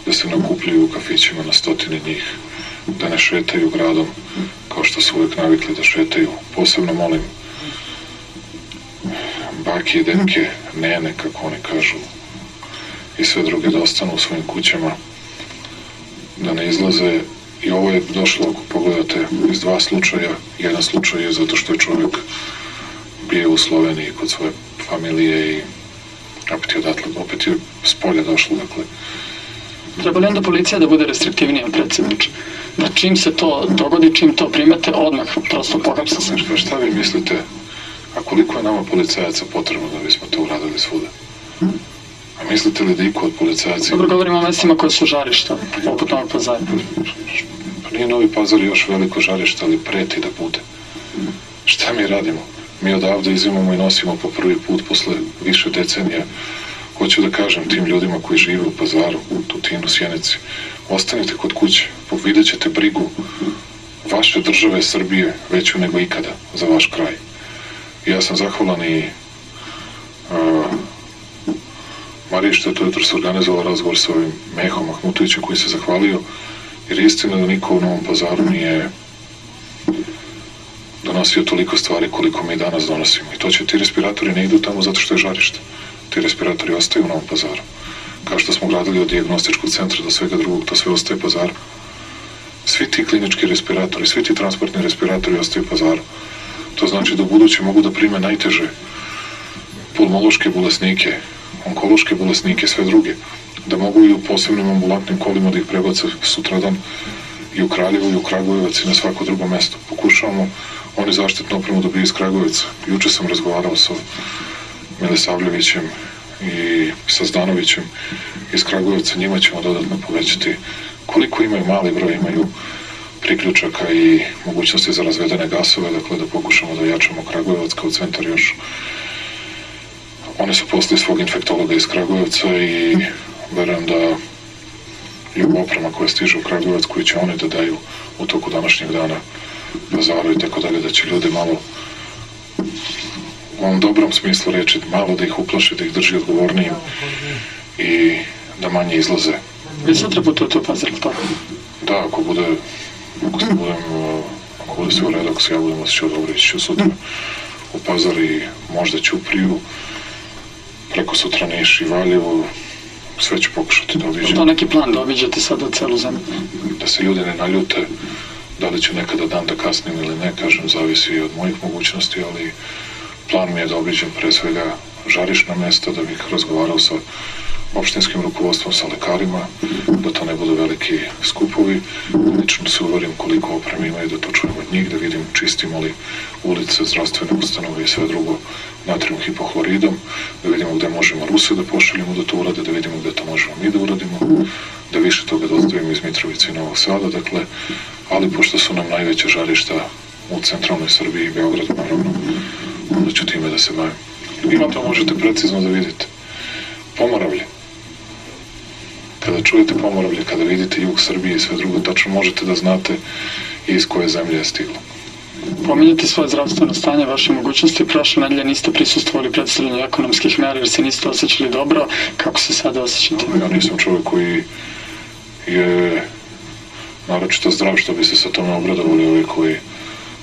[0.05, 2.23] da se nakupljaju u kafićima na stotine njih,
[2.87, 4.07] da ne šetaju gradom
[4.69, 6.29] kao što su uvek navikli da šetaju.
[6.55, 7.21] Posebno molim
[9.65, 11.95] bake i detke, nene, kako oni kažu,
[13.17, 14.91] i sve druge da ostanu u svojim kućama,
[16.37, 17.19] da ne izlaze
[17.63, 20.29] i ovo je došlo, ako pogledate, iz dva slučaja.
[20.59, 22.17] Jedan slučaj je zato što je čovjek
[23.29, 24.51] bio u Sloveniji kod svoje
[24.89, 25.61] familije i
[26.53, 27.53] opet je odatle, opet je
[27.83, 28.83] s polja došlo, dakle.
[30.01, 32.29] Treba li onda policija da bude restriktivnija, predsjedniče?
[32.77, 36.35] Da čim se to dogodi, čim to primete, odmah prosto pohapsa se.
[36.49, 37.35] Pa šta vi mislite,
[38.15, 41.07] a koliko je nama policajaca potrebno da bismo to uradili svuda?
[42.39, 43.89] A mislite li da iko od policajaca...
[43.89, 46.59] Dobro, govorimo o mestima koje su žarišta, poput Novog pazara.
[47.83, 50.59] Pa nije Novi Pazar još veliko žarište, ali preti da bude.
[51.65, 52.39] Šta mi radimo?
[52.81, 55.13] Mi odavde izimamo i nosimo po prvi put posle
[55.45, 56.25] više decenija.
[56.97, 60.37] Hoću da kažem tim ljudima koji žive u pazaru, u Tutinu, Sjenici,
[60.89, 61.87] ostanite kod kuće,
[62.23, 63.09] vidjet ćete brigu
[64.11, 67.13] vaše države Srbije veću nego ikada za vaš kraj.
[68.05, 69.03] Ja sam zahvalan i
[70.31, 70.65] uh,
[72.31, 76.19] Je to jutro se organizovala razgovor sa ovim Mehom Mahmutovićem koji se zahvalio
[76.89, 78.89] jer je istina da niko u Novom pazaru nije
[81.03, 83.33] donosio toliko stvari koliko mi danas donosimo.
[83.33, 85.59] I to će ti respiratori ne idu tamo zato što je žarište.
[86.09, 87.61] Ti respiratori ostaju u Novom pazaru.
[88.23, 91.53] Kao što smo gradili od diagnostičkog centra do svega drugog, to sve ostaje pazaru.
[92.65, 96.01] svi ti klinički respiratori, svi ti transportni respiratori ostaju u pazaru.
[96.75, 98.67] To znači da u buduće mogu da prime najteže
[99.97, 101.13] pulmološke bolesnike,
[101.65, 103.15] onkološke bolesnike, sve druge,
[103.65, 106.77] da mogu i u posebnim ambulantnim kolima da ih prebace sutradan
[107.55, 109.77] i u Kraljevo i u Kragujevac i na svako drugo mesto.
[109.89, 110.49] Pokušavamo
[110.97, 112.63] oni zaštitnu opremu dobiju iz Kragujevca.
[112.87, 113.93] Juče sam razgovarao sa
[115.01, 115.83] Milesavljevićem
[116.41, 117.83] i sa Zdanovićem
[118.53, 120.55] iz Kragujevca, njima ćemo dodatno povećati
[121.05, 122.45] koliko imaju, mali broj imaju
[123.21, 128.55] priključaka i mogućnosti za razvedene gasove, dakle da pokušamo da ojačamo Kragujevac kao centar još.
[130.39, 132.97] Oni su poslali svog infektologa iz Kragujevca i
[133.51, 134.15] verujem da
[135.35, 137.77] i oprema koja stiže u Kragujevac koju će oni da daju
[138.19, 139.15] u toku današnjeg dana
[139.91, 141.61] pazaru i tako dalje, da će ljude malo
[143.59, 146.73] u ovom dobrom smislu reči, malo da ih uplaši, da ih drži odgovornijim
[147.77, 148.17] i
[148.61, 149.33] da manje izlaze.
[149.85, 151.21] Vi sutra putujete u pazar, ili tako?
[151.87, 152.45] Da, ako bude,
[153.27, 154.23] ako se budem, uh,
[154.63, 156.85] ako bude sve u redu, ako se ja budem osjećao dobro, ići ću sutra
[157.73, 158.41] u pazar i
[158.73, 159.59] možda Ćupriju,
[160.93, 162.43] preko sutra Niš i Valjevo,
[163.19, 164.35] sve ću pokušati da obiđem.
[164.35, 166.19] to neki plan da obiđete sada celu zemlju?
[166.79, 167.87] Da se ljudi ne naljute,
[168.59, 172.23] da li ću nekada dan da kasnim ili ne, kažem, zavisi i od mojih mogućnosti,
[172.23, 172.51] ali
[173.29, 174.75] plan mi je da obiđem pre svega
[175.07, 176.93] žarišna mesta, da bih razgovarao sa
[177.75, 179.47] opštinskim rukovodstvom, sa lekarima,
[179.87, 181.81] da to ne budu veliki skupovi,
[182.39, 185.93] lično se uverim koliko opreme imaju, da to čujem od njih, da vidim čistimo li
[186.43, 188.39] ulice, zdravstvene ustanove i sve drugo
[188.87, 189.95] natrijum hipohloridom,
[190.43, 193.53] da vidimo gde možemo Ruse da pošaljemo da to urade, da vidimo gde to možemo
[193.61, 194.19] mi da uradimo,
[194.91, 197.45] da više toga dostavimo iz Mitrovice i Novog Sada, dakle,
[198.09, 199.89] ali pošto su nam najveća žarišta
[200.31, 202.13] u centralnoj Srbiji i Beogradu, naravno,
[202.89, 203.93] onda ću time da se bavim.
[204.43, 206.05] I to možete precizno da vidite.
[206.97, 207.43] Pomoravlje.
[209.19, 212.93] Kada čujete Pomoravlje, kada vidite jug Srbije i sve drugo, tačno možete da znate
[213.67, 214.96] iz koje zemlje je stiglo.
[215.65, 217.87] Pominjate svoje zdravstveno stanje, vaše mogućnosti.
[217.87, 221.87] Prošle nedelje niste prisustvovali predstavljanju ekonomskih mera jer se niste osjećali dobro.
[222.17, 223.25] Kako se sada osjećate?
[223.41, 224.43] Ja nisam čovjek koji
[225.47, 226.03] je
[227.07, 229.55] naročito zdrav, što bi se sa tome obradovali ovi koji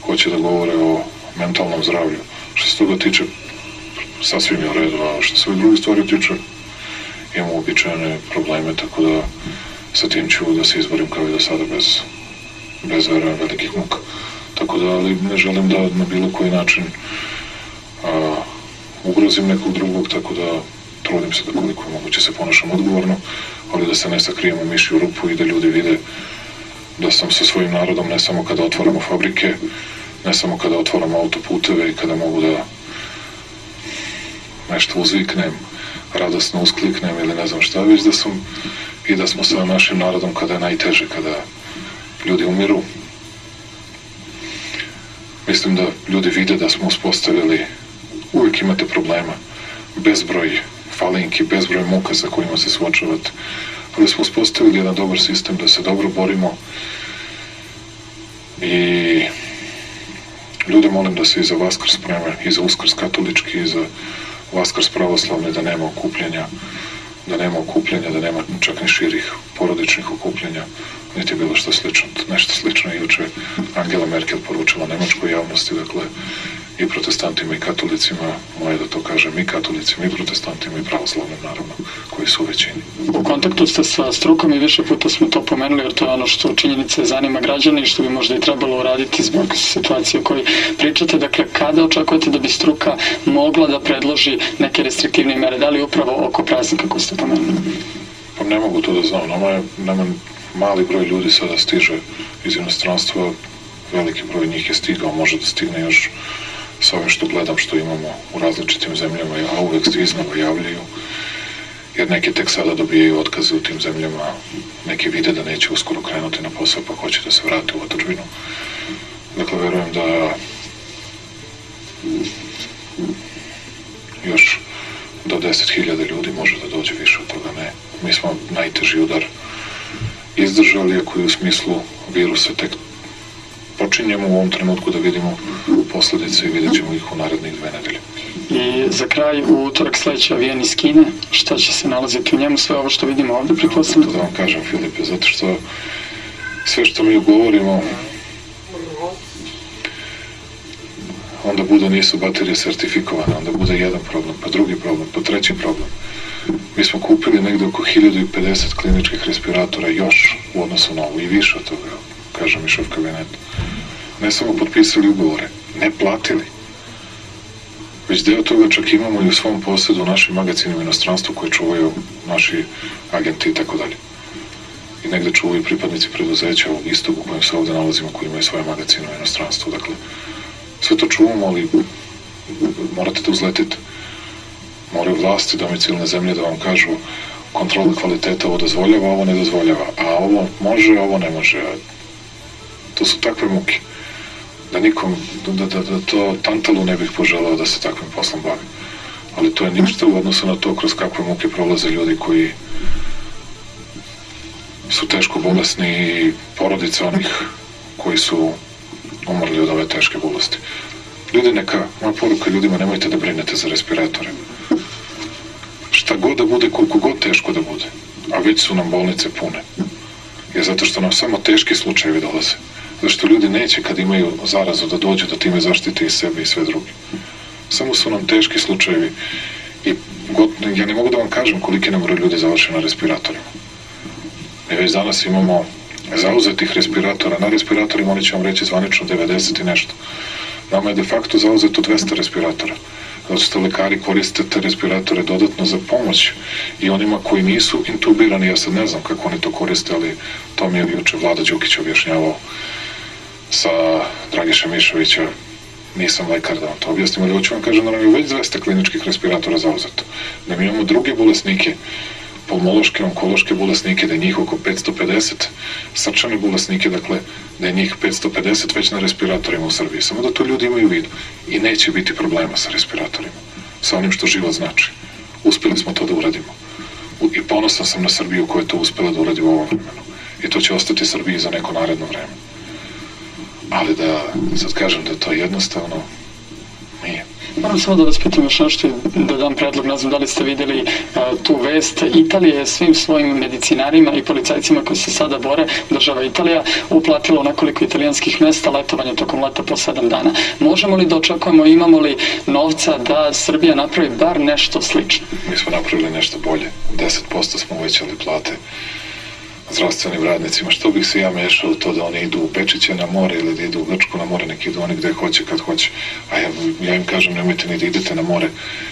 [0.06, 1.00] hoće da govore o
[1.36, 2.18] mentalnom zdravlju.
[2.54, 3.24] Što se toga tiče,
[4.22, 6.34] sasvim je u redu, a što se ovih drugih stvari tiče,
[7.36, 9.22] imamo uobičajene probleme, tako da
[9.92, 11.98] sa tim ću da se izborim kao i do sada bez,
[12.82, 13.98] bez verujem velikih muka.
[14.54, 16.84] Tako da, ali ne želim da na bilo koji način
[18.04, 18.34] a,
[19.04, 20.60] ugrozim nekog drugog, tako da
[21.02, 23.16] trudim se da koliko moguće se ponašam odgovorno,
[23.72, 25.98] ali da se ne sakrijem u mišju rupu i da ljudi vide
[26.98, 29.54] da sam sa svojim narodom ne samo kada otvaramo fabrike,
[30.24, 32.64] ne samo kada otvaramo autoputeve i kada mogu da
[34.70, 35.52] nešto uzviknem,
[36.14, 38.46] radosno uskliknem ili ne znam šta, već da sam
[39.08, 41.44] i da smo sa našim narodom kada je najteže, kada
[42.26, 42.82] ljudi umiru.
[45.48, 47.60] Mislim da ljudi vide da smo uspostavili,
[48.32, 49.32] uvijek imate problema,
[49.96, 50.58] bezbroj
[50.90, 53.30] falinki, bezbroj muka sa kojima se suočavate,
[53.98, 56.56] ali smo uspostavili jedan dobar sistem da se dobro borimo.
[58.62, 59.24] I
[60.68, 63.84] ljude molim da se i za Vaskrs spreme, i za Uskrs katolički, i za
[64.52, 66.46] Vaskrs pravoslavni, da nema okupljenja,
[67.26, 70.64] da nema okupljenja, da nema čak ni širih porodičnih okupljenja,
[71.16, 72.08] niti bilo što slično.
[72.28, 73.28] Nešto slično je juče
[73.76, 76.02] Angela Merkel poručila nemačkoj javnosti, dakle,
[76.78, 81.74] i protestantima i katolicima, moje da to kažem, i katolicima, i protestantima, i pravoslavnim, naravno,
[82.10, 82.82] koji su u većini.
[83.14, 86.26] U kontaktu ste sa strukom i više puta smo to pomenuli, jer to je ono
[86.26, 90.44] što činjenice zanima građane i što bi možda i trebalo uraditi zbog situacije o kojoj
[90.78, 91.18] pričate.
[91.18, 95.58] Dakle, kada očekujete da bi struka mogla da predloži neke restriktivne mere?
[95.58, 97.52] Da li upravo oko praznika koji ste pomenuli?
[98.38, 100.06] Pa ne mogu to da znam, nama je, nama
[100.54, 101.98] mali broj ljudi sada stiže
[102.44, 103.32] iz inostranstva,
[103.92, 106.10] veliki broj njih je stigao, može da stigne još
[106.80, 110.80] sa ovim što gledam, što imamo u različitim zemljama, a uvek se iznova javljaju,
[111.96, 114.34] jer neki tek sada dobijaju otkaze u tim zemljama,
[114.86, 118.22] neki vide da neće uskoro krenuti na posao, pa hoće da se vrate u otačbinu.
[119.36, 120.34] Dakle, verujem da
[124.24, 124.60] još
[125.24, 127.72] do 10.000 ljudi može da dođe više od toga, ne.
[128.02, 129.24] Mi smo najteži udar
[130.36, 131.74] izdržali, ako je u smislu
[132.14, 132.70] virusa tek
[133.78, 135.36] počinjemo u ovom trenutku da vidimo
[135.92, 137.98] posledice i vidjet ćemo ih u narednih dve nedelje.
[138.50, 142.58] I za kraj, u utorak sledeći avijan iz Kine, šta će se nalaziti u njemu,
[142.58, 144.12] sve ovo što vidimo ovde, pretpostavljam?
[144.12, 145.56] To da vam kažem, Filipe, zato što
[146.66, 147.82] sve što mi ugovorimo
[151.44, 155.88] onda bude nisu baterije sertifikovane, onda bude jedan problem, pa drugi problem, pa treći problem.
[156.76, 161.56] Mi smo kupili negde oko 1050 kliničkih respiratora još u odnosu na ovo i više
[161.56, 162.13] od toga.
[162.38, 163.38] Kaže mi šef kabineta.
[164.20, 165.48] Ne samo potpisali ugovore,
[165.80, 166.44] ne platili.
[168.08, 171.92] Već deo toga čak imamo i u svom posjedu u našim magacinima inostranstvu koje čuvaju
[172.26, 172.64] naši
[173.12, 173.96] agenti i tako dalje.
[175.04, 178.64] I negde čuvaju pripadnici preduzeća ovog istog u kojem se ovde nalazimo, koji imaju svoje
[178.64, 179.72] magacine u inostranstvu.
[179.72, 179.94] Dakle,
[180.80, 181.68] sve to čuvamo, ali
[182.96, 183.76] morate da uzletite.
[184.94, 186.88] Moraju vlasti domicilne zemlje da vam kažu
[187.52, 191.62] kontrola kvaliteta ovo dozvoljava, ovo ne dozvoljava, a ovo može, ovo ne može.
[192.94, 193.80] To su takve muke
[194.72, 195.16] da nikom,
[195.46, 198.66] da, da, da to Tantalu ne bih poželao da se takvim poslom bavi.
[199.36, 202.50] Ali to je ništa u odnosu na to kroz kakve muke prolaze ljudi koji
[204.90, 207.28] su teško bolesni i porodice onih
[207.96, 208.52] koji su
[209.26, 210.58] umrli od ove teške bolesti.
[211.32, 214.30] Ljudi neka, moja poruka ljudima, nemojte da brinete za respiratore.
[215.90, 217.84] Šta god da bude, koliko god teško da bude,
[218.32, 219.62] a već su nam bolnice pune,
[220.54, 222.56] je zato što nam samo teški slučajevi dolaze.
[223.04, 226.46] Zato što ljudi neće kad imaju zarazu da dođu da time zaštite i sebe i
[226.46, 226.90] sve druge.
[227.68, 229.10] Samo su nam teški slučajevi
[229.84, 229.94] i
[230.30, 233.44] god, ja ne mogu da vam kažem koliki nam broj ljudi završi na respiratorima.
[234.70, 235.66] Mi već danas imamo
[236.16, 237.38] zauzetih respiratora.
[237.38, 239.94] Na respiratorima oni će vam reći zvanično 90 i nešto.
[240.70, 242.74] Nama je de facto zauzeto 200 respiratora.
[243.28, 246.30] Zato što lekari koriste te respiratore dodatno za pomoć
[246.80, 250.16] i onima koji nisu intubirani, ja sad ne znam kako oni to koriste, ali
[250.54, 252.36] to mi je juče Vlada Đukić objašnjavao
[253.54, 253.70] sa
[254.32, 255.28] Dragiša Mišovića,
[255.96, 258.60] nisam lekar da vam to objasnim, ali hoću vam kažem da nam je već 200
[258.60, 260.04] kliničkih respiratora zauzeto.
[260.48, 261.74] Da mi imamo druge bolesnike,
[262.48, 265.46] pulmološke, onkološke bolesnike, da je njih oko 550,
[265.94, 267.20] srčane bolesnike, dakle,
[267.58, 270.02] da je njih 550 već na respiratorima u Srbiji.
[270.02, 271.08] Samo da to ljudi imaju vidu.
[271.48, 273.34] I neće biti problema sa respiratorima.
[273.80, 274.90] Sa onim što život znači.
[275.44, 276.54] Uspeli smo to da uradimo.
[277.32, 280.02] I ponosan sam na Srbiju koja je to uspela da uradi u ovom vremenu.
[280.42, 282.53] I to će ostati Srbiji za neko naredno vreme.
[283.70, 284.22] Ali da
[284.56, 285.96] sad kažem da to jednostavno
[287.06, 287.24] nije.
[287.56, 290.44] Moram samo da vas pitam još nešto da dam predlog, ne znam da li ste
[290.44, 290.84] videli
[291.14, 292.02] a, tu vest.
[292.14, 297.44] Italija je svim svojim medicinarima i policajcima koji se sada bore, država Italija, uplatila u
[297.44, 300.30] nekoliko italijanskih mesta letovanje tokom leta po sedam dana.
[300.60, 302.16] Možemo li da očekujemo, imamo li
[302.46, 305.26] novca da Srbija napravi bar nešto slično?
[305.50, 306.70] Mi smo napravili nešto bolje.
[307.32, 308.52] 10% smo uvećali plate
[309.70, 313.06] zdravstvenim radnicima, što bih se ja mešao u to da oni idu u Pečiće na
[313.06, 315.90] more ili da idu u Grčku na more, neki idu oni gde hoće, kad hoće.
[316.30, 316.48] A ja,
[316.80, 318.48] ja im kažem, nemojte ni da idete na more,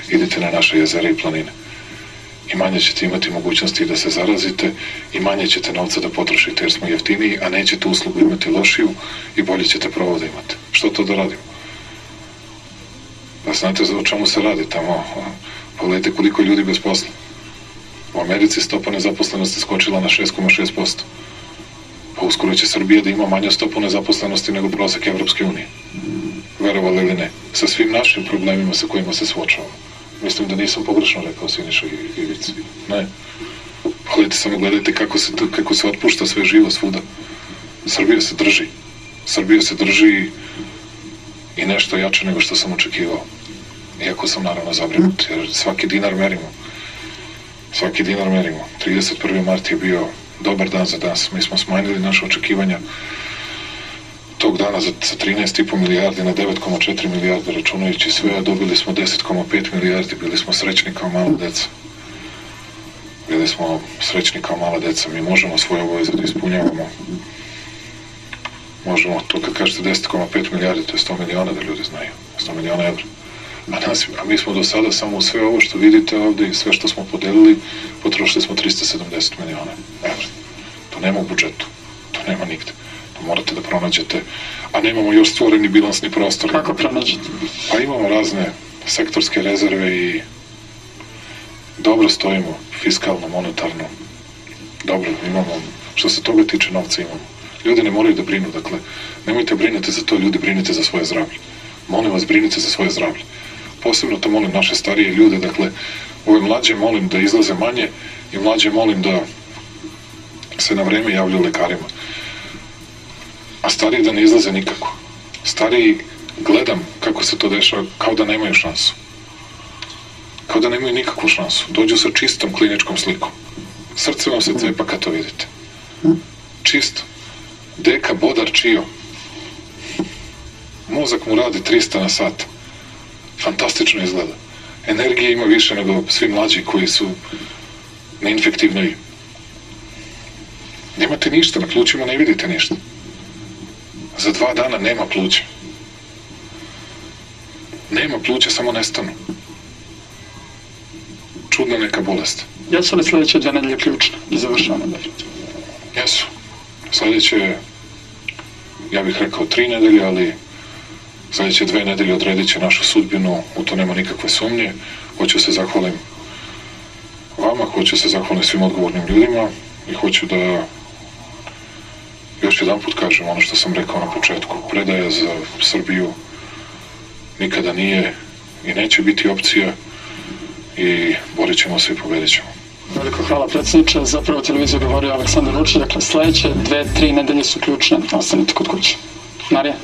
[0.08, 1.52] idite na naše jezera i planine.
[2.52, 4.72] I manje ćete imati mogućnosti da se zarazite
[5.12, 8.88] i manje ćete novca da potrošite jer smo jeftiniji, a nećete uslugu imati lošiju
[9.36, 10.56] i bolje ćete pravo da imate.
[10.72, 11.42] Što to da radimo?
[13.44, 15.04] Pa znate o čemu se radi tamo?
[15.78, 17.21] Pogledajte koliko ljudi bez posla.
[18.14, 21.02] U Americi stopa nezaposlenosti skočila na 6,6%.
[22.16, 25.66] Pa uskoro će Srbija da ima manju stopu nezaposlenosti nego prosek Evropske unije.
[26.60, 27.30] Verovali ili ne.
[27.52, 29.74] Sa svim našim problemima sa kojima se suočavamo.
[30.22, 31.86] Mislim da nisam pogrešno rekao Siniša
[32.16, 32.52] Ivici.
[32.88, 33.06] Ne.
[33.82, 37.00] Pogledajte samo, gledajte kako se, kako se otpušta sve živo svuda.
[37.86, 38.66] Srbija se drži.
[39.26, 40.30] Srbija se drži
[41.56, 43.24] i nešto jače nego što sam očekivao.
[44.06, 46.52] Iako sam naravno zabrinut, jer svaki dinar merimo.
[47.72, 48.68] Svaki dinar merimo.
[48.86, 49.44] 31.
[49.44, 50.06] mart je bio
[50.40, 51.32] dobar dan za nas.
[51.32, 52.78] Mi smo smanjili naše očekivanja
[54.42, 59.74] tog dana za, za 13,5 milijardi na 9,4 milijarde računajući sve, a dobili smo 10,5
[59.74, 61.66] milijardi, bili smo srećni kao mala deca.
[63.28, 66.88] Bili smo srećni kao mala deca, mi možemo svoje obaveze da ispunjavamo.
[68.84, 72.84] Možemo, to kad kažete 10,5 milijardi, to je 100 miliona da ljudi znaju, 100 miliona
[72.84, 73.02] evra.
[73.70, 77.06] A, mi smo do sada samo sve ovo što vidite ovde i sve što smo
[77.10, 77.56] podelili,
[78.02, 79.72] potrošili smo 370 miliona
[80.02, 80.26] evra.
[80.90, 81.66] To nema u budžetu,
[82.12, 82.72] to nema nigde.
[83.12, 84.22] To morate da pronađete,
[84.72, 86.50] a nemamo još stvoreni bilansni prostor.
[86.50, 87.28] Kako pronađete?
[87.70, 88.52] Pa imamo razne
[88.86, 90.20] sektorske rezerve i
[91.78, 93.84] dobro stojimo, fiskalno, monetarno.
[94.84, 95.62] Dobro, imamo,
[95.94, 97.20] što se toga tiče novca imamo.
[97.64, 98.78] Ljudi ne moraju da brinu, dakle,
[99.26, 101.38] nemojte brinete za to, ljudi brinite za svoje zdravlje.
[101.88, 103.22] Molim vas, brinite za svoje zdravlje
[103.82, 105.70] posebno to molim naše starije ljude, dakle,
[106.26, 107.88] ove mlađe molim da izlaze manje
[108.32, 109.20] i mlađe molim da
[110.58, 111.86] se na vreme javljaju lekarima.
[113.62, 114.96] A stariji da ne izlaze nikako.
[115.44, 115.98] Stariji
[116.38, 118.94] gledam kako se to dešava, kao da nemaju šansu.
[120.46, 121.64] Kao da nemaju nikakvu šansu.
[121.68, 123.30] Dođu sa čistom kliničkom slikom.
[123.96, 125.46] Srce vam se cepa kad to vidite.
[126.62, 127.02] Čisto.
[127.76, 128.82] Deka, bodar, čio.
[130.88, 132.51] Mozak mu radi 300 na sat
[133.40, 134.34] fantastično izgleda.
[134.86, 137.08] Energije ima više nego svi mlađi koji su
[138.20, 138.94] na infektivnoj.
[140.96, 142.74] Nemate ništa, na plućima ne vidite ništa.
[144.18, 145.42] za dva dana nema pluća.
[147.90, 149.12] Nema pluća, samo nestanu.
[151.50, 152.44] Čudna neka bolest.
[152.70, 155.32] Jesu li sledeće dve nedelje ključne i završavamo definitivno?
[155.96, 156.26] Jesu.
[156.90, 157.56] Sledeće,
[158.92, 160.34] ja bih rekao tri nedelje, ali
[161.32, 164.72] sledeće dve nedelje odredit će našu sudbinu, u to nema nikakve sumnje.
[165.18, 165.92] Hoću se zahvalim
[167.38, 169.48] vama, hoću se zahvalim svim odgovornim ljudima
[169.90, 170.66] i hoću da
[172.42, 174.56] još jedan put kažem ono što sam rekao na početku.
[174.70, 175.30] Predaja za
[175.60, 176.12] Srbiju
[177.38, 178.14] nikada nije
[178.64, 179.72] i neće biti opcija
[180.76, 182.48] i borit ćemo se i pobedit ćemo.
[182.94, 184.04] Veliko hvala predsjedniče.
[184.04, 185.76] Zapravo televiziju govorio Aleksandar Vučić.
[185.76, 187.98] Dakle, sledeće dve, tri nedelje su ključne.
[188.12, 188.96] Ostanite kod kuće.
[189.50, 189.74] Marija.